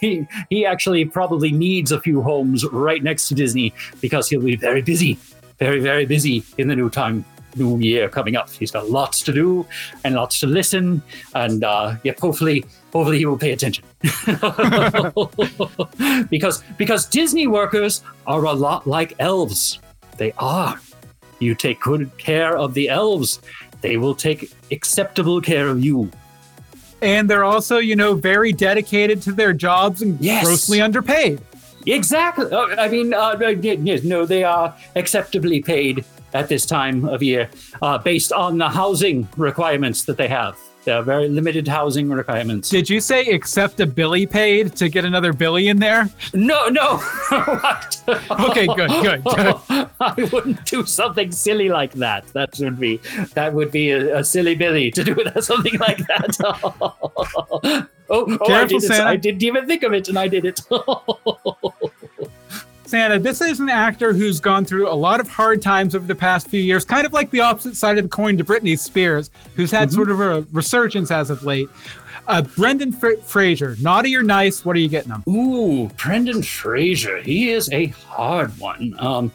He 0.00 0.26
he 0.50 0.66
actually 0.66 1.04
probably 1.06 1.50
needs 1.52 1.90
a 1.92 2.00
few 2.00 2.22
homes 2.22 2.64
right 2.70 3.02
next 3.02 3.28
to 3.28 3.34
Disney 3.34 3.72
because 4.00 4.28
he'll 4.28 4.42
be 4.42 4.56
very 4.56 4.82
busy, 4.82 5.18
very 5.58 5.80
very 5.80 6.06
busy 6.06 6.42
in 6.58 6.68
the 6.68 6.76
new 6.76 6.90
time 6.90 7.24
new 7.56 7.78
year 7.78 8.08
coming 8.08 8.36
up. 8.36 8.50
He's 8.50 8.70
got 8.70 8.90
lots 8.90 9.22
to 9.24 9.32
do 9.32 9.66
and 10.04 10.14
lots 10.14 10.38
to 10.40 10.46
listen, 10.46 11.02
and 11.34 11.64
uh, 11.64 11.96
yep, 12.04 12.18
hopefully 12.20 12.64
hopefully 12.92 13.18
he 13.18 13.26
will 13.26 13.38
pay 13.38 13.52
attention. 13.52 13.84
because 16.30 16.62
because 16.76 17.06
Disney 17.06 17.46
workers 17.46 18.02
are 18.26 18.44
a 18.44 18.52
lot 18.52 18.86
like 18.86 19.14
elves. 19.18 19.78
They 20.16 20.32
are. 20.38 20.80
You 21.38 21.54
take 21.54 21.80
good 21.80 22.10
care 22.18 22.56
of 22.56 22.74
the 22.74 22.88
elves, 22.88 23.40
they 23.80 23.96
will 23.96 24.14
take 24.14 24.52
acceptable 24.72 25.40
care 25.40 25.68
of 25.68 25.84
you. 25.84 26.10
And 27.00 27.30
they're 27.30 27.44
also, 27.44 27.78
you 27.78 27.94
know, 27.94 28.14
very 28.14 28.52
dedicated 28.52 29.22
to 29.22 29.32
their 29.32 29.52
jobs 29.52 30.02
and 30.02 30.20
Yes. 30.20 30.44
grossly 30.44 30.80
underpaid. 30.80 31.40
Exactly. 31.88 32.50
Uh, 32.50 32.66
I 32.78 32.88
mean, 32.88 33.14
uh, 33.14 33.36
yes, 33.38 34.04
no, 34.04 34.26
they 34.26 34.44
are 34.44 34.74
acceptably 34.96 35.60
paid 35.62 36.04
at 36.34 36.48
this 36.48 36.66
time 36.66 37.04
of 37.06 37.22
year 37.22 37.48
uh, 37.80 37.98
based 37.98 38.32
on 38.32 38.58
the 38.58 38.68
housing 38.68 39.28
requirements 39.36 40.04
that 40.04 40.16
they 40.16 40.28
have. 40.28 40.56
They 40.84 40.92
are 40.92 41.02
very 41.02 41.28
limited 41.28 41.68
housing 41.68 42.08
requirements. 42.08 42.70
Did 42.70 42.88
you 42.88 43.00
say 43.00 43.26
accept 43.26 43.78
a 43.80 43.86
Billy 43.86 44.26
paid 44.26 44.74
to 44.76 44.88
get 44.88 45.04
another 45.04 45.34
Billy 45.34 45.68
in 45.68 45.78
there? 45.78 46.08
No, 46.32 46.68
no. 46.68 46.96
What? 47.30 48.02
Okay, 48.30 48.66
good, 48.66 48.90
good, 49.02 49.24
good. 49.36 49.88
I 50.00 50.28
wouldn't 50.32 50.64
do 50.64 50.86
something 50.86 51.30
silly 51.30 51.68
like 51.68 51.92
that. 51.94 52.26
That 52.28 52.58
would 52.58 52.80
be 52.80 53.00
that 53.34 53.52
would 53.52 53.70
be 53.70 53.90
a, 53.90 54.18
a 54.18 54.24
silly 54.24 54.54
Billy 54.54 54.90
to 54.92 55.04
do 55.04 55.14
something 55.40 55.78
like 55.78 55.98
that. 56.06 57.88
Oh, 58.10 58.26
oh 58.28 58.44
I 58.44 58.46
Careful, 58.46 58.78
did. 58.80 58.86
Santa. 58.88 59.10
I 59.10 59.16
didn't 59.16 59.42
even 59.42 59.66
think 59.66 59.82
of 59.82 59.92
it, 59.92 60.08
and 60.08 60.18
I 60.18 60.28
did 60.28 60.44
it. 60.44 60.60
Santa, 62.88 63.18
this 63.18 63.42
is 63.42 63.60
an 63.60 63.68
actor 63.68 64.14
who's 64.14 64.40
gone 64.40 64.64
through 64.64 64.88
a 64.88 64.94
lot 64.94 65.20
of 65.20 65.28
hard 65.28 65.60
times 65.60 65.94
over 65.94 66.06
the 66.06 66.14
past 66.14 66.48
few 66.48 66.60
years, 66.60 66.86
kind 66.86 67.04
of 67.06 67.12
like 67.12 67.30
the 67.30 67.40
opposite 67.40 67.76
side 67.76 67.98
of 67.98 68.04
the 68.04 68.08
coin 68.08 68.38
to 68.38 68.44
Britney 68.44 68.78
Spears, 68.78 69.30
who's 69.56 69.70
had 69.70 69.92
sort 69.92 70.10
of 70.10 70.20
a 70.20 70.46
resurgence 70.52 71.10
as 71.10 71.28
of 71.28 71.42
late. 71.44 71.68
Uh, 72.28 72.42
Brendan 72.42 72.92
Fra- 72.92 73.18
Fraser, 73.18 73.76
naughty 73.80 74.16
or 74.16 74.22
nice? 74.22 74.64
What 74.64 74.74
are 74.76 74.78
you 74.78 74.88
getting 74.88 75.12
him? 75.12 75.22
Ooh, 75.28 75.88
Brendan 75.96 76.42
Fraser. 76.42 77.20
He 77.20 77.50
is 77.50 77.70
a 77.72 77.86
hard 77.86 78.58
one. 78.58 78.94
Um, 78.98 79.30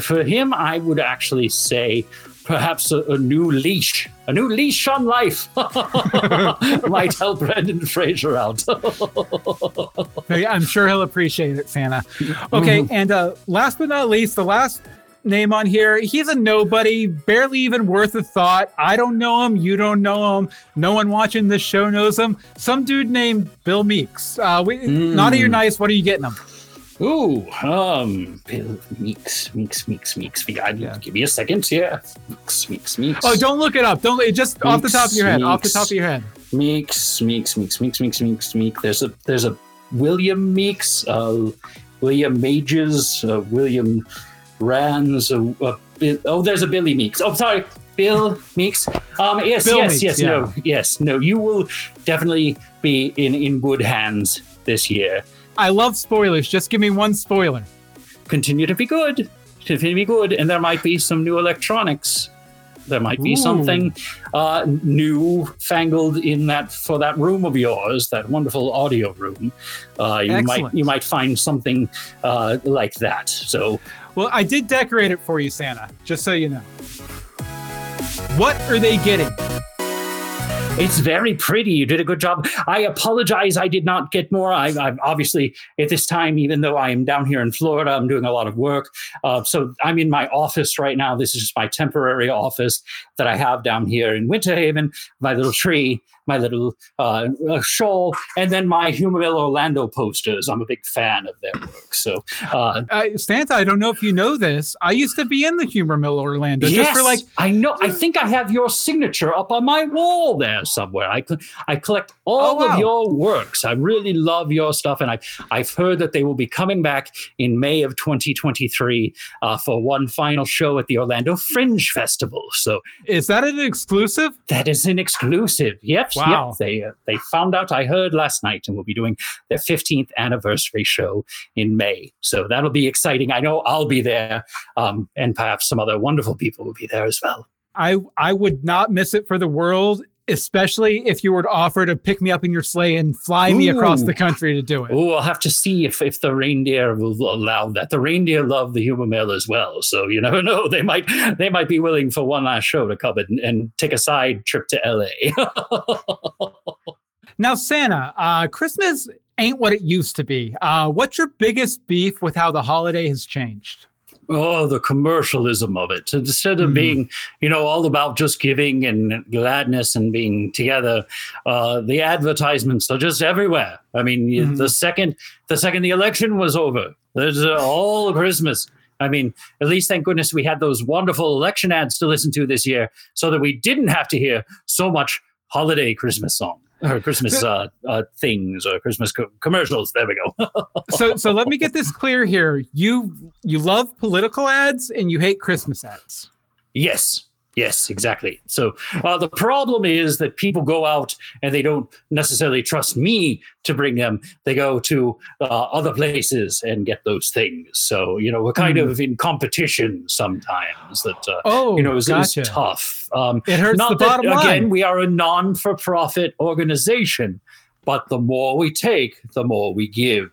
for 0.00 0.22
him, 0.22 0.52
I 0.52 0.78
would 0.78 1.00
actually 1.00 1.48
say 1.48 2.04
perhaps 2.48 2.90
a, 2.90 3.02
a 3.02 3.18
new 3.18 3.50
leash, 3.52 4.08
a 4.26 4.32
new 4.32 4.48
leash 4.48 4.88
on 4.88 5.04
life 5.04 5.48
might 6.88 7.14
help 7.18 7.40
Brendan 7.40 7.84
Fraser 7.86 8.36
out. 8.36 8.64
I'm 10.30 10.62
sure 10.62 10.88
he'll 10.88 11.02
appreciate 11.02 11.58
it, 11.58 11.68
Santa. 11.68 12.02
Okay, 12.52 12.80
Mm-hmm. 12.82 12.92
and 12.92 13.10
uh, 13.10 13.34
last 13.46 13.78
but 13.78 13.88
not 13.90 14.08
least, 14.08 14.34
the 14.36 14.44
last 14.44 14.80
name 15.24 15.52
on 15.52 15.66
here, 15.66 16.00
he's 16.00 16.28
a 16.28 16.34
nobody, 16.34 17.06
barely 17.06 17.58
even 17.60 17.86
worth 17.86 18.14
a 18.14 18.22
thought. 18.22 18.72
I 18.78 18.96
don't 18.96 19.18
know 19.18 19.44
him. 19.44 19.56
You 19.56 19.76
don't 19.76 20.00
know 20.00 20.38
him. 20.38 20.48
No 20.74 20.92
one 20.94 21.10
watching 21.10 21.48
this 21.48 21.60
show 21.62 21.90
knows 21.90 22.18
him. 22.18 22.38
Some 22.56 22.84
dude 22.84 23.10
named 23.10 23.50
Bill 23.64 23.84
Meeks. 23.84 24.38
Uh, 24.38 24.62
we, 24.66 24.86
Naughty 24.86 25.42
or 25.44 25.48
nice, 25.48 25.78
what 25.78 25.90
are 25.90 25.94
you 25.94 26.02
getting 26.02 26.24
him? 26.24 26.34
Ooh, 27.00 27.48
um, 27.62 28.40
Bill 28.46 28.76
Meeks, 28.98 29.54
Meeks, 29.54 29.86
Meeks, 29.86 30.16
Meeks. 30.16 30.44
I, 30.48 30.72
Give 30.72 31.14
me 31.14 31.22
a 31.22 31.28
second. 31.28 31.70
Yeah, 31.70 32.00
Meeks, 32.28 32.68
Meeks, 32.68 32.98
Meeks. 32.98 33.20
Oh, 33.24 33.36
don't 33.36 33.58
look 33.58 33.76
it 33.76 33.84
up. 33.84 34.02
Don't 34.02 34.34
just 34.34 34.60
off 34.64 34.82
the 34.82 34.88
top 34.88 35.10
of 35.10 35.12
your 35.12 35.26
head. 35.26 35.42
Off 35.42 35.62
the 35.62 35.68
top 35.68 35.86
of 35.86 35.92
your 35.92 36.06
head. 36.06 36.24
Meeks, 36.52 37.20
Meeks, 37.20 37.56
Meeks, 37.56 37.80
Meeks, 37.80 38.00
Meeks, 38.00 38.20
Meeks, 38.20 38.54
Meeks. 38.54 38.82
There's 38.82 39.02
a 39.02 39.12
there's 39.26 39.44
a 39.44 39.56
William 39.92 40.52
Meeks, 40.52 41.06
uh, 41.06 41.50
William 42.00 42.40
Mages, 42.40 43.24
uh, 43.24 43.42
William 43.50 44.04
Rands. 44.58 45.30
Uh, 45.30 45.52
uh, 45.60 45.76
Bill, 46.00 46.18
oh, 46.24 46.42
there's 46.42 46.62
a 46.62 46.66
Billy 46.66 46.94
Meeks. 46.94 47.20
Oh, 47.20 47.32
sorry, 47.34 47.64
Bill 47.94 48.38
Meeks. 48.56 48.88
Um, 49.20 49.44
yes, 49.44 49.64
Bill 49.64 49.78
yes, 49.78 49.90
Meeks, 49.90 50.02
yes, 50.02 50.20
yeah. 50.20 50.28
no, 50.28 50.52
yes, 50.64 51.00
no. 51.00 51.20
You 51.20 51.38
will 51.38 51.68
definitely 52.04 52.56
be 52.82 53.12
in 53.16 53.36
in 53.36 53.60
good 53.60 53.82
hands 53.82 54.42
this 54.64 54.90
year. 54.90 55.22
I 55.58 55.70
love 55.70 55.96
spoilers. 55.96 56.48
Just 56.48 56.70
give 56.70 56.80
me 56.80 56.90
one 56.90 57.12
spoiler. 57.14 57.64
Continue 58.28 58.66
to 58.66 58.74
be 58.76 58.86
good. 58.86 59.28
Continue 59.64 59.90
to 59.90 59.94
be 59.96 60.04
good, 60.04 60.32
and 60.32 60.48
there 60.48 60.60
might 60.60 60.82
be 60.82 60.98
some 60.98 61.24
new 61.24 61.38
electronics. 61.38 62.30
There 62.86 63.00
might 63.00 63.20
be 63.22 63.32
Ooh. 63.32 63.36
something 63.36 63.94
uh, 64.32 64.64
new 64.82 65.44
fangled 65.58 66.16
in 66.18 66.46
that 66.46 66.72
for 66.72 66.98
that 67.00 67.18
room 67.18 67.44
of 67.44 67.56
yours, 67.56 68.08
that 68.10 68.30
wonderful 68.30 68.72
audio 68.72 69.12
room. 69.12 69.52
Uh, 69.98 70.22
you 70.24 70.42
might 70.42 70.72
you 70.72 70.84
might 70.84 71.04
find 71.04 71.38
something 71.38 71.88
uh, 72.22 72.58
like 72.64 72.94
that. 72.94 73.28
So 73.28 73.78
Well, 74.14 74.30
I 74.32 74.44
did 74.44 74.68
decorate 74.68 75.10
it 75.10 75.20
for 75.20 75.38
you, 75.40 75.50
Santa, 75.50 75.90
just 76.04 76.22
so 76.22 76.32
you 76.32 76.48
know. 76.48 76.62
What 78.36 78.58
are 78.70 78.78
they 78.78 78.96
getting? 78.98 79.28
It's 80.80 81.00
very 81.00 81.34
pretty. 81.34 81.72
You 81.72 81.86
did 81.86 81.98
a 81.98 82.04
good 82.04 82.20
job. 82.20 82.46
I 82.68 82.78
apologize. 82.78 83.56
I 83.56 83.66
did 83.66 83.84
not 83.84 84.12
get 84.12 84.30
more. 84.30 84.52
I, 84.52 84.68
I'm 84.68 85.00
obviously 85.02 85.56
at 85.76 85.88
this 85.88 86.06
time, 86.06 86.38
even 86.38 86.60
though 86.60 86.76
I 86.76 86.90
am 86.90 87.04
down 87.04 87.26
here 87.26 87.40
in 87.40 87.50
Florida, 87.50 87.90
I'm 87.90 88.06
doing 88.06 88.24
a 88.24 88.30
lot 88.30 88.46
of 88.46 88.56
work. 88.56 88.94
Uh, 89.24 89.42
so 89.42 89.74
I'm 89.82 89.98
in 89.98 90.08
my 90.08 90.28
office 90.28 90.78
right 90.78 90.96
now. 90.96 91.16
This 91.16 91.34
is 91.34 91.40
just 91.42 91.56
my 91.56 91.66
temporary 91.66 92.28
office 92.28 92.80
that 93.16 93.26
I 93.26 93.36
have 93.36 93.64
down 93.64 93.86
here 93.86 94.14
in 94.14 94.28
Winter 94.28 94.54
Haven. 94.54 94.92
My 95.18 95.34
little 95.34 95.52
tree, 95.52 96.00
my 96.28 96.38
little 96.38 96.76
uh, 96.98 97.28
uh, 97.48 97.60
shawl, 97.62 98.14
and 98.36 98.50
then 98.52 98.68
my 98.68 98.90
Humor 98.90 99.18
Mill 99.18 99.38
Orlando 99.38 99.88
posters. 99.88 100.48
I'm 100.48 100.60
a 100.60 100.66
big 100.66 100.84
fan 100.86 101.26
of 101.26 101.34
their 101.40 101.60
work. 101.60 101.94
So 101.94 102.24
uh, 102.52 102.82
Uh, 102.90 103.16
Santa, 103.16 103.54
I 103.54 103.64
don't 103.64 103.78
know 103.78 103.90
if 103.90 104.02
you 104.02 104.12
know 104.12 104.36
this. 104.36 104.76
I 104.82 104.92
used 104.92 105.16
to 105.16 105.24
be 105.24 105.44
in 105.44 105.56
the 105.56 105.66
Humor 105.66 105.96
Mill 105.96 106.20
Orlando 106.20 106.68
just 106.68 106.92
for 106.92 107.02
like 107.02 107.20
I 107.38 107.50
know. 107.50 107.76
I 107.80 107.90
think 107.90 108.16
I 108.16 108.26
have 108.28 108.52
your 108.52 108.68
signature 108.68 109.34
up 109.34 109.50
on 109.50 109.64
my 109.64 109.84
wall 109.84 110.36
there 110.36 110.64
somewhere. 110.64 111.10
I 111.10 111.24
I 111.66 111.76
collect 111.76 112.12
all 112.28 112.50
Oh, 112.62 112.66
wow. 112.66 112.72
of 112.74 112.78
your 112.78 113.10
works. 113.14 113.64
I 113.64 113.72
really 113.72 114.12
love 114.12 114.52
your 114.52 114.72
stuff, 114.74 115.00
and 115.00 115.10
I've 115.10 115.22
I've 115.50 115.72
heard 115.74 115.98
that 116.00 116.12
they 116.12 116.22
will 116.24 116.34
be 116.34 116.46
coming 116.46 116.82
back 116.82 117.14
in 117.38 117.58
May 117.58 117.82
of 117.82 117.96
2023 117.96 119.14
uh, 119.42 119.56
for 119.58 119.82
one 119.82 120.06
final 120.08 120.44
show 120.44 120.78
at 120.78 120.86
the 120.86 120.98
Orlando 120.98 121.36
Fringe 121.36 121.90
Festival. 121.90 122.44
So 122.52 122.80
Is 123.06 123.26
that 123.28 123.44
an 123.44 123.58
exclusive? 123.58 124.32
that 124.48 124.68
is 124.68 124.84
an 124.86 124.98
exclusive. 124.98 125.74
Yep, 125.82 126.12
Wow. 126.16 126.48
yep. 126.50 126.58
They 126.58 126.82
uh, 126.84 126.92
they 127.06 127.16
found 127.30 127.54
out. 127.54 127.72
I 127.72 127.84
heard 127.84 128.12
last 128.14 128.42
night, 128.42 128.64
and 128.66 128.76
we'll 128.76 128.84
be 128.84 128.94
doing 128.94 129.16
their 129.48 129.58
15th 129.58 130.10
anniversary 130.18 130.84
show 130.84 131.24
in 131.56 131.76
May. 131.76 132.12
So 132.20 132.46
that'll 132.48 132.70
be 132.70 132.86
exciting. 132.86 133.32
I 133.32 133.40
know 133.40 133.60
I'll 133.60 133.86
be 133.86 134.00
there, 134.02 134.44
um, 134.76 135.08
and 135.16 135.34
perhaps 135.34 135.68
some 135.68 135.80
other 135.80 135.98
wonderful 135.98 136.34
people 136.36 136.64
will 136.64 136.74
be 136.74 136.86
there 136.86 137.04
as 137.06 137.18
well. 137.22 137.46
I 137.74 137.96
I 138.16 138.32
would 138.32 138.64
not 138.64 138.90
miss 138.90 139.14
it 139.14 139.26
for 139.28 139.38
the 139.38 139.48
world, 139.48 140.02
especially 140.28 141.06
if 141.06 141.24
you 141.24 141.32
were 141.32 141.42
to 141.42 141.48
offer 141.48 141.86
to 141.86 141.96
pick 141.96 142.20
me 142.20 142.30
up 142.30 142.44
in 142.44 142.52
your 142.52 142.62
sleigh 142.62 142.96
and 142.96 143.18
fly 143.18 143.52
me 143.52 143.68
across 143.68 144.02
the 144.02 144.14
country 144.14 144.54
to 144.54 144.62
do 144.62 144.84
it. 144.84 144.90
Oh, 144.92 145.12
I'll 145.12 145.22
have 145.22 145.40
to 145.40 145.50
see 145.50 145.84
if, 145.84 146.00
if 146.02 146.20
the 146.20 146.34
reindeer 146.34 146.94
will 146.94 147.12
allow 147.34 147.68
that. 147.70 147.90
The 147.90 148.00
reindeer 148.00 148.44
love 148.44 148.74
the 148.74 148.82
humor 148.82 149.06
mill 149.06 149.30
as 149.30 149.48
well, 149.48 149.82
so 149.82 150.08
you 150.08 150.20
never 150.20 150.42
know. 150.48 150.68
They 150.68 150.82
might 150.82 151.08
they 151.38 151.48
might 151.48 151.68
be 151.68 151.80
willing 151.80 152.10
for 152.10 152.24
one 152.24 152.44
last 152.44 152.64
show 152.64 152.86
to 152.86 152.96
come 152.96 153.18
and, 153.18 153.38
and 153.40 153.72
take 153.78 153.92
a 153.92 153.98
side 153.98 154.44
trip 154.46 154.68
to 154.68 154.80
LA. 154.84 155.32
Now, 157.40 157.54
Santa, 157.54 158.12
uh, 158.16 158.48
Christmas 158.48 159.08
ain't 159.38 159.60
what 159.60 159.72
it 159.72 159.80
used 159.80 160.16
to 160.16 160.24
be. 160.24 160.56
Uh, 160.60 160.90
what's 160.90 161.16
your 161.16 161.28
biggest 161.38 161.86
beef 161.86 162.20
with 162.20 162.34
how 162.34 162.50
the 162.50 162.62
holiday 162.62 163.08
has 163.08 163.24
changed? 163.24 163.86
Oh, 164.28 164.66
the 164.66 164.80
commercialism 164.80 165.76
of 165.76 165.90
it. 165.90 166.12
Instead 166.12 166.60
of 166.60 166.70
Mhm. 166.70 166.74
being, 166.74 167.10
you 167.40 167.48
know, 167.48 167.66
all 167.66 167.86
about 167.86 168.16
just 168.16 168.40
giving 168.40 168.84
and 168.84 169.24
gladness 169.30 169.96
and 169.96 170.12
being 170.12 170.52
together, 170.52 171.04
uh, 171.46 171.80
the 171.80 172.00
advertisements 172.02 172.90
are 172.90 172.98
just 172.98 173.22
everywhere. 173.22 173.78
I 173.94 174.02
mean, 174.02 174.28
Mhm. 174.28 174.56
the 174.58 174.68
second 174.68 175.16
the 175.48 175.56
second 175.56 175.82
the 175.82 175.90
election 175.90 176.36
was 176.36 176.54
over, 176.56 176.94
there's 177.14 177.42
uh, 177.42 177.56
all 177.58 178.12
Christmas. 178.12 178.66
I 179.00 179.08
mean, 179.08 179.32
at 179.60 179.68
least 179.68 179.88
thank 179.88 180.04
goodness 180.04 180.34
we 180.34 180.44
had 180.44 180.60
those 180.60 180.82
wonderful 180.82 181.36
election 181.36 181.72
ads 181.72 181.96
to 181.98 182.06
listen 182.06 182.30
to 182.32 182.46
this 182.46 182.66
year, 182.66 182.90
so 183.14 183.30
that 183.30 183.40
we 183.40 183.52
didn't 183.54 183.88
have 183.88 184.08
to 184.08 184.18
hear 184.18 184.44
so 184.66 184.90
much 184.90 185.20
holiday 185.46 185.94
Christmas 185.94 186.34
song 186.36 186.58
or 186.82 187.00
Christmas 187.00 187.42
uh, 187.42 187.68
uh, 187.86 188.02
things 188.16 188.66
or 188.66 188.78
Christmas 188.80 189.12
co- 189.12 189.30
commercials. 189.40 189.92
There 189.92 190.06
we 190.06 190.14
go. 190.14 190.50
So, 190.90 191.16
so 191.16 191.32
let 191.32 191.48
me 191.48 191.58
get 191.58 191.74
this 191.74 191.92
clear 191.92 192.24
here. 192.24 192.64
You 192.72 193.14
you 193.42 193.58
love 193.58 193.96
political 193.98 194.48
ads 194.48 194.90
and 194.90 195.10
you 195.10 195.18
hate 195.18 195.38
Christmas 195.40 195.84
ads. 195.84 196.30
Yes. 196.72 197.27
Yes, 197.58 197.90
exactly. 197.90 198.40
So 198.46 198.74
uh, 199.04 199.18
the 199.18 199.28
problem 199.28 199.84
is 199.84 200.18
that 200.18 200.36
people 200.36 200.62
go 200.62 200.84
out 200.86 201.14
and 201.42 201.52
they 201.54 201.62
don't 201.62 201.88
necessarily 202.10 202.62
trust 202.62 202.96
me 202.96 203.42
to 203.64 203.74
bring 203.74 203.96
them. 203.96 204.20
They 204.44 204.54
go 204.54 204.78
to 204.80 205.16
uh, 205.40 205.44
other 205.78 205.92
places 205.92 206.62
and 206.62 206.86
get 206.86 207.00
those 207.04 207.30
things. 207.30 207.68
So 207.72 208.18
you 208.18 208.30
know 208.32 208.42
we're 208.42 208.52
kind 208.52 208.78
Hmm. 208.78 208.88
of 208.88 209.00
in 209.00 209.16
competition 209.16 210.04
sometimes. 210.08 211.02
That 211.02 211.22
uh, 211.28 211.40
Oh, 211.44 211.76
you 211.76 211.82
know 211.82 211.96
is, 211.96 212.04
is 212.08 212.34
gotcha. 212.34 212.42
tough. 212.42 213.08
Um, 213.12 213.42
It 213.46 213.58
hurts 213.60 213.78
not 213.78 213.90
the 213.90 213.96
that, 214.04 214.08
bottom 214.22 214.30
line. 214.30 214.46
again. 214.46 214.70
We 214.70 214.82
are 214.82 214.98
a 215.00 215.06
non-for-profit 215.06 216.34
organization, 216.40 217.40
but 217.84 218.08
the 218.08 218.18
more 218.18 218.56
we 218.56 218.72
take, 218.72 219.14
the 219.34 219.44
more 219.44 219.74
we 219.74 219.88
give. 219.88 220.30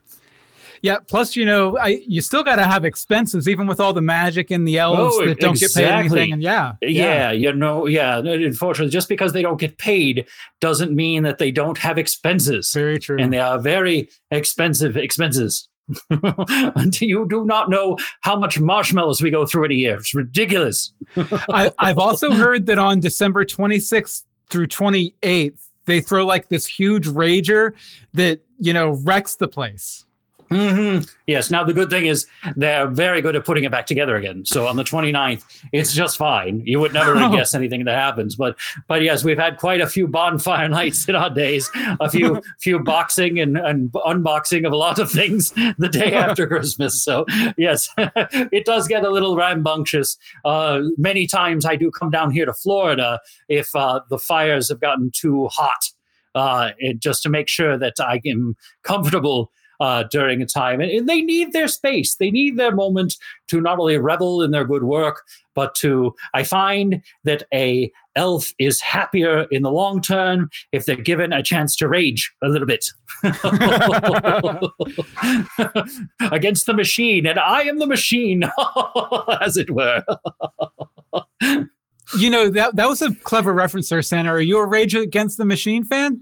Yeah. 0.85 0.99
Plus, 0.99 1.35
you 1.35 1.45
know, 1.45 1.77
I 1.79 2.03
you 2.07 2.21
still 2.21 2.43
got 2.43 2.57
to 2.57 2.63
have 2.63 2.85
expenses, 2.85 3.49
even 3.49 3.65
with 3.65 3.79
all 3.79 3.91
the 3.91 4.03
magic 4.03 4.51
and 4.51 4.67
the 4.67 4.77
elves 4.77 5.15
Oh, 5.15 5.25
that 5.25 5.39
don't 5.39 5.59
get 5.59 5.73
paid 5.73 5.85
anything. 5.85 6.33
And 6.33 6.43
yeah, 6.43 6.73
Yeah, 6.81 7.31
you 7.31 7.51
know, 7.53 7.87
yeah. 7.87 8.19
Unfortunately, 8.19 8.91
just 8.91 9.09
because 9.09 9.33
they 9.33 9.41
don't 9.41 9.59
get 9.59 9.79
paid 9.79 10.27
doesn't 10.61 10.93
mean 10.93 11.23
that 11.23 11.39
they 11.39 11.49
don't 11.49 11.79
have 11.79 11.97
expenses. 11.97 12.71
very 12.71 12.99
true. 12.99 13.17
And 13.19 13.33
they 13.33 13.39
are 13.39 13.57
very 13.57 14.09
expensive 14.29 14.95
expenses. 14.95 15.67
Until 16.11 17.07
you 17.07 17.27
do 17.27 17.45
not 17.45 17.69
know 17.69 17.97
how 18.21 18.37
much 18.37 18.59
marshmallows 18.59 19.23
we 19.23 19.31
go 19.31 19.45
through 19.47 19.65
in 19.65 19.71
a 19.71 19.75
year. 19.75 19.97
It's 19.97 20.13
ridiculous. 20.13 20.93
I, 21.15 21.71
I've 21.79 21.97
also 21.97 22.31
heard 22.31 22.67
that 22.67 22.77
on 22.77 22.99
December 22.99 23.43
26th 23.43 24.23
through 24.51 24.67
28th, 24.67 25.59
they 25.85 26.01
throw 26.01 26.25
like 26.25 26.49
this 26.49 26.67
huge 26.67 27.07
rager 27.07 27.73
that 28.13 28.41
you 28.59 28.73
know 28.73 28.91
wrecks 29.03 29.35
the 29.35 29.47
place. 29.47 30.05
Hmm 30.49 30.99
Yes. 31.27 31.49
Now, 31.49 31.63
the 31.63 31.73
good 31.73 31.89
thing 31.89 32.05
is 32.05 32.27
they're 32.55 32.87
very 32.87 33.19
good 33.21 33.35
at 33.35 33.45
putting 33.45 33.63
it 33.63 33.71
back 33.71 33.87
together 33.87 34.15
again. 34.15 34.45
So 34.45 34.67
on 34.67 34.75
the 34.75 34.83
29th, 34.83 35.43
it's 35.73 35.91
just 35.91 36.17
fine. 36.17 36.61
You 36.65 36.79
would 36.79 36.93
never 36.93 37.15
Oh. 37.17 37.31
guess 37.35 37.55
anything 37.55 37.83
that 37.85 37.95
happens. 37.95 38.35
But 38.35 38.55
but 38.87 39.01
yes, 39.01 39.23
we've 39.23 39.39
had 39.39 39.57
quite 39.57 39.81
a 39.81 39.87
few 39.87 40.07
bonfire 40.07 40.69
nights 40.79 41.09
in 41.09 41.15
our 41.15 41.29
days, 41.31 41.71
a 41.99 42.09
few 42.09 42.41
few 42.59 42.79
boxing 42.79 43.39
and, 43.39 43.57
and 43.57 43.91
unboxing 43.93 44.67
of 44.67 44.71
a 44.73 44.77
lot 44.77 44.99
of 44.99 45.09
things 45.11 45.51
the 45.79 45.89
day 45.91 46.13
after 46.25 46.45
Christmas. 46.45 47.01
So 47.01 47.25
yes, 47.57 47.89
it 47.97 48.65
does 48.65 48.87
get 48.87 49.03
a 49.03 49.09
little 49.09 49.35
rambunctious. 49.35 50.17
Uh, 50.43 50.81
many 50.97 51.25
times 51.25 51.65
I 51.65 51.75
do 51.75 51.89
come 51.89 52.11
down 52.11 52.29
here 52.31 52.45
to 52.45 52.53
Florida 52.53 53.19
if 53.49 53.75
uh, 53.75 54.01
the 54.09 54.19
fires 54.19 54.69
have 54.69 54.79
gotten 54.79 55.09
too 55.11 55.47
hot. 55.51 55.89
Uh, 56.35 56.71
it, 56.79 56.99
just 56.99 57.23
to 57.23 57.29
make 57.29 57.47
sure 57.47 57.77
that 57.77 57.93
I 57.99 58.19
am 58.25 58.55
comfortable 58.83 59.51
uh, 59.79 60.03
during 60.03 60.41
a 60.41 60.45
time. 60.45 60.81
And, 60.81 61.07
they 61.07 61.21
need 61.21 61.53
their 61.53 61.67
space. 61.67 62.15
They 62.15 62.31
need 62.31 62.57
their 62.57 62.73
moment 62.73 63.15
to 63.47 63.61
not 63.61 63.79
only 63.79 63.97
revel 63.97 64.41
in 64.41 64.51
their 64.51 64.65
good 64.65 64.83
work, 64.83 65.23
but 65.53 65.75
to, 65.75 66.15
I 66.33 66.43
find 66.43 67.01
that 67.23 67.43
a 67.53 67.91
elf 68.15 68.53
is 68.59 68.81
happier 68.81 69.43
in 69.51 69.61
the 69.61 69.71
long 69.71 70.01
term 70.01 70.49
if 70.71 70.85
they're 70.85 70.95
given 70.95 71.33
a 71.33 71.43
chance 71.43 71.75
to 71.77 71.87
rage 71.87 72.33
a 72.41 72.47
little 72.47 72.67
bit 72.67 72.89
against 76.31 76.65
the 76.65 76.73
machine. 76.73 77.25
And 77.27 77.39
I 77.39 77.63
am 77.63 77.79
the 77.79 77.87
machine, 77.87 78.43
as 79.41 79.57
it 79.57 79.69
were. 79.69 80.03
You 82.17 82.29
know 82.29 82.49
that 82.49 82.75
that 82.75 82.87
was 82.87 83.01
a 83.01 83.13
clever 83.15 83.51
reference 83.51 83.89
there, 83.89 84.01
Santa. 84.01 84.29
Are 84.29 84.41
you 84.41 84.59
a 84.59 84.65
Rage 84.65 84.93
Against 84.93 85.37
the 85.37 85.45
Machine 85.45 85.83
fan? 85.83 86.21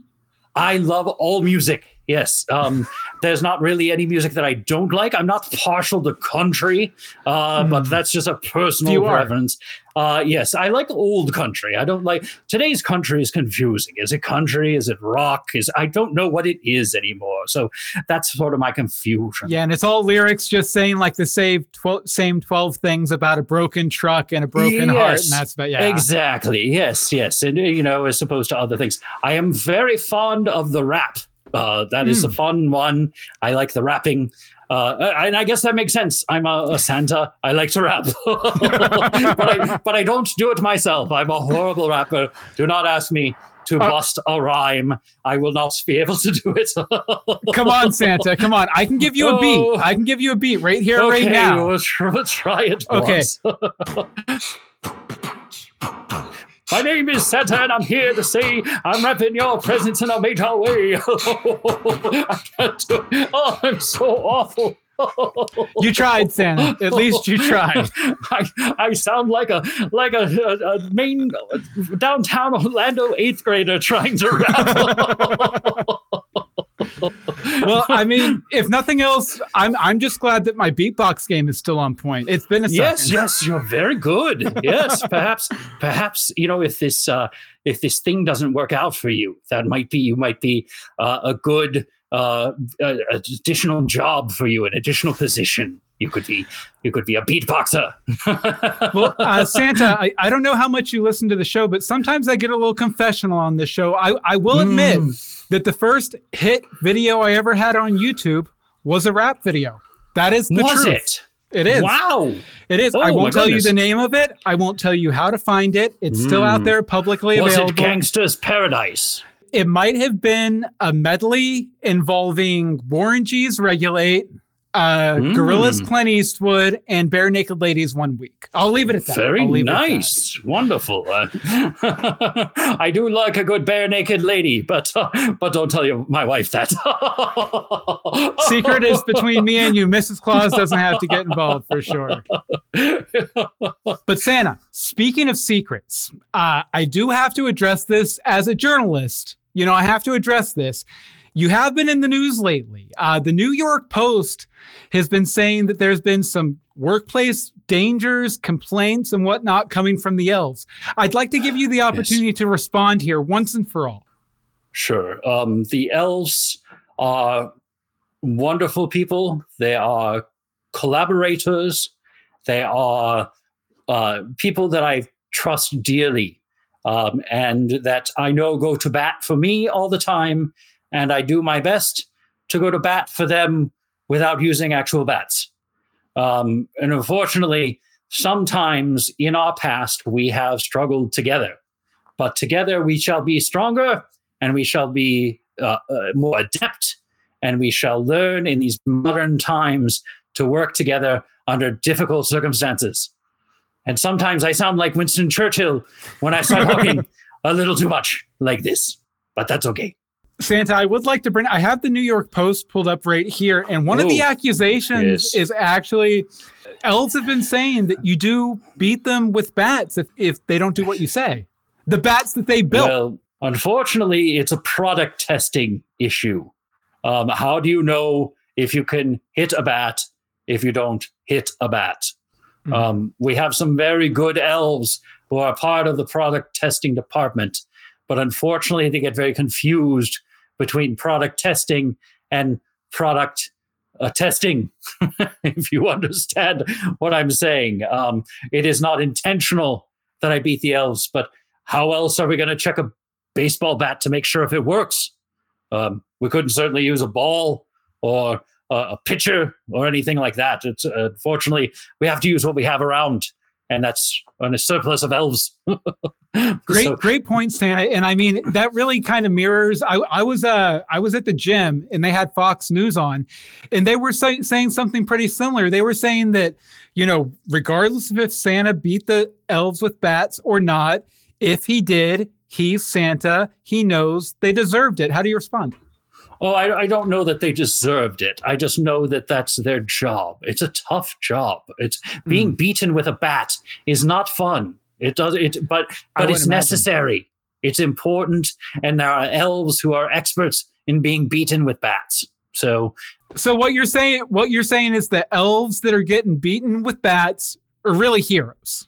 I 0.55 0.77
love 0.77 1.07
all 1.07 1.41
music. 1.41 1.92
Yes. 2.07 2.45
Um, 2.49 2.85
there's 3.21 3.41
not 3.41 3.61
really 3.61 3.91
any 3.91 4.05
music 4.05 4.33
that 4.33 4.43
I 4.43 4.55
don't 4.55 4.91
like. 4.91 5.15
I'm 5.15 5.25
not 5.25 5.49
partial 5.53 6.01
to 6.03 6.13
country, 6.15 6.93
uh, 7.25 7.63
mm. 7.63 7.69
but 7.69 7.89
that's 7.89 8.11
just 8.11 8.27
a 8.27 8.35
personal 8.35 9.01
preference. 9.01 9.57
Uh, 9.95 10.23
yes, 10.25 10.55
I 10.55 10.69
like 10.69 10.89
old 10.89 11.33
country. 11.33 11.75
I 11.77 11.85
don't 11.85 12.03
like 12.03 12.25
today's 12.47 12.81
country 12.81 13.21
is 13.21 13.29
confusing. 13.31 13.93
Is 13.97 14.11
it 14.11 14.23
country? 14.23 14.75
Is 14.75 14.89
it 14.89 14.97
rock? 15.01 15.49
Is 15.53 15.69
I 15.77 15.85
don't 15.85 16.13
know 16.13 16.27
what 16.27 16.47
it 16.47 16.57
is 16.67 16.95
anymore. 16.95 17.47
So 17.47 17.69
that's 18.07 18.33
sort 18.33 18.53
of 18.53 18.59
my 18.59 18.71
confusion. 18.71 19.49
Yeah, 19.49 19.63
and 19.63 19.71
it's 19.71 19.83
all 19.83 20.03
lyrics 20.03 20.47
just 20.47 20.73
saying 20.73 20.97
like 20.97 21.15
the 21.15 21.27
same 21.27 21.65
12, 21.73 22.09
same 22.09 22.41
12 22.41 22.77
things 22.77 23.11
about 23.11 23.37
a 23.37 23.43
broken 23.43 23.89
truck 23.89 24.31
and 24.33 24.43
a 24.43 24.47
broken 24.47 24.89
yes, 24.89 24.95
heart. 24.95 25.19
And 25.21 25.31
that's 25.31 25.53
about, 25.53 25.69
yeah. 25.69 25.87
Exactly. 25.87 26.67
Yes, 26.67 27.13
yes. 27.13 27.43
And, 27.43 27.57
you 27.57 27.83
know, 27.83 28.05
as 28.05 28.21
opposed 28.21 28.49
to 28.49 28.57
other 28.57 28.77
things. 28.77 28.99
I 29.21 29.33
am 29.33 29.53
very 29.53 29.97
fond 29.97 30.47
of 30.47 30.71
the 30.71 30.83
rap. 30.83 31.19
Uh, 31.53 31.85
that 31.85 32.05
mm. 32.05 32.09
is 32.09 32.23
a 32.23 32.27
hmm. 32.27 32.33
fun 32.33 32.71
one. 32.71 33.13
I 33.41 33.51
like 33.51 33.73
the 33.73 33.83
rapping. 33.83 34.31
Uh, 34.69 35.13
and 35.17 35.35
I 35.35 35.43
guess 35.43 35.61
that 35.61 35.75
makes 35.75 35.93
sense. 35.93 36.25
I'm 36.29 36.47
a, 36.47 36.69
a 36.71 36.79
Santa. 36.79 37.33
I 37.43 37.51
like 37.51 37.69
to 37.71 37.83
rap, 37.83 38.05
but, 38.25 38.59
I, 38.59 39.79
but 39.83 39.95
I 39.95 40.03
don't 40.03 40.29
do 40.37 40.51
it 40.51 40.61
myself. 40.61 41.11
I'm 41.11 41.29
a 41.29 41.39
horrible 41.39 41.89
rapper. 41.89 42.31
Do 42.55 42.65
not 42.65 42.87
ask 42.87 43.11
me 43.11 43.35
to 43.65 43.79
uh, 43.79 43.89
bust 43.89 44.19
a 44.27 44.41
rhyme. 44.41 44.97
I 45.25 45.37
will 45.37 45.51
not 45.51 45.73
be 45.85 45.97
able 45.97 46.15
to 46.17 46.31
do 46.31 46.55
it. 46.57 46.69
come 47.53 47.67
on, 47.67 47.91
Santa. 47.91 48.35
Come 48.35 48.53
on. 48.53 48.67
I 48.73 48.85
can 48.85 48.97
give 48.97 49.15
you 49.15 49.29
a 49.29 49.39
beat. 49.39 49.59
Oh. 49.59 49.77
I 49.77 49.93
can 49.93 50.05
give 50.05 50.21
you 50.21 50.31
a 50.31 50.35
beat 50.35 50.57
right 50.57 50.81
here, 50.81 50.99
okay, 51.01 51.23
right 51.23 51.31
now. 51.31 51.67
We'll, 51.67 51.79
we'll 52.11 52.25
try 52.25 52.63
it. 52.63 52.85
Okay. 52.89 53.21
My 56.73 56.81
name 56.81 57.07
is 57.07 57.23
Santa, 57.23 57.61
and 57.61 57.71
I'm 57.71 57.83
here 57.83 58.15
to 58.15 58.23
say 58.23 58.63
I'm 58.83 59.05
wrapping 59.05 59.35
your 59.35 59.59
presents 59.61 60.01
in 60.01 60.09
a 60.09 60.19
major 60.19 60.57
way. 60.57 60.95
I 60.97 62.41
can't 62.57 62.87
do 62.87 63.05
it. 63.11 63.29
Oh, 63.31 63.59
I'm 63.61 63.79
so 63.79 64.07
awful. 64.25 64.75
you 65.77 65.93
tried, 65.93 66.31
Santa. 66.31 66.75
At 66.83 66.93
least 67.01 67.27
you 67.27 67.37
tried. 67.37 67.91
I, 68.31 68.49
I 68.79 68.93
sound 68.93 69.29
like 69.29 69.51
a 69.51 69.61
like 69.91 70.13
a, 70.13 70.23
a, 70.25 70.77
a 70.77 70.89
main 70.89 71.29
downtown 71.99 72.55
Orlando 72.55 73.13
eighth 73.19 73.43
grader 73.43 73.77
trying 73.77 74.17
to 74.17 74.29
rap 76.11 76.22
well, 77.61 77.85
I 77.89 78.03
mean, 78.03 78.43
if 78.51 78.69
nothing 78.69 79.01
else, 79.01 79.39
I'm 79.53 79.75
I'm 79.77 79.99
just 79.99 80.19
glad 80.19 80.45
that 80.45 80.55
my 80.55 80.71
beatbox 80.71 81.27
game 81.27 81.49
is 81.49 81.57
still 81.57 81.79
on 81.79 81.95
point. 81.95 82.29
It's 82.29 82.45
been 82.45 82.65
a 82.65 82.67
yes, 82.67 83.01
second. 83.01 83.13
yes, 83.13 83.45
you're 83.45 83.59
very 83.59 83.95
good. 83.95 84.59
Yes, 84.63 85.05
perhaps, 85.09 85.49
perhaps 85.79 86.31
you 86.37 86.47
know 86.47 86.61
if 86.61 86.79
this 86.79 87.07
uh, 87.07 87.27
if 87.65 87.81
this 87.81 87.99
thing 87.99 88.23
doesn't 88.25 88.53
work 88.53 88.71
out 88.71 88.95
for 88.95 89.09
you, 89.09 89.37
that 89.49 89.65
might 89.65 89.89
be 89.89 89.99
you 89.99 90.15
might 90.15 90.41
be 90.41 90.67
uh, 90.99 91.19
a 91.23 91.33
good 91.33 91.85
uh, 92.11 92.51
additional 93.11 93.81
job 93.83 94.31
for 94.31 94.47
you, 94.47 94.65
an 94.65 94.73
additional 94.73 95.13
position. 95.13 95.81
You 96.03 96.09
could 96.09 96.27
be 96.27 96.45
you 96.83 96.91
could 96.91 97.05
be 97.05 97.15
a 97.15 97.21
beatboxer. 97.21 97.93
well, 98.93 99.15
uh, 99.17 99.45
Santa, 99.45 99.97
I, 99.97 100.13
I 100.17 100.29
don't 100.29 100.43
know 100.43 100.55
how 100.55 100.67
much 100.67 100.91
you 100.91 101.01
listen 101.01 101.29
to 101.29 101.35
the 101.37 101.45
show, 101.45 101.65
but 101.65 101.81
sometimes 101.81 102.27
I 102.27 102.35
get 102.35 102.49
a 102.49 102.57
little 102.57 102.73
confessional 102.73 103.37
on 103.37 103.55
this 103.55 103.69
show. 103.69 103.95
I, 103.95 104.15
I 104.25 104.35
will 104.35 104.59
admit 104.59 104.99
mm. 104.99 105.47
that 105.47 105.63
the 105.63 105.71
first 105.71 106.15
hit 106.33 106.65
video 106.81 107.21
I 107.21 107.31
ever 107.31 107.53
had 107.53 107.77
on 107.77 107.93
YouTube 107.93 108.47
was 108.83 109.05
a 109.05 109.13
rap 109.13 109.43
video. 109.43 109.81
That 110.15 110.33
is 110.33 110.49
the 110.49 110.61
was 110.61 110.83
truth. 110.83 110.87
it? 110.87 111.23
It 111.51 111.67
is. 111.67 111.83
Wow. 111.83 112.35
It 112.67 112.81
is. 112.81 112.93
Oh, 112.95 112.99
I 112.99 113.11
won't 113.11 113.31
tell 113.31 113.45
goodness. 113.45 113.63
you 113.63 113.69
the 113.69 113.73
name 113.73 113.97
of 113.97 114.13
it. 114.13 114.33
I 114.45 114.55
won't 114.55 114.77
tell 114.77 114.93
you 114.93 115.11
how 115.11 115.31
to 115.31 115.37
find 115.37 115.77
it. 115.77 115.95
It's 116.01 116.19
mm. 116.19 116.25
still 116.25 116.43
out 116.43 116.59
hmm. 116.59 116.65
there 116.65 116.83
publicly 116.83 117.39
was 117.39 117.53
available. 117.53 117.73
Was 117.73 117.79
it 117.79 118.19
Gangsta's 118.19 118.35
Paradise? 118.35 119.23
It 119.53 119.67
might 119.67 119.95
have 119.95 120.19
been 120.19 120.65
a 120.81 120.91
medley 120.91 121.69
involving 121.83 122.81
Warren 122.89 123.23
G's 123.23 123.59
Regulate, 123.59 124.27
uh, 124.73 125.15
mm. 125.15 125.35
Gorillaz 125.35 125.85
Clint 125.85 126.09
Eastwood, 126.09 126.81
and 126.87 127.11
Barenaked 127.11 127.61
Ladies 127.61 127.93
one 127.93 128.17
week. 128.17 128.49
I'll 128.53 128.71
leave 128.71 128.89
it 128.89 128.95
at 128.95 129.05
that. 129.05 129.15
Very 129.15 129.45
nice. 129.63 130.43
Wonderful. 130.43 131.05
Uh, 131.07 131.27
I 132.79 132.89
do 132.91 133.07
like 133.09 133.37
a 133.37 133.43
good 133.43 133.65
Bare 133.65 133.87
Naked 133.87 134.23
Lady, 134.23 134.61
but 134.61 134.91
uh, 134.95 135.09
but 135.39 135.53
don't 135.53 135.69
tell 135.69 135.85
you 135.85 136.05
my 136.09 136.25
wife 136.25 136.51
that. 136.51 136.71
Secret 138.47 138.83
is 138.83 139.03
between 139.03 139.43
me 139.43 139.57
and 139.57 139.75
you. 139.75 139.87
Mrs. 139.87 140.19
Claus 140.19 140.51
doesn't 140.51 140.79
have 140.79 140.99
to 140.99 141.07
get 141.07 141.25
involved 141.25 141.67
for 141.67 141.81
sure. 141.81 142.23
but 144.05 144.19
Santa, 144.19 144.57
speaking 144.71 145.29
of 145.29 145.37
secrets, 145.37 146.11
uh, 146.33 146.63
I 146.73 146.85
do 146.85 147.09
have 147.09 147.33
to 147.35 147.47
address 147.47 147.85
this 147.85 148.19
as 148.25 148.47
a 148.47 148.55
journalist. 148.55 149.37
You 149.53 149.65
know, 149.65 149.73
I 149.73 149.83
have 149.83 150.03
to 150.05 150.13
address 150.13 150.53
this. 150.53 150.83
You 151.35 151.49
have 151.49 151.75
been 151.75 151.89
in 151.89 152.01
the 152.01 152.07
news 152.07 152.39
lately. 152.39 152.91
Uh, 152.97 153.19
the 153.19 153.31
New 153.31 153.51
York 153.51 153.89
Post 153.89 154.47
has 154.93 155.09
been 155.09 155.25
saying 155.25 155.65
that 155.65 155.79
there's 155.79 156.01
been 156.01 156.23
some 156.23 156.59
workplace 156.75 157.51
dangers, 157.67 158.37
complaints, 158.37 159.11
and 159.11 159.25
whatnot 159.25 159.69
coming 159.69 159.97
from 159.97 160.15
the 160.15 160.29
elves. 160.29 160.67
I'd 160.97 161.13
like 161.13 161.31
to 161.31 161.39
give 161.39 161.57
you 161.57 161.67
the 161.67 161.81
opportunity 161.81 162.27
yes. 162.27 162.37
to 162.37 162.47
respond 162.47 163.01
here 163.01 163.19
once 163.19 163.55
and 163.55 163.69
for 163.69 163.87
all. 163.87 164.05
Sure. 164.71 165.27
Um, 165.27 165.63
the 165.65 165.91
elves 165.91 166.59
are 166.99 167.53
wonderful 168.21 168.87
people. 168.87 169.43
They 169.59 169.75
are 169.75 170.25
collaborators. 170.73 171.89
They 172.45 172.63
are 172.63 173.31
uh, 173.87 174.23
people 174.37 174.69
that 174.69 174.83
I 174.83 175.03
trust 175.31 175.81
dearly 175.81 176.39
um, 176.85 177.21
and 177.29 177.79
that 177.83 178.11
I 178.17 178.31
know 178.31 178.57
go 178.57 178.75
to 178.75 178.89
bat 178.89 179.23
for 179.23 179.35
me 179.35 179.67
all 179.67 179.89
the 179.89 179.97
time 179.97 180.53
and 180.91 181.11
I 181.11 181.21
do 181.21 181.41
my 181.41 181.59
best 181.59 182.05
to 182.49 182.59
go 182.59 182.69
to 182.69 182.79
bat 182.79 183.09
for 183.09 183.25
them 183.25 183.71
without 184.07 184.41
using 184.41 184.73
actual 184.73 185.05
bats. 185.05 185.49
Um, 186.15 186.67
and 186.79 186.93
unfortunately, 186.93 187.79
sometimes 188.09 189.09
in 189.17 189.35
our 189.35 189.53
past 189.55 190.05
we 190.05 190.27
have 190.29 190.61
struggled 190.61 191.11
together, 191.11 191.55
but 192.17 192.35
together 192.35 192.83
we 192.83 192.97
shall 192.97 193.21
be 193.21 193.39
stronger 193.39 194.03
and 194.41 194.53
we 194.53 194.63
shall 194.63 194.87
be 194.87 195.39
uh, 195.61 195.77
uh, 195.89 196.11
more 196.13 196.39
adept 196.39 196.97
and 197.41 197.59
we 197.59 197.71
shall 197.71 198.05
learn 198.05 198.47
in 198.47 198.59
these 198.59 198.79
modern 198.85 199.37
times 199.37 200.03
to 200.35 200.45
work 200.45 200.73
together 200.73 201.23
under 201.47 201.71
difficult 201.71 202.27
circumstances. 202.27 203.09
And 203.85 203.99
sometimes 203.99 204.43
I 204.43 204.53
sound 204.53 204.77
like 204.77 204.95
Winston 204.95 205.29
Churchill 205.29 205.83
when 206.21 206.33
I 206.33 206.41
start 206.41 206.69
talking 206.69 207.05
a 207.43 207.53
little 207.53 207.75
too 207.75 207.89
much 207.89 208.25
like 208.39 208.63
this, 208.63 208.97
but 209.35 209.47
that's 209.47 209.65
okay. 209.65 209.95
Santa, 210.43 210.75
I 210.75 210.85
would 210.85 211.05
like 211.05 211.23
to 211.23 211.31
bring. 211.31 211.47
I 211.47 211.59
have 211.59 211.81
the 211.81 211.89
New 211.89 212.01
York 212.01 212.31
Post 212.31 212.69
pulled 212.69 212.87
up 212.87 213.05
right 213.05 213.27
here, 213.27 213.65
and 213.69 213.87
one 213.87 213.99
Ooh, 213.99 214.03
of 214.03 214.09
the 214.09 214.21
accusations 214.21 215.33
yes. 215.33 215.35
is 215.35 215.51
actually 215.51 216.25
elves 216.83 217.13
have 217.13 217.25
been 217.25 217.43
saying 217.43 217.87
that 217.87 218.05
you 218.05 218.15
do 218.15 218.59
beat 218.77 219.03
them 219.03 219.31
with 219.31 219.55
bats 219.55 219.97
if, 219.97 220.07
if 220.17 220.45
they 220.47 220.57
don't 220.57 220.75
do 220.75 220.85
what 220.85 220.99
you 220.99 221.07
say. 221.07 221.47
The 221.87 221.97
bats 221.97 222.33
that 222.33 222.47
they 222.47 222.61
built. 222.61 222.87
Well, 222.87 223.19
unfortunately, 223.41 224.37
it's 224.37 224.51
a 224.51 224.57
product 224.57 225.19
testing 225.19 225.83
issue. 225.99 226.49
Um, 227.03 227.29
how 227.29 227.59
do 227.59 227.69
you 227.69 227.83
know 227.83 228.33
if 228.55 228.73
you 228.73 228.83
can 228.83 229.19
hit 229.31 229.53
a 229.53 229.61
bat 229.61 230.01
if 230.47 230.63
you 230.63 230.71
don't 230.71 231.05
hit 231.25 231.51
a 231.59 231.67
bat? 231.67 232.05
Mm-hmm. 232.65 232.73
Um, 232.73 233.13
we 233.19 233.35
have 233.35 233.55
some 233.55 233.75
very 233.75 234.07
good 234.07 234.37
elves 234.37 235.01
who 235.29 235.37
are 235.37 235.55
part 235.55 235.87
of 235.87 235.97
the 235.97 236.05
product 236.05 236.55
testing 236.55 236.95
department 236.95 237.59
but 238.07 238.19
unfortunately, 238.19 238.89
they 238.89 238.99
get 238.99 239.15
very 239.15 239.33
confused 239.33 240.19
between 240.59 240.95
product 240.95 241.39
testing 241.39 241.95
and 242.31 242.59
product 242.91 243.51
uh, 243.99 244.09
testing, 244.09 244.69
if 245.43 245.71
you 245.71 245.87
understand 245.87 246.63
what 246.99 247.13
I'm 247.13 247.31
saying. 247.31 247.81
Um, 247.89 248.23
it 248.51 248.65
is 248.65 248.81
not 248.81 249.01
intentional 249.01 249.87
that 250.21 250.31
I 250.31 250.39
beat 250.39 250.61
the 250.61 250.73
elves, 250.73 251.09
but 251.11 251.29
how 251.65 251.93
else 251.93 252.19
are 252.19 252.27
we 252.27 252.37
going 252.37 252.49
to 252.49 252.55
check 252.55 252.77
a 252.77 252.91
baseball 253.35 253.75
bat 253.75 254.01
to 254.01 254.09
make 254.09 254.25
sure 254.25 254.43
if 254.43 254.53
it 254.53 254.65
works? 254.65 255.11
Um, 255.71 256.03
we 256.19 256.29
couldn't 256.29 256.49
certainly 256.49 256.83
use 256.83 257.01
a 257.01 257.07
ball 257.07 257.67
or 258.01 258.41
a, 258.69 258.75
a 258.75 258.97
pitcher 259.05 259.55
or 259.71 259.87
anything 259.87 260.17
like 260.17 260.35
that. 260.35 260.65
It's 260.65 260.85
uh, 260.85 261.09
we 261.25 262.07
have 262.07 262.19
to 262.21 262.29
use 262.29 262.45
what 262.45 262.55
we 262.55 262.63
have 262.63 262.81
around 262.81 263.27
and 263.69 263.83
that's 263.83 264.23
on 264.39 264.53
a 264.53 264.57
surplus 264.57 265.03
of 265.03 265.11
elves. 265.11 265.55
great, 266.65 266.85
so. 266.85 266.95
great 266.95 267.25
point, 267.25 267.51
Stan. 267.51 267.79
And 267.79 268.05
I 268.05 268.15
mean 268.15 268.41
that 268.51 268.73
really 268.73 269.01
kind 269.01 269.25
of 269.25 269.31
mirrors. 269.31 269.81
I, 269.81 269.95
I 270.11 270.23
was 270.23 270.43
uh 270.43 270.81
I 270.89 270.99
was 270.99 271.15
at 271.15 271.25
the 271.25 271.33
gym 271.33 271.87
and 271.91 272.03
they 272.03 272.11
had 272.11 272.33
Fox 272.33 272.71
News 272.71 272.97
on, 272.97 273.25
and 273.71 273.87
they 273.87 273.95
were 273.95 274.11
say, 274.11 274.41
saying 274.41 274.71
something 274.71 275.05
pretty 275.05 275.27
similar. 275.27 275.69
They 275.69 275.81
were 275.81 275.93
saying 275.93 276.31
that 276.33 276.55
you 276.95 277.05
know, 277.05 277.31
regardless 277.49 278.11
of 278.11 278.19
if 278.19 278.31
Santa 278.31 278.73
beat 278.73 279.07
the 279.07 279.31
elves 279.49 279.81
with 279.81 279.99
bats 279.99 280.39
or 280.43 280.59
not, 280.59 281.03
if 281.39 281.65
he 281.65 281.81
did, 281.81 282.29
he's 282.47 282.85
Santa. 282.85 283.49
He 283.63 283.83
knows 283.83 284.35
they 284.41 284.51
deserved 284.51 284.99
it. 284.99 285.11
How 285.11 285.21
do 285.21 285.29
you 285.29 285.35
respond? 285.35 285.75
Oh, 286.43 286.51
I, 286.51 286.81
I, 286.81 286.87
don't 286.87 287.07
know 287.07 287.23
that 287.23 287.39
they 287.39 287.53
deserved 287.53 288.21
it. 288.21 288.41
I 288.43 288.57
just 288.57 288.77
know 288.77 289.07
that 289.07 289.27
that's 289.27 289.55
their 289.55 289.79
job. 289.79 290.39
It's 290.41 290.61
a 290.61 290.67
tough 290.67 291.15
job. 291.21 291.61
It's 291.77 292.01
being 292.27 292.51
mm. 292.51 292.57
beaten 292.57 292.93
with 292.93 293.07
a 293.07 293.13
bat 293.13 293.55
is 293.85 294.03
not 294.03 294.27
fun. 294.27 294.75
It 294.99 295.15
does 295.15 295.35
it, 295.35 295.65
but 295.65 295.87
but 296.17 296.29
it's 296.29 296.45
imagine. 296.45 296.49
necessary. 296.49 297.29
It's 297.61 297.79
important, 297.79 298.49
and 298.83 298.99
there 298.99 299.09
are 299.09 299.25
elves 299.25 299.79
who 299.79 299.93
are 299.93 300.11
experts 300.11 300.65
in 300.85 300.99
being 300.99 301.29
beaten 301.29 301.63
with 301.63 301.79
bats. 301.79 302.25
So 302.51 302.93
So 303.35 303.55
what 303.55 303.71
you're 303.71 303.85
saying 303.85 304.23
what 304.27 304.51
you're 304.51 304.63
saying 304.63 304.95
is 304.95 305.07
that 305.09 305.29
elves 305.31 305.79
that 305.81 305.93
are 305.93 306.03
getting 306.03 306.37
beaten 306.37 306.83
with 306.83 307.01
bats 307.01 307.57
are 307.85 307.93
really 307.93 308.21
heroes. 308.21 308.87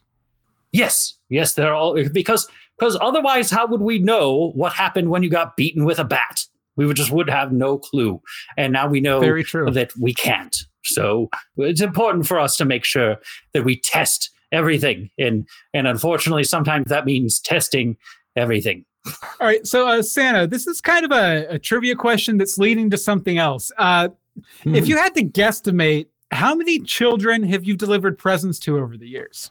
yes, 0.72 1.14
yes, 1.30 1.54
they're 1.54 1.74
all 1.74 2.02
because 2.12 2.48
because 2.78 2.98
otherwise, 3.00 3.50
how 3.50 3.66
would 3.66 3.80
we 3.80 3.98
know 3.98 4.52
what 4.54 4.74
happened 4.74 5.08
when 5.08 5.22
you 5.22 5.30
got 5.30 5.56
beaten 5.56 5.86
with 5.86 5.98
a 5.98 6.04
bat? 6.04 6.44
We 6.76 6.86
would 6.86 6.96
just 6.96 7.10
would 7.10 7.30
have 7.30 7.52
no 7.52 7.78
clue, 7.78 8.20
and 8.56 8.72
now 8.72 8.88
we 8.88 9.00
know 9.00 9.20
Very 9.20 9.44
true. 9.44 9.70
that 9.70 9.92
we 10.00 10.14
can't. 10.14 10.56
So 10.84 11.30
it's 11.56 11.80
important 11.80 12.26
for 12.26 12.38
us 12.38 12.56
to 12.58 12.64
make 12.64 12.84
sure 12.84 13.16
that 13.52 13.64
we 13.64 13.80
test 13.80 14.30
everything, 14.52 15.10
and 15.18 15.46
and 15.74 15.86
unfortunately, 15.86 16.44
sometimes 16.44 16.86
that 16.88 17.04
means 17.04 17.40
testing 17.40 17.96
everything. 18.36 18.84
All 19.40 19.46
right, 19.46 19.66
so 19.66 19.86
uh, 19.86 20.02
Santa, 20.02 20.46
this 20.46 20.66
is 20.66 20.80
kind 20.80 21.04
of 21.04 21.12
a, 21.12 21.46
a 21.54 21.58
trivia 21.58 21.94
question 21.94 22.38
that's 22.38 22.58
leading 22.58 22.90
to 22.90 22.98
something 22.98 23.38
else. 23.38 23.70
Uh, 23.78 24.08
If 24.64 24.88
you 24.88 24.96
had 24.98 25.14
to 25.14 25.22
guesstimate, 25.22 26.08
how 26.30 26.54
many 26.54 26.80
children 26.80 27.42
have 27.44 27.64
you 27.64 27.76
delivered 27.76 28.18
presents 28.18 28.58
to 28.60 28.78
over 28.78 28.96
the 28.96 29.08
years? 29.08 29.50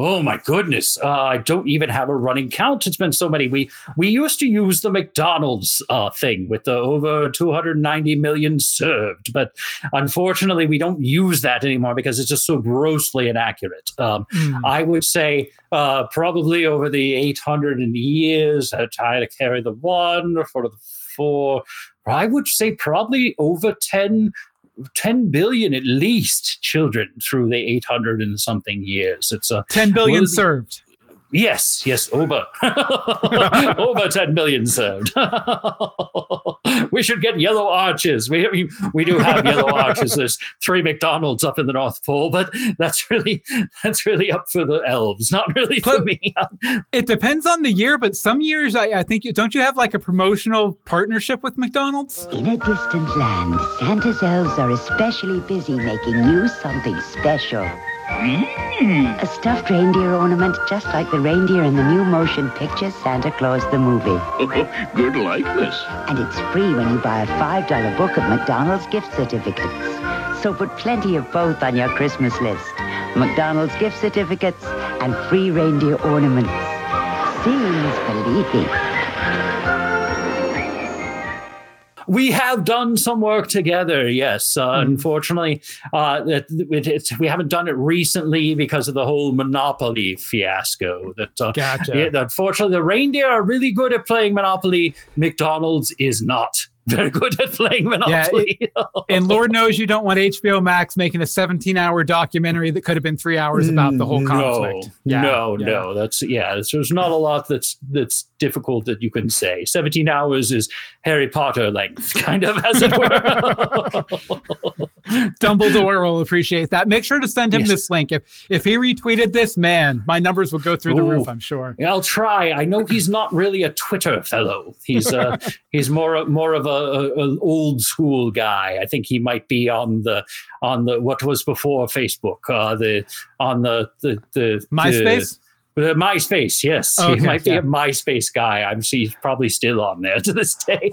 Oh 0.00 0.22
my 0.22 0.36
goodness! 0.36 0.96
Uh, 1.02 1.10
I 1.10 1.38
don't 1.38 1.66
even 1.66 1.88
have 1.88 2.08
a 2.08 2.14
running 2.14 2.50
count. 2.50 2.86
It's 2.86 2.96
been 2.96 3.12
so 3.12 3.28
many. 3.28 3.48
We 3.48 3.68
we 3.96 4.08
used 4.08 4.38
to 4.38 4.46
use 4.46 4.80
the 4.80 4.90
McDonald's 4.90 5.82
uh, 5.88 6.10
thing 6.10 6.48
with 6.48 6.62
the 6.64 6.76
over 6.76 7.28
290 7.30 8.14
million 8.14 8.60
served, 8.60 9.32
but 9.32 9.52
unfortunately, 9.92 10.66
we 10.66 10.78
don't 10.78 11.02
use 11.04 11.40
that 11.40 11.64
anymore 11.64 11.96
because 11.96 12.20
it's 12.20 12.28
just 12.28 12.46
so 12.46 12.58
grossly 12.58 13.28
inaccurate. 13.28 13.90
Um, 13.98 14.26
Hmm. 14.30 14.64
I 14.64 14.82
would 14.82 15.04
say 15.04 15.50
uh, 15.72 16.06
probably 16.08 16.64
over 16.64 16.88
the 16.88 17.14
800 17.14 17.80
years, 17.94 18.72
I 18.72 18.86
try 18.86 19.18
to 19.18 19.26
carry 19.26 19.62
the 19.62 19.72
one 19.72 20.44
for 20.44 20.62
the 20.62 20.70
four. 21.16 21.62
I 22.06 22.26
would 22.26 22.46
say 22.46 22.72
probably 22.74 23.34
over 23.38 23.74
10, 23.80 24.32
10 24.94 25.30
billion 25.30 25.74
at 25.74 25.84
least 25.84 26.62
children 26.62 27.08
through 27.22 27.48
the 27.48 27.56
800 27.56 28.20
and 28.20 28.38
something 28.38 28.84
years. 28.84 29.32
It's 29.32 29.50
a 29.50 29.64
10 29.70 29.92
billion 29.92 30.22
Well, 30.22 30.26
served. 30.26 30.82
Yes, 31.30 31.86
yes, 31.86 32.08
over. 32.12 32.46
over 32.62 34.08
10 34.08 34.32
million 34.32 34.66
served. 34.66 35.12
we 36.90 37.02
should 37.02 37.20
get 37.20 37.38
yellow 37.38 37.68
arches. 37.68 38.30
We, 38.30 38.48
we, 38.48 38.70
we 38.94 39.04
do 39.04 39.18
have 39.18 39.44
yellow 39.44 39.70
arches. 39.74 40.14
There's 40.14 40.38
three 40.62 40.80
McDonald's 40.80 41.44
up 41.44 41.58
in 41.58 41.66
the 41.66 41.74
North 41.74 42.04
Pole, 42.04 42.30
but 42.30 42.50
that's 42.78 43.10
really 43.10 43.42
that's 43.82 44.06
really 44.06 44.32
up 44.32 44.48
for 44.48 44.64
the 44.64 44.82
elves, 44.86 45.30
not 45.30 45.54
really 45.54 45.80
for 45.80 46.00
me. 46.00 46.34
It 46.92 47.06
depends 47.06 47.44
on 47.44 47.62
the 47.62 47.72
year, 47.72 47.98
but 47.98 48.16
some 48.16 48.40
years 48.40 48.74
I, 48.74 48.86
I 48.86 49.02
think 49.02 49.24
you 49.24 49.32
don't 49.32 49.54
you 49.54 49.60
have 49.60 49.76
like 49.76 49.94
a 49.94 49.98
promotional 49.98 50.74
partnership 50.84 51.42
with 51.42 51.58
McDonald's? 51.58 52.26
In 52.32 52.46
a 52.46 52.56
distant 52.56 53.16
land, 53.16 53.60
Santa's 53.78 54.22
elves 54.22 54.58
are 54.58 54.70
especially 54.70 55.40
busy 55.40 55.74
making 55.74 56.24
you 56.24 56.48
something 56.48 56.98
special. 57.00 57.68
Mm. 58.08 59.22
A 59.22 59.26
stuffed 59.26 59.68
reindeer 59.68 60.14
ornament 60.14 60.56
just 60.68 60.86
like 60.86 61.10
the 61.10 61.20
reindeer 61.20 61.62
in 61.62 61.76
the 61.76 61.84
new 61.84 62.04
motion 62.04 62.50
picture 62.52 62.90
Santa 62.90 63.30
Claus 63.30 63.62
the 63.70 63.78
movie. 63.78 64.08
Oh, 64.40 64.90
good 64.94 65.14
likeness. 65.14 65.76
And 66.08 66.18
it's 66.18 66.38
free 66.52 66.74
when 66.74 66.88
you 66.90 66.98
buy 66.98 67.22
a 67.22 67.26
$5 67.26 67.96
book 67.98 68.16
of 68.16 68.24
McDonald's 68.30 68.86
gift 68.86 69.14
certificates. 69.14 70.42
So 70.42 70.54
put 70.54 70.70
plenty 70.78 71.16
of 71.16 71.30
both 71.32 71.62
on 71.62 71.76
your 71.76 71.88
Christmas 71.90 72.32
list. 72.40 72.64
McDonald's 73.16 73.76
gift 73.76 73.98
certificates 74.00 74.64
and 74.64 75.14
free 75.28 75.50
reindeer 75.50 75.96
ornaments. 75.96 76.50
Seems 77.44 77.98
believing. 78.08 78.87
We 82.08 82.30
have 82.30 82.64
done 82.64 82.96
some 82.96 83.20
work 83.20 83.48
together, 83.48 84.08
yes. 84.08 84.56
Uh, 84.56 84.82
Unfortunately, 84.86 85.60
uh, 85.92 86.22
it, 86.26 86.46
it, 86.48 86.86
it's, 86.86 87.18
we 87.18 87.28
haven't 87.28 87.48
done 87.48 87.68
it 87.68 87.76
recently 87.76 88.54
because 88.54 88.88
of 88.88 88.94
the 88.94 89.04
whole 89.04 89.32
Monopoly 89.32 90.16
fiasco. 90.16 91.12
That 91.18 91.40
uh, 91.40 91.52
Gotcha. 91.52 91.92
yeah, 91.94 92.20
unfortunately, 92.20 92.74
the 92.74 92.82
reindeer 92.82 93.28
are 93.28 93.42
really 93.42 93.70
good 93.70 93.92
at 93.92 94.06
playing 94.06 94.32
Monopoly. 94.32 94.94
McDonald's 95.16 95.94
is 95.98 96.22
not 96.22 96.66
very 96.88 97.10
good 97.10 97.40
at 97.40 97.52
playing 97.52 97.88
Monopoly. 97.88 98.70
And 99.10 99.26
Lord 99.26 99.50
knows 99.52 99.78
you 99.78 99.86
don't 99.86 100.04
want 100.04 100.18
HBO 100.18 100.62
Max 100.62 100.96
making 100.96 101.22
a 101.22 101.26
17 101.26 101.76
hour 101.76 102.04
documentary 102.04 102.70
that 102.72 102.82
could 102.82 102.96
have 102.96 103.02
been 103.02 103.16
three 103.16 103.38
hours 103.38 103.68
about 103.68 103.96
the 103.96 104.04
whole 104.04 104.24
conflict. 104.26 104.90
No, 105.04 105.16
Yeah, 105.16 105.22
no, 105.22 105.56
yeah. 105.58 105.66
no. 105.66 105.94
That's 105.94 106.22
yeah. 106.22 106.54
There's, 106.54 106.70
there's 106.70 106.90
not 106.92 107.10
a 107.10 107.16
lot 107.16 107.48
that's 107.48 107.76
that's 107.90 108.24
difficult 108.38 108.84
that 108.86 109.00
you 109.02 109.10
can 109.10 109.30
say. 109.30 109.64
Seventeen 109.64 110.08
hours 110.08 110.52
is 110.52 110.68
Harry 111.02 111.28
Potter 111.28 111.70
length, 111.70 112.12
kind 112.22 112.44
of 112.44 112.62
as 112.64 112.82
it 112.82 112.90
were. 112.96 113.08
Dumbledore 115.40 116.02
will 116.04 116.20
appreciate 116.20 116.70
that. 116.70 116.88
Make 116.88 117.04
sure 117.04 117.18
to 117.20 117.28
send 117.28 117.54
him 117.54 117.60
Yes. 117.60 117.68
this 117.70 117.90
link. 117.90 118.12
If 118.12 118.46
if 118.50 118.64
he 118.64 118.76
retweeted 118.76 119.32
this, 119.32 119.56
man, 119.56 120.02
my 120.06 120.18
numbers 120.18 120.52
will 120.52 120.60
go 120.60 120.76
through 120.76 120.94
the 120.94 121.02
roof. 121.02 121.28
I'm 121.28 121.40
sure. 121.40 121.74
I'll 121.86 122.02
try. 122.02 122.52
I 122.52 122.64
know 122.64 122.84
he's 122.84 123.08
not 123.08 123.32
really 123.32 123.62
a 123.62 123.70
Twitter 123.70 124.22
fellow. 124.22 124.74
He's 124.84 125.12
uh, 125.12 125.36
he's 125.70 125.88
more 125.90 126.24
more 126.26 126.54
of 126.54 126.66
a, 126.66 126.68
an 126.78 127.38
old 127.40 127.82
school 127.82 128.30
guy. 128.30 128.78
I 128.80 128.86
think 128.86 129.06
he 129.06 129.18
might 129.18 129.48
be 129.48 129.68
on 129.68 130.02
the 130.02 130.24
on 130.62 130.84
the 130.84 131.00
what 131.00 131.22
was 131.22 131.42
before 131.42 131.86
Facebook. 131.86 132.38
Uh, 132.48 132.74
the 132.74 133.04
on 133.40 133.62
the 133.62 133.90
the 134.00 134.22
the 134.32 134.66
MySpace? 134.72 135.38
The 135.38 135.47
MySpace, 135.94 136.62
yes, 136.62 136.98
Okay, 136.98 137.20
he 137.20 137.26
might 137.26 137.44
be 137.44 137.50
a 137.50 137.62
MySpace 137.62 138.32
guy. 138.32 138.62
I'm 138.62 138.82
he's 138.82 139.14
probably 139.16 139.48
still 139.48 139.80
on 139.80 140.02
there 140.02 140.18
to 140.20 140.32
this 140.32 140.54
day. 140.54 140.90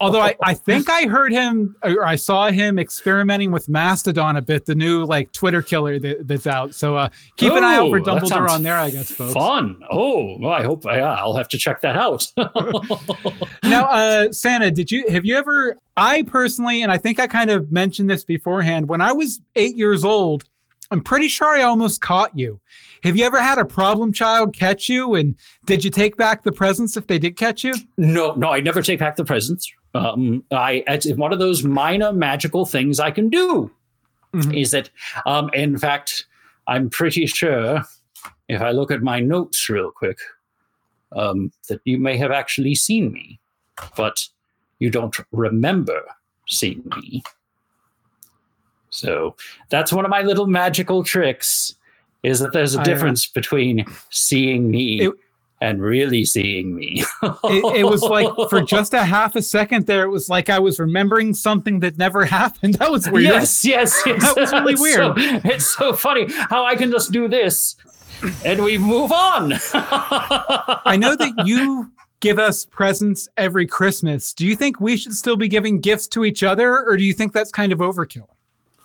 Although 0.00 0.20
I, 0.20 0.36
I 0.42 0.54
think 0.54 0.88
I 0.90 1.06
heard 1.06 1.32
him 1.32 1.76
or 1.82 2.04
I 2.04 2.16
saw 2.16 2.50
him 2.50 2.78
experimenting 2.78 3.50
with 3.50 3.68
Mastodon 3.68 4.36
a 4.36 4.42
bit, 4.42 4.66
the 4.66 4.74
new 4.74 5.04
like 5.04 5.32
Twitter 5.32 5.62
killer 5.62 5.98
that, 5.98 6.26
that's 6.28 6.46
out. 6.46 6.74
So 6.74 6.96
uh, 6.96 7.08
keep 7.36 7.52
an 7.52 7.64
eye 7.64 7.76
out 7.76 7.90
for 7.90 7.98
Oh, 7.98 8.02
Dumbledore 8.02 8.48
on 8.48 8.62
there, 8.62 8.76
I 8.76 8.90
guess, 8.90 9.10
folks. 9.10 9.32
Fun. 9.32 9.82
Oh, 9.90 10.38
well, 10.38 10.52
I 10.52 10.62
hope 10.62 10.84
yeah, 10.84 11.14
I'll 11.14 11.36
have 11.36 11.48
to 11.48 11.58
check 11.58 11.80
that 11.82 11.96
out. 11.96 12.30
now 13.64 13.86
uh 13.86 14.32
santa 14.32 14.70
did 14.70 14.90
you 14.90 15.04
have 15.08 15.24
you 15.24 15.36
ever 15.36 15.76
i 15.96 16.22
personally 16.22 16.82
and 16.82 16.92
i 16.92 16.96
think 16.98 17.18
i 17.18 17.26
kind 17.26 17.50
of 17.50 17.70
mentioned 17.72 18.08
this 18.08 18.24
beforehand 18.24 18.88
when 18.88 19.00
i 19.00 19.12
was 19.12 19.40
eight 19.56 19.76
years 19.76 20.04
old 20.04 20.44
i'm 20.90 21.02
pretty 21.02 21.28
sure 21.28 21.48
i 21.48 21.62
almost 21.62 22.00
caught 22.00 22.36
you 22.36 22.60
have 23.02 23.16
you 23.16 23.24
ever 23.24 23.40
had 23.40 23.58
a 23.58 23.64
problem 23.64 24.12
child 24.12 24.54
catch 24.54 24.88
you 24.88 25.14
and 25.14 25.34
did 25.64 25.84
you 25.84 25.90
take 25.90 26.16
back 26.16 26.42
the 26.42 26.52
presents 26.52 26.96
if 26.96 27.06
they 27.06 27.18
did 27.18 27.36
catch 27.36 27.64
you 27.64 27.74
No, 27.96 28.34
no, 28.34 28.48
I 28.50 28.60
never 28.60 28.82
take 28.82 28.98
back 29.00 29.16
the 29.16 29.24
presents. 29.24 29.70
Um, 29.94 30.44
I 30.50 30.84
it's 30.86 31.10
one 31.12 31.32
of 31.32 31.38
those 31.38 31.64
minor 31.64 32.12
magical 32.12 32.64
things 32.66 33.00
I 33.00 33.10
can 33.10 33.28
do. 33.28 33.70
Is 34.52 34.70
that, 34.72 34.90
um, 35.24 35.50
in 35.54 35.78
fact, 35.78 36.26
I'm 36.66 36.90
pretty 36.90 37.26
sure 37.26 37.82
if 38.48 38.60
I 38.60 38.70
look 38.72 38.90
at 38.90 39.02
my 39.02 39.20
notes 39.20 39.68
real 39.68 39.90
quick, 39.90 40.18
um, 41.12 41.52
that 41.68 41.80
you 41.84 41.98
may 41.98 42.16
have 42.18 42.30
actually 42.30 42.74
seen 42.74 43.12
me, 43.12 43.40
but 43.96 44.28
you 44.78 44.90
don't 44.90 45.16
remember 45.32 46.02
seeing 46.48 46.82
me. 46.96 47.22
So 48.96 49.36
that's 49.68 49.92
one 49.92 50.04
of 50.04 50.10
my 50.10 50.22
little 50.22 50.46
magical 50.46 51.04
tricks. 51.04 51.74
Is 52.22 52.40
that 52.40 52.52
there's 52.52 52.74
a 52.74 52.80
uh, 52.80 52.84
difference 52.84 53.26
between 53.26 53.84
seeing 54.10 54.70
me 54.70 55.02
It- 55.02 55.12
and 55.60 55.80
really 55.80 56.24
seeing 56.24 56.74
me? 56.74 57.04
it, 57.22 57.76
it 57.76 57.84
was 57.84 58.02
like 58.02 58.28
for 58.50 58.60
just 58.76 58.92
a 58.94 59.04
half 59.04 59.36
a 59.36 59.42
second 59.42 59.86
there 59.86 60.02
it 60.04 60.10
was 60.10 60.28
like 60.28 60.50
i 60.50 60.58
was 60.58 60.78
remembering 60.78 61.32
something 61.32 61.80
that 61.80 61.96
never 61.96 62.24
happened 62.40 62.74
that 62.74 62.90
was 62.90 63.08
weird 63.10 63.24
Yes, 63.24 63.64
yes, 63.64 64.02
yes. 64.04 64.22
That 64.34 64.36
was 64.36 64.52
really 64.52 64.72
It's 64.74 64.82
weird. 64.82 64.96
so- 64.98 65.14
it's 65.48 65.66
so 65.66 65.92
funny 65.94 66.26
how 66.50 66.64
I 66.66 66.74
can 66.76 66.90
just 66.90 67.10
do 67.12 67.26
this 67.28 67.76
and 68.44 68.62
we 68.64 68.76
move 68.76 69.12
on. 69.12 69.52
i 70.84 70.96
know 70.98 71.14
that 71.16 71.32
you 71.46 71.90
give 72.20 72.38
us 72.38 72.66
presents 72.66 73.28
every 73.36 73.66
christmas 73.66 74.32
do 74.34 74.46
you 74.46 74.56
think 74.56 74.80
we 74.80 74.96
should 74.96 75.14
still 75.14 75.36
be 75.36 75.48
giving 75.48 75.80
gifts 75.80 76.06
to 76.08 76.24
each 76.24 76.42
other 76.42 76.84
or 76.86 76.96
do 76.96 77.04
you 77.04 77.12
think 77.14 77.32
that's 77.32 77.50
kind 77.52 77.72
of 77.72 77.78
overkill 77.78 78.28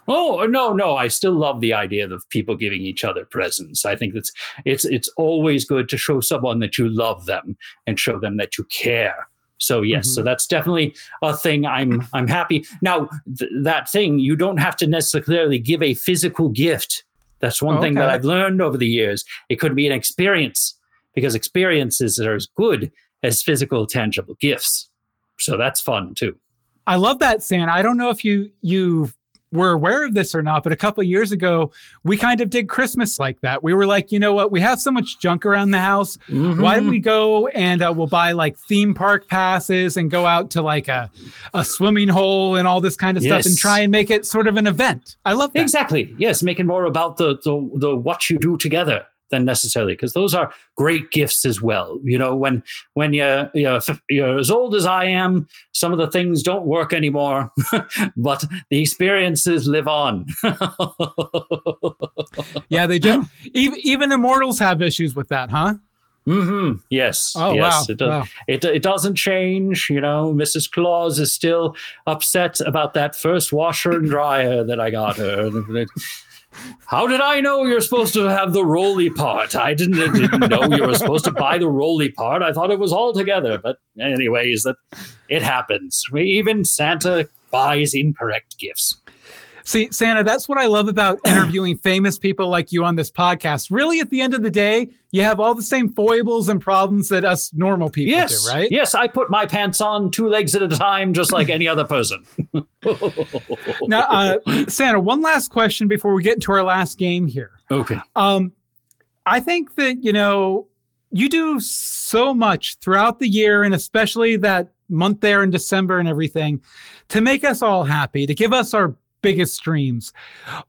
Oh 0.07 0.45
no, 0.45 0.73
no! 0.73 0.95
I 0.95 1.07
still 1.07 1.33
love 1.33 1.61
the 1.61 1.73
idea 1.73 2.09
of 2.09 2.27
people 2.29 2.55
giving 2.55 2.81
each 2.81 3.03
other 3.03 3.25
presents. 3.25 3.85
I 3.85 3.95
think 3.95 4.15
it's 4.15 4.31
it's 4.65 4.85
it's 4.85 5.09
always 5.17 5.65
good 5.65 5.89
to 5.89 5.97
show 5.97 6.19
someone 6.21 6.59
that 6.59 6.77
you 6.77 6.89
love 6.89 7.25
them 7.25 7.55
and 7.87 7.99
show 7.99 8.19
them 8.19 8.37
that 8.37 8.57
you 8.57 8.63
care. 8.65 9.27
So 9.57 9.83
yes, 9.83 10.07
so 10.09 10.21
mm-hmm. 10.21 10.25
that's 10.25 10.47
definitely 10.47 10.95
a 11.21 11.35
thing. 11.35 11.65
I'm 11.65 12.07
I'm 12.13 12.27
happy 12.27 12.65
now. 12.81 13.09
Th- 13.37 13.51
that 13.61 13.89
thing 13.89 14.17
you 14.19 14.35
don't 14.35 14.57
have 14.57 14.75
to 14.77 14.87
necessarily 14.87 15.59
give 15.59 15.83
a 15.83 15.93
physical 15.93 16.49
gift. 16.49 17.03
That's 17.39 17.61
one 17.61 17.81
thing 17.81 17.95
that 17.95 18.09
I've 18.09 18.23
learned 18.23 18.61
over 18.61 18.77
the 18.77 18.87
years. 18.87 19.25
It 19.49 19.55
could 19.55 19.75
be 19.75 19.87
an 19.87 19.93
experience 19.93 20.75
because 21.15 21.33
experiences 21.33 22.19
are 22.19 22.35
as 22.35 22.47
good 22.55 22.91
as 23.23 23.41
physical, 23.41 23.87
tangible 23.87 24.35
gifts. 24.39 24.89
So 25.39 25.57
that's 25.57 25.81
fun 25.81 26.13
too. 26.15 26.35
I 26.87 26.95
love 26.95 27.19
that, 27.19 27.43
Santa. 27.43 27.71
I 27.71 27.81
don't 27.81 27.97
know 27.97 28.09
if 28.09 28.25
you 28.25 28.51
you 28.61 29.11
were 29.51 29.71
aware 29.71 30.05
of 30.05 30.13
this 30.13 30.33
or 30.33 30.41
not, 30.41 30.63
but 30.63 30.71
a 30.71 30.75
couple 30.75 31.03
years 31.03 31.31
ago, 31.31 31.71
we 32.03 32.17
kind 32.17 32.41
of 32.41 32.49
did 32.49 32.69
Christmas 32.69 33.19
like 33.19 33.41
that. 33.41 33.63
We 33.63 33.73
were 33.73 33.85
like, 33.85 34.11
you 34.11 34.19
know 34.19 34.33
what? 34.33 34.51
We 34.51 34.61
have 34.61 34.79
so 34.79 34.91
much 34.91 35.19
junk 35.19 35.45
around 35.45 35.71
the 35.71 35.79
house. 35.79 36.17
Mm-hmm. 36.29 36.61
Why 36.61 36.75
don't 36.75 36.89
we 36.89 36.99
go 36.99 37.47
and 37.47 37.81
uh, 37.81 37.93
we'll 37.95 38.07
buy 38.07 38.31
like 38.31 38.57
theme 38.57 38.93
park 38.93 39.27
passes 39.27 39.97
and 39.97 40.09
go 40.09 40.25
out 40.25 40.51
to 40.51 40.61
like 40.61 40.87
a, 40.87 41.09
a 41.53 41.65
swimming 41.65 42.07
hole 42.07 42.55
and 42.55 42.67
all 42.67 42.81
this 42.81 42.95
kind 42.95 43.17
of 43.17 43.23
stuff 43.23 43.45
and 43.45 43.57
try 43.57 43.79
and 43.79 43.91
make 43.91 44.09
it 44.09 44.25
sort 44.25 44.47
of 44.47 44.57
an 44.57 44.67
event. 44.67 45.17
I 45.25 45.33
love 45.33 45.53
that. 45.53 45.61
Exactly. 45.61 46.15
Yes, 46.17 46.41
making 46.43 46.67
more 46.67 46.85
about 46.85 47.17
the 47.17 47.37
the, 47.43 47.69
the 47.75 47.95
what 47.95 48.29
you 48.29 48.37
do 48.37 48.57
together 48.57 49.05
than 49.31 49.43
necessarily 49.45 49.93
because 49.93 50.13
those 50.13 50.33
are 50.35 50.53
great 50.77 51.09
gifts 51.11 51.43
as 51.45 51.61
well. 51.61 51.99
You 52.03 52.17
know, 52.19 52.35
when 52.35 52.63
when 52.93 53.13
you're, 53.13 53.49
you're 53.55 53.79
you're 54.09 54.37
as 54.37 54.51
old 54.51 54.75
as 54.75 54.85
I 54.85 55.05
am, 55.05 55.47
some 55.73 55.91
of 55.91 55.97
the 55.97 56.09
things 56.11 56.43
don't 56.43 56.65
work 56.65 56.93
anymore, 56.93 57.51
but 58.15 58.45
the 58.69 58.79
experiences 58.81 59.67
live 59.67 59.87
on. 59.87 60.27
Yeah, 62.69 62.87
they 62.87 62.99
do. 62.99 63.25
even, 63.53 63.79
even 63.83 64.11
immortals 64.11 64.59
have 64.59 64.81
issues 64.81 65.15
with 65.15 65.27
that, 65.29 65.49
huh? 65.49 65.75
Mm-hmm. 66.27 66.77
Yes. 66.89 67.33
Oh, 67.35 67.53
yes. 67.53 67.61
wow. 67.61 67.85
It, 67.89 67.97
does, 67.97 68.09
Wow. 68.09 68.25
it 68.47 68.63
it 68.63 68.83
doesn't 68.83 69.15
change. 69.15 69.89
You 69.89 69.99
know, 70.01 70.33
Mrs. 70.33 70.69
Claus 70.71 71.19
is 71.19 71.31
still 71.33 71.75
upset 72.07 72.61
about 72.61 72.93
that 72.93 73.15
first 73.15 73.51
washer 73.51 73.91
and 73.91 74.07
dryer 74.07 74.63
that 74.63 74.79
I 74.79 74.91
got 74.91 75.17
her. 75.17 75.49
How 76.85 77.07
did 77.07 77.21
I 77.21 77.39
know 77.39 77.65
you're 77.65 77.81
supposed 77.81 78.13
to 78.13 78.25
have 78.25 78.53
the 78.53 78.65
roly 78.65 79.09
part? 79.09 79.55
I 79.55 79.73
didn't, 79.73 80.13
didn't 80.13 80.49
know 80.49 80.63
you 80.65 80.85
were 80.85 80.95
supposed 80.95 81.25
to 81.25 81.31
buy 81.31 81.57
the 81.57 81.69
roly 81.69 82.09
part. 82.11 82.41
I 82.41 82.51
thought 82.53 82.71
it 82.71 82.79
was 82.79 82.91
all 82.91 83.13
together. 83.13 83.57
But 83.57 83.77
anyways, 83.99 84.63
that 84.63 84.75
it 85.29 85.41
happens. 85.41 86.03
Even 86.15 86.65
Santa 86.65 87.29
buys 87.49 87.93
incorrect 87.93 88.57
gifts. 88.57 89.00
See, 89.63 89.89
Santa, 89.91 90.23
that's 90.23 90.49
what 90.49 90.57
I 90.57 90.67
love 90.67 90.87
about 90.87 91.19
interviewing 91.25 91.77
famous 91.77 92.17
people 92.17 92.49
like 92.49 92.71
you 92.71 92.83
on 92.83 92.95
this 92.95 93.11
podcast. 93.11 93.69
Really, 93.71 93.99
at 93.99 94.09
the 94.09 94.21
end 94.21 94.33
of 94.33 94.43
the 94.43 94.49
day, 94.49 94.89
you 95.11 95.23
have 95.23 95.39
all 95.39 95.53
the 95.53 95.61
same 95.61 95.89
foibles 95.89 96.49
and 96.49 96.61
problems 96.61 97.09
that 97.09 97.25
us 97.25 97.53
normal 97.53 97.89
people 97.89 98.11
Yes, 98.11 98.45
do, 98.45 98.51
right? 98.51 98.71
Yes, 98.71 98.95
I 98.95 99.07
put 99.07 99.29
my 99.29 99.45
pants 99.45 99.81
on 99.81 100.11
two 100.11 100.27
legs 100.27 100.55
at 100.55 100.63
a 100.63 100.69
time, 100.69 101.13
just 101.13 101.31
like 101.31 101.49
any 101.49 101.67
other 101.67 101.85
person. 101.85 102.25
Now, 103.83 104.01
uh, 104.09 104.65
Santa, 104.67 104.99
one 104.99 105.21
last 105.21 105.49
question 105.49 105.87
before 105.87 106.13
we 106.13 106.23
get 106.23 106.35
into 106.35 106.51
our 106.51 106.63
last 106.63 106.97
game 106.97 107.27
here. 107.27 107.51
okay. 107.69 107.99
Um, 108.15 108.53
I 109.25 109.39
think 109.39 109.75
that, 109.75 110.03
you 110.03 110.13
know, 110.13 110.67
you 111.11 111.29
do 111.29 111.59
so 111.59 112.33
much 112.33 112.77
throughout 112.79 113.19
the 113.19 113.27
year 113.27 113.63
and 113.63 113.75
especially 113.75 114.35
that 114.37 114.69
month 114.89 115.21
there 115.21 115.43
in 115.43 115.51
December 115.51 115.99
and 115.99 116.07
everything 116.07 116.61
to 117.09 117.21
make 117.21 117.43
us 117.43 117.61
all 117.61 117.83
happy, 117.83 118.25
to 118.25 118.33
give 118.33 118.53
us 118.53 118.73
our 118.73 118.95
biggest 119.21 119.61
dreams. 119.63 120.13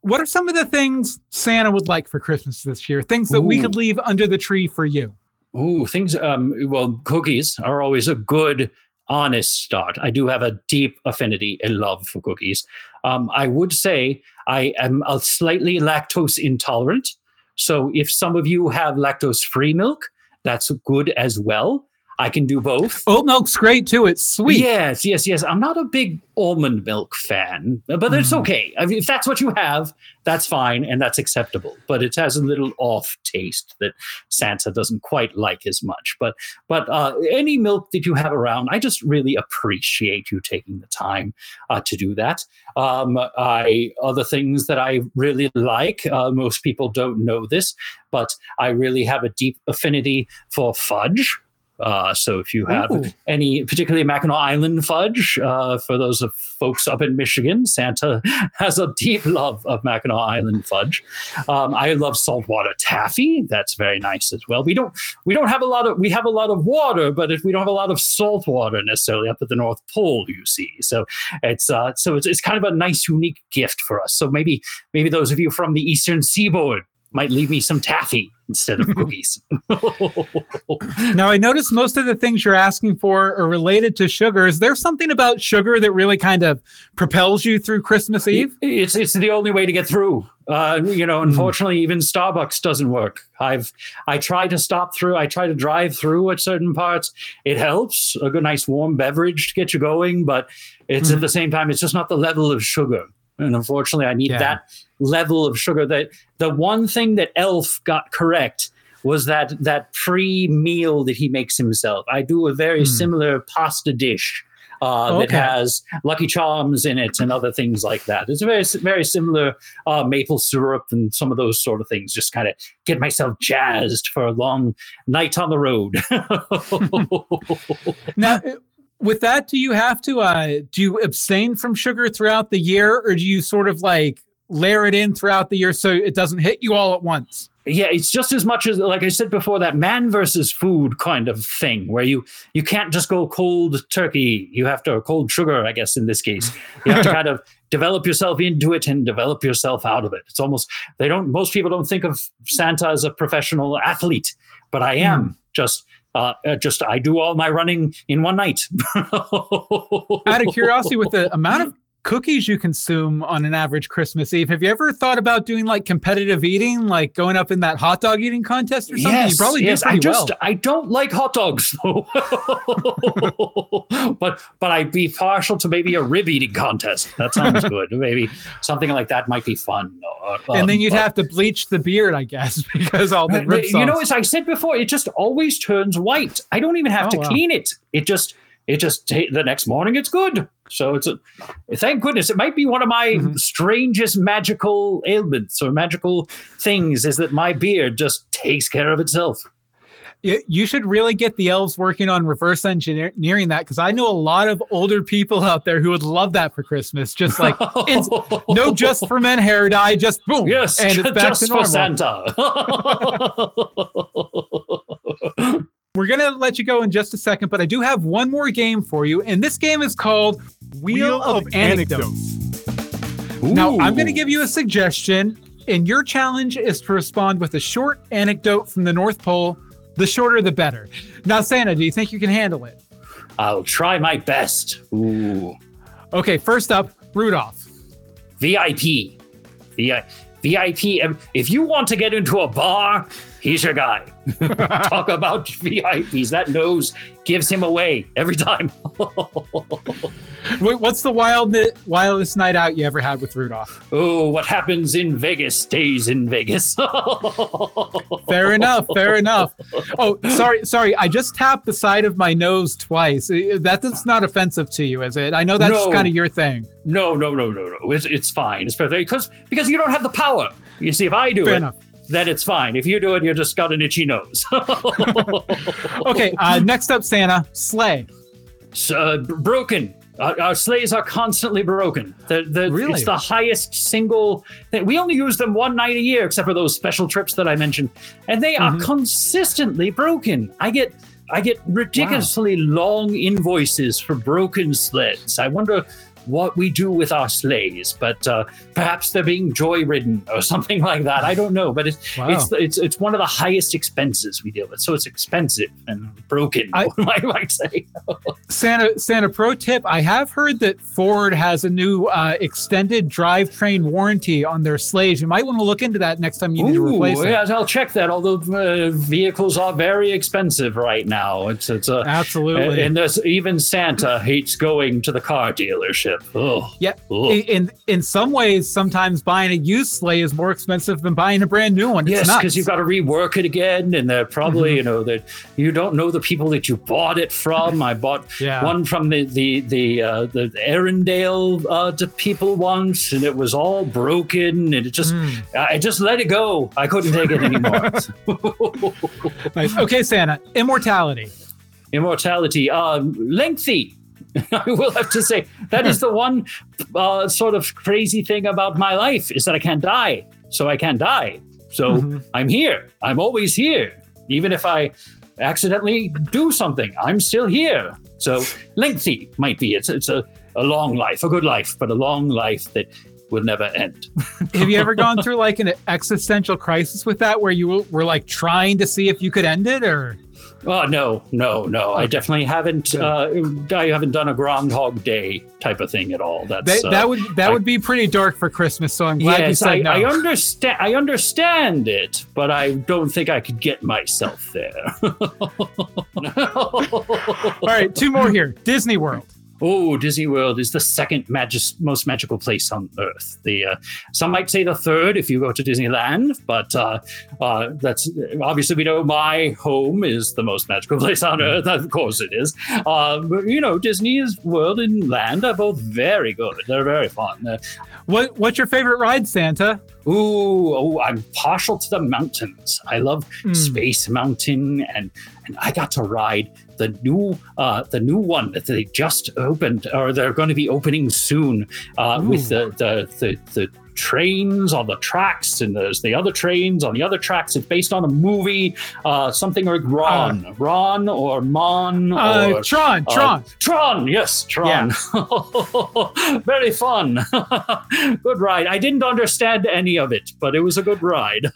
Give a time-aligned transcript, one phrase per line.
[0.01, 3.03] What are some of the things Santa would like for Christmas this year?
[3.03, 5.15] Things that we could leave under the tree for you?
[5.57, 6.17] Ooh, things.
[6.17, 8.71] Um, well, cookies are always a good,
[9.09, 9.99] honest start.
[10.01, 12.67] I do have a deep affinity and love for cookies.
[13.05, 17.09] Um, I would say I am a slightly lactose intolerant.
[17.57, 20.11] So if some of you have lactose free milk,
[20.45, 21.87] that's good as well.
[22.23, 23.03] I can do both.
[23.09, 24.07] Oat milk's great too.
[24.07, 24.61] It's sweet.
[24.61, 25.43] Yes, yes, yes.
[25.43, 28.39] I'm not a big almond milk fan, but it's Mm.
[28.41, 28.73] okay.
[28.79, 29.93] I mean, if that's what you have,
[30.25, 31.77] that's fine and that's acceptable.
[31.89, 33.95] But it has a little off taste that
[34.29, 36.16] Santa doesn't quite like as much.
[36.20, 36.35] But
[36.68, 40.87] but uh, any milk that you have around, I just really appreciate you taking the
[40.87, 41.35] time
[41.70, 42.45] uh, to do that.
[42.77, 46.07] Um, I other things that I really like.
[46.07, 47.75] Uh, most people don't know this,
[48.12, 51.37] but I really have a deep affinity for fudge.
[51.83, 53.05] Uh, so if you have Ooh.
[53.26, 58.22] any, particularly Mackinac Island fudge, uh, for those of folks up in Michigan, Santa
[58.55, 61.03] has a deep love of Mackinac Island fudge.
[61.49, 63.43] Um, I love saltwater taffy.
[63.49, 64.62] That's very nice as well.
[64.62, 67.33] We don't we don't have a lot of we have a lot of water, but
[67.33, 70.26] if we don't have a lot of salt water necessarily up at the North Pole,
[70.28, 70.70] you see.
[70.80, 71.05] So
[71.43, 74.14] it's uh, so it's, it's kind of a nice, unique gift for us.
[74.14, 74.62] So maybe
[74.95, 78.87] maybe those of you from the Eastern Seaboard might leave me some taffy instead of
[78.97, 79.43] cookies.
[81.15, 84.47] Now, I notice most of the things you're asking for are related to sugar.
[84.47, 86.63] Is there something about sugar that really kind of
[86.97, 88.57] propels you through Christmas Eve?
[88.63, 90.27] It's it's the only way to get through.
[90.49, 93.21] Uh, you know, unfortunately, even Starbucks doesn't work.
[93.41, 93.73] I've
[94.07, 95.17] I try to stop through.
[95.17, 97.13] I try to drive through at certain parts.
[97.45, 100.49] It helps a good, nice, warm beverage to get you going, but
[100.89, 101.15] it's Mhm.
[101.15, 103.05] at the same time, it's just not the level of sugar.
[103.39, 104.39] And unfortunately, I need Yeah.
[104.39, 104.63] that
[105.03, 105.87] level of sugar.
[105.87, 108.71] That the one thing that Elf got correct
[109.05, 112.07] was that that pre meal that he makes himself.
[112.09, 112.85] I do a very Hmm.
[112.87, 114.45] similar pasta dish
[114.81, 118.29] uh, that has Lucky Charms in it and other things like that.
[118.29, 119.55] It's a very very similar
[119.87, 122.13] uh, maple syrup and some of those sort of things.
[122.13, 124.75] Just kind of get myself jazzed for a long
[125.07, 125.95] night on the road.
[128.17, 128.57] Now, uh,
[128.99, 133.01] with that, do you have to uh, do you abstain from sugar throughout the year,
[133.05, 134.21] or do you sort of like
[134.53, 137.49] layer it in throughout the year so it doesn't hit you all at once?
[137.65, 141.29] yeah it's just as much as like i said before that man versus food kind
[141.29, 142.25] of thing where you
[142.55, 146.07] you can't just go cold turkey you have to or cold sugar i guess in
[146.07, 146.53] this case
[146.85, 147.41] you have to kind of
[147.71, 151.53] develop yourself into it and develop yourself out of it it's almost they don't most
[151.53, 154.35] people don't think of santa as a professional athlete
[154.71, 155.85] but i am just
[156.15, 158.69] uh, uh, just I do all my running in one night.
[158.95, 161.75] Out of curiosity, with the amount of
[162.05, 165.85] cookies you consume on an average Christmas Eve, have you ever thought about doing like
[165.85, 169.29] competitive eating, like going up in that hot dog eating contest or something?
[169.31, 169.83] you probably yes.
[169.85, 170.39] I just well.
[170.41, 172.07] I don't like hot dogs though.
[174.19, 177.09] but but I'd be partial to maybe a rib eating contest.
[177.19, 177.93] That sounds good.
[177.93, 178.29] maybe
[178.61, 180.01] something like that might be fun.
[180.24, 183.29] Uh, and then um, you'd but- have to bleach the beard, I guess, because all
[183.29, 183.43] the
[183.73, 186.41] you know, as I said before, it just always turns white.
[186.51, 187.29] I don't even have Oh, to wow.
[187.29, 187.74] clean it.
[187.93, 188.35] It just,
[188.66, 190.48] it just the next morning it's good.
[190.70, 191.18] So it's a,
[191.76, 192.30] thank goodness.
[192.30, 193.34] It might be one of my Mm-hmm.
[193.36, 196.28] strangest magical ailments or magical
[196.59, 199.43] things is that my beard just takes care of itself.
[200.24, 204.12] You should really get the elves working on reverse engineering that because I know a
[204.14, 207.12] lot of older people out there who would love that for Christmas.
[207.12, 207.56] Just like
[208.48, 210.47] no just for men hair dye, just boom.
[210.47, 211.64] Yes, and it's back just to normal.
[211.64, 212.32] for Santa.
[215.94, 218.48] We're gonna let you go in just a second, but I do have one more
[218.51, 220.40] game for you, and this game is called
[220.81, 222.39] Wheel, of, Anecdotes.
[223.43, 225.39] Now, I'm going to give you a suggestion,
[225.69, 229.59] and your challenge is to respond with a short anecdote from the North Pole.
[229.97, 230.89] The shorter, the better.
[231.27, 232.81] Now, Santa, do you think you can handle it?
[233.39, 234.81] I'll try my best.
[234.94, 235.55] Ooh.
[236.14, 237.66] Okay, first up, Rudolph.
[238.39, 239.20] VIP.
[239.77, 240.05] VI,
[240.40, 241.05] VIP.
[241.05, 243.06] um, If you want to get into a bar,
[243.43, 244.06] he's your guy.
[244.89, 246.31] Talk about VIPs.
[246.31, 246.94] That nose
[247.24, 248.69] gives him away every time.
[250.59, 251.55] Wh- What's the wild,
[251.86, 253.86] wildest night out you ever had with Rudolph?
[253.93, 256.74] oh, what happens in Vegas stays in Vegas.
[258.28, 258.86] Fair enough.
[258.94, 259.52] Fair enough.
[259.98, 260.94] Oh, sorry, sorry.
[260.97, 263.31] I just tapped the side of my nose twice.
[263.60, 265.35] That's not offensive to you, is it?
[265.35, 265.93] I know that's No.
[265.93, 266.66] kind of your thing.
[266.85, 267.93] No, no, no, no, no.
[267.93, 268.66] It's, it's fine.
[268.66, 270.48] It's perfect because because you don't have the power.
[270.81, 271.77] You see, if I do Fair it, enough.
[272.09, 272.77] Then it's fine.
[272.77, 274.45] If you do it, you just got an itchy nose.
[276.07, 278.07] Okay, uh, next up, Santa, sleigh.
[278.74, 279.95] So, uh, broken.
[280.19, 282.15] Our, our sleighs are constantly broken.
[282.29, 282.93] The, the, Really?
[282.95, 284.45] It's the highest single.
[284.70, 284.85] Thing.
[284.85, 287.57] We only use them one night a year, except for those special trips that I
[287.57, 287.91] mentioned,
[288.29, 288.77] and they Mm-hmm.
[288.77, 290.53] are consistently broken.
[290.61, 290.95] I get
[291.31, 295.39] I get ridiculously long invoices for broken sleds.
[295.39, 295.87] I wonder
[296.27, 298.44] what we do with our sleighs, but uh,
[298.74, 301.24] perhaps they're being joy ridden or something like that.
[301.24, 302.28] I don't know, but it's Wow.
[302.31, 306.11] it's it's it's one of the highest expenses we deal with, so it's expensive and
[306.28, 306.70] broken.
[306.74, 307.86] I- I might say.
[308.49, 309.82] Santa, Santa pro tip.
[309.86, 315.20] I have heard that Ford has a new uh, extended drivetrain warranty on their sleighs.
[315.23, 317.31] You might want to look into that next time you need to Ooh, replace it.
[317.31, 318.11] yeah, I'll check that.
[318.11, 322.82] Although uh, vehicles are very expensive right now, it's it's a Absolutely.
[322.82, 326.11] And there's even Santa hates going to the car dealership.
[326.34, 326.93] Oh, Yeah.
[327.10, 327.30] Ugh.
[327.48, 331.47] In in some ways, sometimes buying a used sleigh is more expensive than buying a
[331.47, 332.06] brand new one.
[332.06, 334.76] It's yes, because you've got to rework it again, and they're probably Mm-hmm.
[334.76, 335.24] you know that
[335.56, 337.82] you don't know the people that you bought it from.
[337.82, 338.64] I bought Yeah.
[338.64, 343.55] one from the the the uh, the Arendelle uh, to people once, and it was
[343.55, 345.28] all broken, and it just Hmm.
[345.56, 346.70] I just let it go.
[346.76, 347.90] I couldn't take it anymore.
[349.55, 349.76] Nice.
[349.76, 351.30] Okay, Santa, immortality.
[351.93, 353.97] immortality um lengthy
[354.53, 356.47] i will have to say that is the one
[356.95, 360.25] uh, sort of crazy thing about my life is that i can't die.
[360.51, 361.41] So i can't die.
[361.71, 362.25] So Mhm.
[362.35, 362.89] i'm here.
[363.03, 363.89] I'm always here.
[364.29, 364.91] Even if i
[365.39, 367.97] accidentally do something i'm still here.
[368.19, 368.45] So
[368.77, 369.75] lengthy might be.
[369.75, 370.25] It's, it's a,
[370.57, 372.87] a long life a good life but a long life that
[373.31, 374.09] will never end.
[374.55, 378.27] Have you ever gone through like an existential crisis with that, where you were like
[378.27, 380.19] trying to see if you could end it, or
[380.64, 381.94] Oh no, no, no!
[381.94, 382.94] I definitely haven't.
[382.94, 383.30] Uh,
[383.74, 386.47] I haven't done a Groundhog Day type of thing at all.
[386.47, 388.94] That's that, uh, that would that I- would be pretty dark for Christmas.
[388.94, 389.90] So I'm glad you said I, no.
[389.90, 390.76] I understand.
[390.80, 394.94] I understand it, but I don't think I could get myself there.
[396.55, 396.86] All
[397.62, 398.55] right, two more here.
[398.64, 399.26] Disney World.
[399.62, 403.39] Oh, Disney World is the second magis- most magical place on Earth.
[403.44, 403.76] The uh,
[404.12, 406.98] some might say the third if you go to Disneyland, but uh,
[407.40, 408.10] uh, that's
[408.43, 411.66] obviously we know my home is the most magical place on Earth.
[411.66, 412.55] Of course, it is.
[412.84, 416.60] Uh, but you know, Disney's World and Land are both very good.
[416.66, 417.59] They're very fun.
[418.07, 419.81] What what's your favorite ride, Santa?
[420.07, 422.81] Ooh, oh, I'm partial to the mountains.
[422.89, 423.55] I love Mm.
[423.57, 425.11] Space Mountain, and
[425.47, 429.87] and I got to ride the new uh, the new one that they just opened,
[429.95, 431.69] or they're going to be opening soon,
[431.99, 436.85] uh, with the, the the the trains on the tracks, and there's the other trains
[436.85, 437.56] on the other tracks.
[437.56, 443.05] It's based on a movie, uh, something like Ron, Ron or Mon, Uh, or Tron,
[443.09, 443.44] uh, Tron.
[443.60, 444.93] Tron, yes, Tron.
[446.44, 447.19] Very fun.
[448.23, 448.66] good ride.
[448.66, 451.51] I didn't understand any of it, but it was a good ride.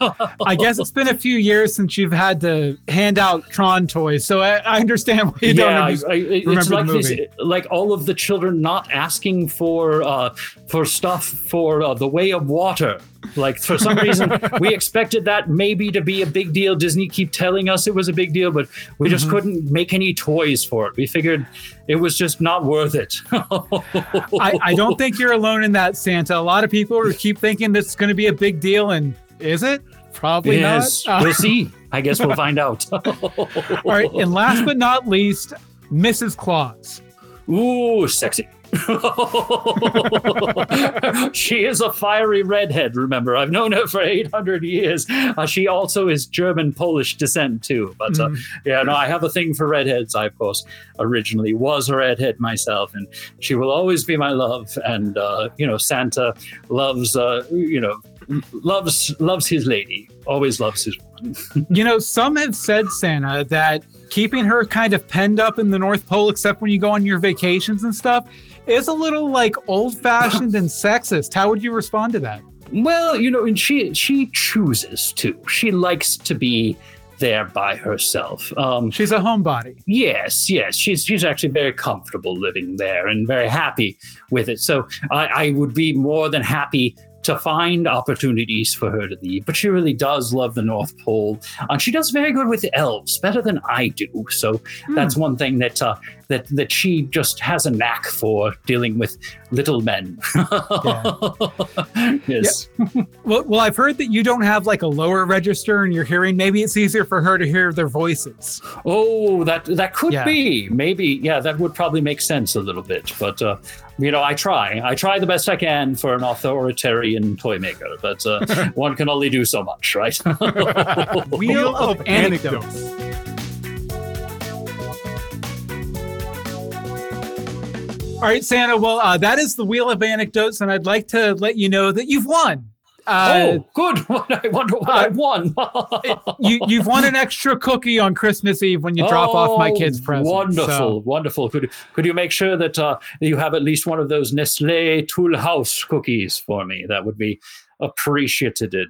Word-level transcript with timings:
I 0.45 0.55
guess 0.55 0.79
it's 0.79 0.91
been 0.91 1.07
a 1.07 1.17
few 1.17 1.37
years 1.37 1.75
since 1.75 1.97
you've 1.97 2.11
had 2.11 2.41
to 2.41 2.77
hand 2.87 3.17
out 3.19 3.49
Tron 3.49 3.87
toys, 3.87 4.25
so 4.25 4.41
I, 4.41 4.57
I 4.57 4.79
understand 4.79 5.31
why 5.31 5.37
you 5.41 5.49
yeah, 5.49 5.53
don't 5.53 5.73
I, 5.73 6.13
I, 6.13 6.15
it's 6.15 6.45
remember 6.47 6.75
like 6.75 6.85
the 6.87 6.93
movie. 6.93 7.15
this, 7.15 7.27
like 7.39 7.67
all 7.71 7.93
of 7.93 8.05
the 8.05 8.13
children 8.13 8.61
not 8.61 8.91
asking 8.91 9.49
for 9.49 10.03
uh, 10.03 10.35
for 10.67 10.85
stuff 10.85 11.25
for 11.25 11.81
uh, 11.81 11.93
the 11.93 12.07
way 12.07 12.26
of 12.31 12.47
water. 12.47 12.99
Like 13.35 13.57
for 13.59 13.77
some 13.77 13.97
reason, 13.97 14.31
we 14.59 14.73
expected 14.73 15.25
that 15.25 15.49
maybe 15.49 15.91
to 15.91 16.01
be 16.01 16.21
a 16.21 16.25
big 16.25 16.53
deal. 16.53 16.75
Disney 16.75 17.07
keep 17.07 17.31
telling 17.31 17.69
us 17.69 17.85
it 17.87 17.93
was 17.93 18.07
a 18.07 18.13
big 18.13 18.33
deal, 18.33 18.51
but 18.51 18.67
we 18.97 19.09
just 19.09 19.27
Mhm. 19.27 19.29
couldn't 19.31 19.71
make 19.71 19.93
any 19.93 20.13
toys 20.13 20.63
for 20.63 20.87
it. 20.87 20.95
We 20.95 21.07
figured 21.07 21.45
it 21.87 21.97
was 21.97 22.17
just 22.17 22.39
not 22.41 22.63
worth 22.63 22.95
it. 22.95 23.15
I, 23.31 24.57
I 24.61 24.73
don't 24.75 24.97
think 24.97 25.19
you're 25.19 25.33
alone 25.33 25.63
in 25.63 25.71
that, 25.73 25.97
Santa. 25.97 26.37
A 26.37 26.39
lot 26.39 26.63
of 26.63 26.71
people 26.71 27.03
keep 27.13 27.37
thinking 27.37 27.71
this 27.73 27.87
is 27.87 27.95
going 27.95 28.09
to 28.09 28.15
be 28.15 28.27
a 28.27 28.33
big 28.33 28.59
deal, 28.59 28.91
and 28.91 29.13
is 29.39 29.63
it? 29.63 29.81
Probably 30.13 30.59
yes, 30.59 31.05
not. 31.05 31.23
We'll 31.23 31.33
see. 31.33 31.69
I 31.91 32.01
guess 32.01 32.19
we'll 32.19 32.35
find 32.35 32.57
out. 32.57 32.85
all 32.91 33.49
right, 33.85 34.11
and 34.13 34.33
last 34.33 34.65
but 34.65 34.77
not 34.77 35.07
least, 35.07 35.53
Mrs. 35.91 36.35
Claus. 36.35 37.01
Ooh, 37.49 38.07
sexy. 38.07 38.47
she 41.33 41.65
is 41.65 41.81
a 41.81 41.91
fiery 41.91 42.43
redhead. 42.43 42.95
Remember, 42.95 43.35
I've 43.35 43.51
known 43.51 43.71
her 43.71 43.87
for 43.87 44.01
800 44.01 44.63
years. 44.63 45.05
Uh, 45.09 45.45
she 45.45 45.67
also 45.67 46.07
is 46.09 46.25
German 46.25 46.73
Polish 46.73 47.17
descent 47.17 47.63
too. 47.63 47.95
But 47.97 48.19
uh, 48.19 48.27
Mm. 48.27 48.39
yeah, 48.65 48.83
no, 48.83 48.93
I 48.93 49.07
have 49.07 49.23
a 49.23 49.29
thing 49.29 49.53
for 49.53 49.67
redheads. 49.67 50.13
I 50.15 50.25
of 50.25 50.37
course 50.37 50.65
originally 50.99 51.53
was 51.53 51.87
a 51.89 51.95
redhead 51.95 52.39
myself, 52.39 52.93
and 52.93 53.07
she 53.39 53.55
will 53.55 53.71
always 53.71 54.03
be 54.03 54.17
my 54.17 54.31
love. 54.31 54.77
And 54.83 55.17
uh, 55.17 55.49
you 55.57 55.65
know, 55.65 55.77
Santa 55.77 56.33
loves 56.69 57.15
uh, 57.15 57.43
you 57.51 57.79
know 57.79 58.01
loves 58.51 59.15
loves 59.19 59.47
his 59.47 59.65
lady. 59.65 60.09
Always 60.25 60.59
loves 60.59 60.83
his 60.83 60.97
woman. 60.97 61.35
You 61.71 61.83
know, 61.83 61.97
some 61.99 62.35
have 62.35 62.55
said, 62.55 62.89
Santa, 62.89 63.43
that 63.45 63.83
keeping 64.11 64.45
her 64.45 64.65
kind 64.65 64.93
of 64.93 65.07
penned 65.07 65.39
up 65.39 65.57
in 65.57 65.71
the 65.71 65.79
North 65.79 66.05
Pole, 66.05 66.29
except 66.29 66.61
when 66.61 66.69
you 66.69 66.77
go 66.79 66.91
on 66.91 67.05
your 67.07 67.17
vacations 67.17 67.83
and 67.83 67.95
stuff, 67.95 68.27
is 68.67 68.87
a 68.87 68.93
little 68.93 69.29
like 69.29 69.55
old 69.67 69.97
fashioned 69.97 70.55
and 70.55 70.67
sexist. 70.69 71.33
How 71.33 71.49
would 71.49 71.63
you 71.63 71.71
respond 71.71 72.13
to 72.13 72.19
that? 72.19 72.41
Well, 72.71 73.15
you 73.15 73.31
know, 73.31 73.45
and 73.45 73.57
she 73.57 73.93
she 73.93 74.27
chooses 74.27 75.13
to. 75.13 75.39
She 75.47 75.71
likes 75.71 76.17
to 76.17 76.35
be 76.35 76.77
there 77.19 77.45
by 77.45 77.75
herself. 77.75 78.55
Um, 78.57 78.91
She's 78.91 79.11
a 79.11 79.17
homebody. 79.17 79.81
Yes, 79.85 80.49
yes, 80.49 80.75
she's 80.75 81.03
she's 81.03 81.23
actually 81.23 81.49
very 81.49 81.73
comfortable 81.73 82.37
living 82.37 82.77
there 82.77 83.07
and 83.07 83.25
very 83.25 83.47
happy 83.47 83.97
with 84.31 84.49
it. 84.49 84.59
So 84.59 84.87
I, 85.11 85.27
I 85.27 85.51
would 85.51 85.73
be 85.73 85.93
more 85.93 86.29
than 86.29 86.41
happy 86.41 86.95
to 87.27 87.37
find 87.39 87.87
opportunities 87.87 88.73
for 88.73 88.89
her 88.91 89.07
to 89.07 89.15
leave. 89.21 89.45
But 89.45 89.55
she 89.55 89.69
really 89.69 89.93
does 89.93 90.33
love 90.33 90.55
the 90.55 90.61
North 90.63 90.97
Pole, 90.99 91.39
and 91.69 91.81
she 91.81 91.91
does 91.91 92.09
very 92.09 92.31
good 92.33 92.47
with 92.47 92.65
elves, 92.73 93.19
better 93.19 93.41
than 93.41 93.59
I 93.69 93.89
do. 93.89 94.25
So 94.29 94.59
that's 94.95 95.15
one 95.15 95.37
thing 95.37 95.59
that 95.59 95.81
uh, 95.81 95.95
that 96.27 96.47
that 96.55 96.71
she 96.71 97.03
just 97.03 97.39
has 97.39 97.65
a 97.65 97.71
knack 97.71 98.05
for 98.07 98.53
dealing 98.65 98.97
with 98.97 99.17
little 99.51 99.81
men. 99.81 100.17
yes. 102.27 102.69
Well, 103.23 103.43
well, 103.43 103.59
I've 103.59 103.75
heard 103.75 103.97
that 103.97 104.11
you 104.11 104.23
don't 104.23 104.41
have 104.41 104.65
like 104.65 104.81
a 104.81 104.87
lower 104.87 105.25
register 105.25 105.85
in 105.85 105.91
your 105.91 106.03
hearing. 106.03 106.37
Maybe 106.37 106.63
it's 106.63 106.77
easier 106.77 107.05
for 107.05 107.21
her 107.21 107.37
to 107.37 107.45
hear 107.47 107.71
their 107.73 107.87
voices. 107.87 108.61
Oh, 108.85 109.43
that 109.43 109.65
that 109.65 109.93
could 109.93 110.13
Yeah. 110.13 110.25
be 110.25 110.69
maybe. 110.69 111.19
Yeah, 111.21 111.39
that 111.39 111.59
would 111.59 111.73
probably 111.75 112.01
make 112.01 112.21
sense 112.21 112.55
a 112.55 112.61
little 112.61 112.81
bit. 112.83 113.11
But 113.19 113.41
uh, 113.41 113.57
you 113.97 114.11
know, 114.11 114.23
I 114.23 114.33
try. 114.33 114.81
I 114.83 114.95
try 114.95 115.19
the 115.19 115.25
best 115.25 115.49
I 115.49 115.55
can 115.55 115.95
for 115.95 116.13
an 116.13 116.23
authoritarian 116.23 117.35
toy 117.37 117.57
maker, 117.59 117.97
but 118.01 118.25
uh, 118.25 118.45
one 118.75 118.95
can 118.95 119.09
only 119.09 119.29
do 119.29 119.43
so 119.43 119.63
much, 119.63 119.95
right? 119.95 120.15
Wheel 121.29 121.75
of 121.75 122.01
anecdotes. 122.07 122.83
All 128.17 128.23
right, 128.23 128.43
Santa. 128.43 128.77
Well, 128.77 128.99
uh, 128.99 129.17
that 129.19 129.37
is 129.37 129.55
the 129.55 129.63
wheel 129.63 129.91
of 129.91 130.01
anecdotes, 130.01 130.59
and 130.59 130.71
I'd 130.71 130.87
like 130.87 131.07
to 131.09 131.35
let 131.35 131.55
you 131.55 131.69
know 131.69 131.91
that 131.91 132.07
you've 132.07 132.25
won. 132.25 132.71
Uh, 133.07 133.57
oh, 133.59 133.67
good. 133.73 133.97
I 134.09 134.49
wonder 134.49 134.75
what 134.77 134.89
I 134.89 135.07
won. 135.07 135.55
you, 136.39 136.59
you've 136.67 136.85
won 136.85 137.05
an 137.05 137.15
extra 137.15 137.57
cookie 137.57 137.99
on 137.99 138.13
Christmas 138.13 138.61
Eve 138.61 138.83
when 138.83 138.97
you 138.97 139.07
drop 139.07 139.33
off 139.33 139.57
my 139.57 139.71
Oh, 139.71 139.75
kids' 139.75 140.01
presents. 140.01 140.29
Wonderful, 140.29 140.67
so- 140.67 141.01
wonderful. 141.05 141.49
Could 141.49 141.71
could 141.93 142.05
you 142.05 142.13
make 142.13 142.31
sure 142.31 142.57
that 142.57 142.77
uh, 142.77 142.99
you 143.21 143.37
have 143.37 143.53
at 143.53 143.63
least 143.63 143.87
one 143.87 143.99
of 143.99 144.09
those 144.09 144.33
Nestle 144.33 145.03
Toll 145.05 145.37
House 145.37 145.83
cookies 145.85 146.37
for 146.37 146.65
me? 146.65 146.85
That 146.87 147.05
would 147.05 147.17
be 147.17 147.39
appreciated. 147.79 148.89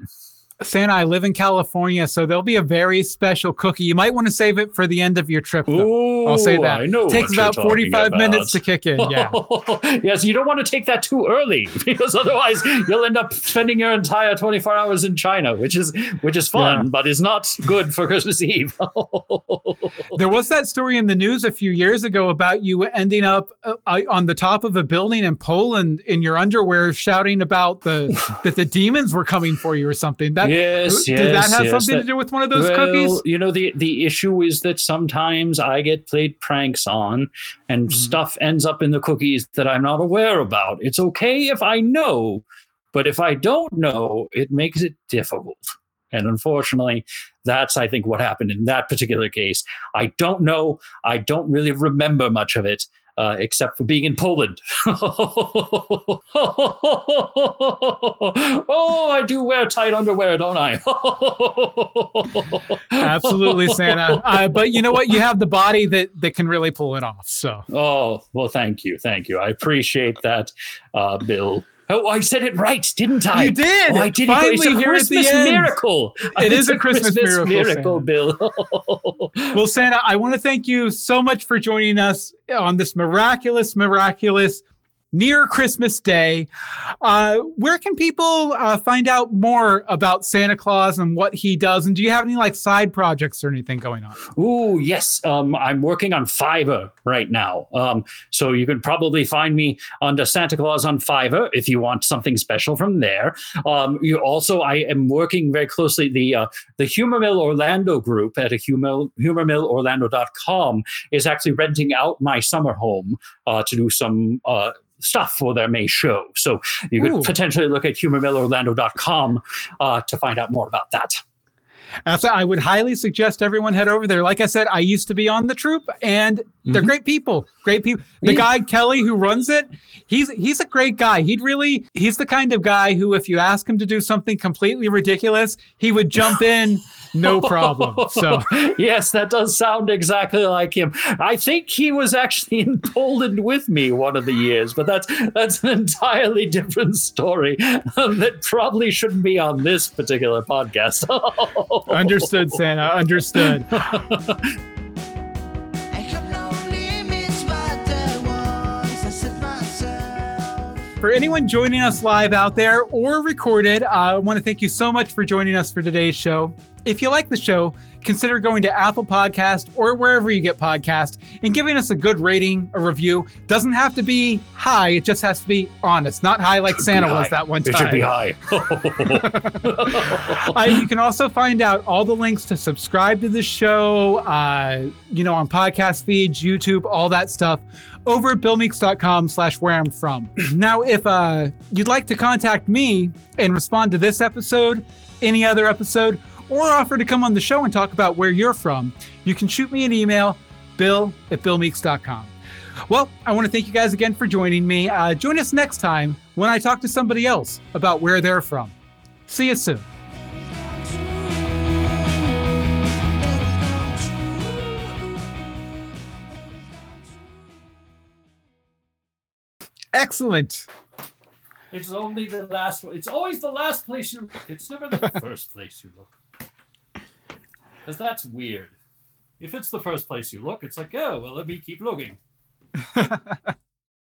Santa, 0.64 0.92
I 0.94 1.04
live 1.04 1.24
in 1.24 1.34
California, 1.34 2.08
so 2.08 2.26
there'll 2.26 2.42
be 2.42 2.56
a 2.56 2.64
very 2.64 3.04
special 3.04 3.54
cookie. 3.54 3.84
You 3.84 3.94
might 3.94 4.16
want 4.16 4.26
to 4.26 4.34
save 4.34 4.58
it 4.58 4.74
for 4.74 4.88
the 4.88 5.02
end 5.02 5.20
of 5.20 5.30
your 5.30 5.40
trip. 5.40 5.68
Though. 5.68 6.28
I'll 6.28 6.40
say 6.40 6.58
that. 6.58 6.82
I 6.82 6.88
know 6.88 7.06
it 7.06 7.12
takes 7.12 7.32
about 7.32 7.54
45 7.56 8.14
minutes 8.14 8.52
to 8.52 8.60
kick 8.60 8.88
in. 8.88 9.00
Yeah. 9.12 9.30
yes, 10.04 10.24
you 10.24 10.34
don't 10.34 10.48
want 10.48 10.66
to 10.66 10.70
take 10.70 10.88
that 10.88 11.04
too 11.04 11.28
early 11.28 11.68
because 11.86 12.16
otherwise 12.16 12.64
you'll 12.66 13.06
end 13.06 13.18
up 13.18 13.34
spending 13.34 13.80
your 13.80 13.92
entire 13.92 14.36
24 14.36 14.76
hours 14.76 15.04
in 15.04 15.16
China, 15.16 15.56
which 15.56 15.76
is 15.78 15.94
which 16.22 16.36
is 16.36 16.48
fun, 16.48 16.86
Yeah. 16.86 16.90
but 16.90 17.06
is 17.08 17.22
not 17.22 17.54
good 17.68 17.94
for 17.94 18.08
Christmas 18.08 18.42
Eve. 18.42 18.78
There 20.18 20.30
was 20.30 20.50
that 20.50 20.68
story 20.68 20.98
in 20.98 21.06
the 21.08 21.16
news 21.16 21.44
a 21.44 21.52
few 21.52 21.70
years 21.72 22.04
ago 22.04 22.30
about 22.30 22.64
you 22.64 22.84
ending 22.84 23.24
up 23.24 23.52
uh, 23.64 23.76
on 24.10 24.26
the 24.26 24.34
top 24.34 24.64
of 24.64 24.76
a 24.76 24.84
building 24.84 25.24
in 25.24 25.36
Poland 25.36 26.02
in 26.02 26.22
your 26.22 26.38
underwear, 26.38 26.92
shouting 26.94 27.42
about 27.42 27.82
the 27.82 28.08
that 28.44 28.56
the 28.56 28.66
demons 28.66 29.14
were 29.14 29.24
coming 29.24 29.56
for 29.56 29.76
you 29.76 29.88
or 29.88 29.94
something. 29.94 30.34
That 30.34 30.47
yes, 30.50 31.04
did 31.06 31.20
yes, 31.20 31.50
that 31.50 31.56
have 31.58 31.66
yes, 31.66 31.72
something 31.72 31.96
that- 31.96 32.02
to 32.04 32.08
do 32.08 32.16
with 32.16 32.32
one 32.32 32.42
of 32.44 32.50
those 32.50 32.70
well, 32.70 32.76
cookies? 32.76 33.22
You 33.26 33.38
know, 33.38 33.52
the 33.52 33.74
the 33.76 34.06
issue 34.06 34.42
is 34.42 34.62
that 34.62 34.80
sometimes 34.80 35.60
I 35.60 35.82
get 35.82 36.08
played 36.08 36.40
pranks 36.40 36.88
on, 36.88 37.30
and 37.70 37.90
Mm-hmm. 37.90 37.96
stuff 37.96 38.38
ends 38.42 38.66
up 38.66 38.82
in 38.82 38.92
the 38.92 39.00
cookies 39.00 39.48
that 39.56 39.68
I'm 39.68 39.84
not 39.84 40.00
aware 40.02 40.40
about. 40.40 40.80
It's 40.82 41.00
okay 41.00 41.48
if 41.48 41.62
I 41.62 41.80
know, 41.80 42.44
but 42.94 43.08
if 43.08 43.20
I 43.20 43.34
don't 43.36 43.72
know, 43.74 44.28
it 44.32 44.52
makes 44.52 44.82
it 44.82 44.96
difficult. 45.10 45.58
And 46.12 46.26
unfortunately, 46.26 47.04
that's 47.44 47.76
I 47.76 47.88
think 47.88 48.06
what 48.06 48.22
happened 48.22 48.50
in 48.50 48.64
that 48.66 48.88
particular 48.88 49.28
case. 49.30 49.64
I 49.94 50.08
don't 50.18 50.42
know. 50.42 50.80
I 51.04 51.18
don't 51.18 51.52
really 51.52 51.72
remember 51.74 52.30
much 52.30 52.56
of 52.56 52.66
it. 52.66 52.86
Uh, 53.18 53.36
except 53.40 53.78
for 53.78 53.84
being 53.84 54.04
in 54.04 54.16
Poland. 54.16 54.62
oh, 54.86 56.22
I 59.12 59.24
do 59.26 59.44
wear 59.44 59.66
tight 59.66 59.96
underwear, 59.96 60.38
don't 60.38 60.58
I? 60.58 60.80
Absolutely, 62.92 63.70
Santa. 63.70 64.22
Uh, 64.24 64.48
but 64.48 64.72
you 64.72 64.84
know 64.84 64.92
what? 64.92 65.08
You 65.08 65.20
have 65.20 65.40
the 65.40 65.48
body 65.48 65.88
that 65.88 66.10
that 66.22 66.36
can 66.36 66.48
really 66.48 66.70
pull 66.72 66.96
it 66.96 67.04
off. 67.04 67.28
So 67.28 67.64
Oh, 67.74 68.24
well, 68.34 68.50
thank 68.50 68.84
you. 68.84 68.98
Thank 68.98 69.28
you. 69.28 69.40
I 69.40 69.50
appreciate 69.50 70.22
that, 70.22 70.52
uh, 70.94 71.18
Bill. 71.18 71.64
Oh, 71.90 72.08
I 72.08 72.20
said 72.20 72.44
it 72.44 72.56
right, 72.58 72.92
didn't 72.98 73.26
I? 73.26 73.46
You 73.46 73.52
did. 73.52 73.92
Oh, 73.92 73.98
I 73.98 74.10
did. 74.10 74.28
Finally 74.28 74.56
it's 74.56 74.66
a 74.66 74.74
the 74.74 74.84
Christmas 74.84 75.32
miracle. 75.32 76.16
It's 76.38 76.54
is 76.54 76.70
a 76.70 76.78
Christmas 76.78 77.16
miracle, 77.16 77.46
miracle, 77.46 78.00
Bill. 78.02 78.54
well, 79.56 79.68
Santa, 79.68 80.00
I 80.06 80.18
want 80.18 80.34
to 80.34 80.40
thank 80.40 80.68
you 80.68 80.92
so 80.92 81.22
much 81.22 81.46
for 81.46 81.60
joining 81.60 81.98
us 81.98 82.34
on 82.50 82.76
this 82.78 82.96
miraculous, 82.96 83.76
miraculous 83.76 84.64
near 85.18 85.48
Christmas 85.48 86.00
Day. 86.00 86.48
Uh, 87.02 87.40
where 87.56 87.80
can 87.80 87.96
people 87.96 88.54
uh, 88.54 88.78
find 88.78 89.08
out 89.08 89.34
more 89.34 89.84
about 89.88 90.26
Santa 90.26 90.56
Claus 90.56 91.00
and 91.00 91.16
what 91.16 91.34
he 91.34 91.56
does? 91.56 91.86
And 91.86 91.96
do 91.96 92.04
you 92.04 92.12
have 92.12 92.24
any 92.24 92.36
like 92.36 92.56
side 92.56 92.94
projects 92.94 93.44
or 93.44 93.50
anything 93.50 93.80
going 93.80 94.04
on? 94.04 94.16
Ooh, 94.38 94.80
yes. 94.80 95.20
Um, 95.26 95.56
I'm 95.56 95.82
working 95.82 96.14
on 96.14 96.26
Fiverr 96.26 96.92
right 97.04 97.30
now. 97.32 97.68
Um, 97.74 98.06
so 98.30 98.54
you 98.54 98.66
can 98.66 98.80
probably 98.80 99.26
find 99.26 99.56
me 99.56 99.80
under 100.02 100.26
Santa 100.26 100.56
Claus 100.56 100.86
on 100.86 101.00
Fiverr 101.00 101.50
if 101.54 101.68
you 101.68 101.80
want 101.80 102.04
something 102.04 102.38
special 102.38 102.76
from 102.76 103.00
there. 103.00 103.36
Um, 103.66 104.00
you 104.02 104.18
also, 104.18 104.62
I 104.62 104.76
am 104.76 105.08
working 105.08 105.52
very 105.52 105.68
closely. 105.68 106.10
The 106.10 106.36
uh, 106.36 106.48
the 106.78 106.86
Humor 106.86 107.20
Mill 107.20 107.42
Orlando 107.42 108.00
group 108.00 108.38
at 108.38 108.52
a 108.52 108.58
humor, 108.58 109.06
humormillorlando.com 109.20 110.84
is 111.12 111.26
actually 111.26 111.54
renting 111.54 111.94
out 111.94 112.22
my 112.22 112.40
summer 112.40 112.74
home 112.74 113.18
uh, 113.48 113.64
to 113.68 113.76
do 113.76 113.90
some 113.90 114.42
uh, 114.46 114.72
stuff 115.00 115.34
for 115.34 115.54
their 115.54 115.68
May 115.68 115.88
show. 115.88 116.26
So 116.36 116.60
you 116.92 117.02
could 117.02 117.12
Ooh. 117.12 117.22
potentially 117.22 117.68
look 117.68 117.86
at 117.86 117.94
humormillorlando.com 117.96 119.42
uh, 119.80 120.02
to 120.02 120.18
find 120.18 120.40
out 120.40 120.52
more 120.52 120.68
about 120.68 120.92
that. 120.92 121.14
So 122.20 122.28
I 122.28 122.44
would 122.44 122.60
highly 122.60 122.96
suggest 122.96 123.42
everyone 123.42 123.74
head 123.74 123.88
over 123.88 124.08
there. 124.08 124.22
Like 124.22 124.42
I 124.42 124.46
said, 124.46 124.68
I 124.70 124.80
used 124.80 125.08
to 125.08 125.16
be 125.16 125.30
on 125.30 125.48
the 125.48 125.56
troupe, 125.56 125.88
and 126.02 126.42
they're 126.66 126.82
great 126.82 127.06
people. 127.06 127.48
Great 127.64 127.82
people. 127.82 128.04
The 128.22 128.34
Yeah. 128.34 128.38
guy 128.38 128.60
Kelly 128.60 129.00
who 129.00 129.16
runs 129.16 129.48
it, 129.48 129.70
he's 130.06 130.30
he's 130.32 130.60
a 130.60 130.66
great 130.66 130.98
guy. 130.98 131.22
He'd 131.22 131.40
really 131.40 131.88
he's 131.94 132.18
the 132.18 132.26
kind 132.26 132.52
of 132.52 132.62
guy 132.62 132.94
who, 132.94 133.14
if 133.14 133.30
you 133.30 133.40
ask 133.40 133.68
him 133.70 133.78
to 133.78 133.86
do 133.86 134.02
something 134.02 134.38
completely 134.38 134.90
ridiculous, 134.90 135.56
he 135.78 135.94
would 135.94 136.10
jump 136.10 136.42
in, 136.42 136.78
no 137.22 137.42
problem. 137.48 137.96
So 138.10 138.42
yes, 138.78 139.12
that 139.12 139.30
does 139.30 139.58
sound 139.58 139.90
exactly 139.90 140.46
like 140.46 140.76
him. 140.76 140.94
I 141.20 141.36
think 141.36 141.70
he 141.70 141.92
was 141.92 142.14
actually 142.14 142.60
in 142.62 142.80
Poland 142.80 143.44
with 143.44 143.70
me 143.70 143.92
one 143.92 144.16
of 144.16 144.26
the 144.26 144.34
years, 144.34 144.74
but 144.74 144.86
that's 144.86 145.08
that's 145.34 145.64
an 145.64 145.70
entirely 145.70 146.46
different 146.46 146.98
story 146.98 147.58
um, 147.96 148.20
that 148.20 148.42
probably 148.42 148.92
shouldn't 148.92 149.24
be 149.24 149.40
on 149.40 149.64
this 149.64 149.88
particular 149.88 150.42
podcast. 150.42 151.08
understood, 151.90 152.52
Santa. 152.52 152.94
Understood. 152.94 153.66
For 161.08 161.14
anyone 161.14 161.48
joining 161.48 161.80
us 161.80 162.04
live 162.04 162.34
out 162.34 162.54
there 162.54 162.84
or 162.84 163.22
recorded, 163.22 163.82
I 163.82 164.18
want 164.18 164.36
to 164.36 164.44
thank 164.44 164.62
you 164.62 164.68
so 164.68 164.92
much 164.92 165.14
for 165.14 165.24
joining 165.24 165.56
us 165.56 165.72
for 165.72 165.82
today's 165.82 166.18
show. 166.18 166.54
If 166.84 167.02
you 167.02 167.10
like 167.10 167.30
the 167.30 167.38
show, 167.38 167.74
consider 168.04 168.40
going 168.40 168.62
to 168.64 168.78
Apple 168.78 169.06
Podcast 169.06 169.70
or 169.78 169.96
wherever 169.96 170.30
you 170.30 170.42
get 170.42 170.58
podcast 170.58 171.18
and 171.44 171.54
giving 171.54 171.78
us 171.78 171.92
a 171.92 171.96
good 171.96 172.20
rating, 172.20 172.70
a 172.74 172.82
review. 172.82 173.26
Doesn't 173.48 173.72
have 173.72 173.96
to 173.96 174.04
be 174.04 174.42
high, 174.54 174.90
it 174.90 175.06
just 175.06 175.22
has 175.22 175.40
to 175.42 175.48
be 175.48 175.70
honest. 175.82 176.24
Not 176.24 176.42
high 176.42 176.60
like 176.60 176.78
Santa 176.82 177.08
was 177.08 177.30
that 177.30 177.48
one 177.48 177.64
time. 177.64 177.74
It 177.74 177.78
should 177.78 177.92
be 177.92 178.02
high. 178.02 178.36
uh, 180.56 180.66
you 180.66 180.88
can 180.88 181.00
also 181.00 181.30
find 181.30 181.62
out 181.62 181.86
all 181.88 182.04
the 182.04 182.16
links 182.16 182.44
to 182.46 182.58
subscribe 182.58 183.22
to 183.22 183.30
the 183.30 183.44
show, 183.44 184.18
uh, 184.18 184.90
you 185.10 185.24
know, 185.24 185.34
on 185.34 185.48
podcast 185.48 186.04
feeds, 186.04 186.42
YouTube, 186.42 186.84
all 186.84 187.08
that 187.08 187.30
stuff 187.30 187.62
over 188.08 188.32
at 188.32 188.38
billmeeks.com 188.40 189.28
slash 189.28 189.62
where 189.62 189.76
I'm 189.76 189.92
from. 189.92 190.30
now, 190.54 190.82
if 190.82 191.06
uh, 191.06 191.50
you'd 191.72 191.88
like 191.88 192.08
to 192.08 192.16
contact 192.16 192.68
me 192.68 193.12
and 193.38 193.54
respond 193.54 193.92
to 193.92 193.98
this 193.98 194.22
episode, 194.22 194.84
any 195.22 195.46
other 195.46 195.68
episode, 195.68 196.20
or 196.50 196.64
offer 196.64 196.98
to 196.98 197.06
come 197.06 197.24
on 197.24 197.34
the 197.34 197.42
show 197.42 197.64
and 197.66 197.74
talk 197.74 197.94
about 197.94 198.18
where 198.18 198.30
you're 198.30 198.54
from, 198.54 198.94
you 199.26 199.36
can 199.36 199.48
shoot 199.48 199.72
me 199.72 199.86
an 199.86 199.94
email, 199.94 200.38
bill 200.78 201.14
at 201.30 201.42
billmeeks.com. 201.42 202.26
Well, 202.90 203.10
I 203.26 203.34
want 203.34 203.46
to 203.46 203.52
thank 203.52 203.68
you 203.68 203.74
guys 203.74 203.94
again 203.94 204.14
for 204.14 204.28
joining 204.28 204.66
me. 204.66 204.90
Uh, 204.90 205.14
join 205.14 205.40
us 205.40 205.52
next 205.52 205.80
time 205.80 206.16
when 206.36 206.50
I 206.50 206.60
talk 206.60 206.80
to 206.82 206.88
somebody 206.88 207.26
else 207.26 207.60
about 207.74 208.02
where 208.02 208.22
they're 208.22 208.42
from. 208.42 208.72
See 209.26 209.48
you 209.48 209.56
soon. 209.56 209.84
Excellent. 219.98 220.68
It's 221.72 221.92
only 221.92 222.28
the 222.28 222.46
last. 222.46 222.84
It's 222.84 223.08
always 223.08 223.42
the 223.42 223.52
last 223.52 223.88
place 223.88 224.14
you 224.14 224.22
look. 224.22 224.46
It's 224.48 224.70
never 224.70 224.88
the 224.88 225.10
first 225.22 225.52
place 225.54 225.84
you 225.84 225.92
look. 225.98 226.12
Because 227.80 227.98
that's 227.98 228.26
weird. 228.26 228.70
If 229.40 229.56
it's 229.56 229.72
the 229.72 229.80
first 229.80 230.08
place 230.08 230.32
you 230.32 230.42
look, 230.44 230.64
it's 230.64 230.78
like, 230.78 230.94
oh, 230.94 231.20
well, 231.20 231.34
let 231.34 231.48
me 231.48 231.58
keep 231.58 231.82
looking. 231.82 232.18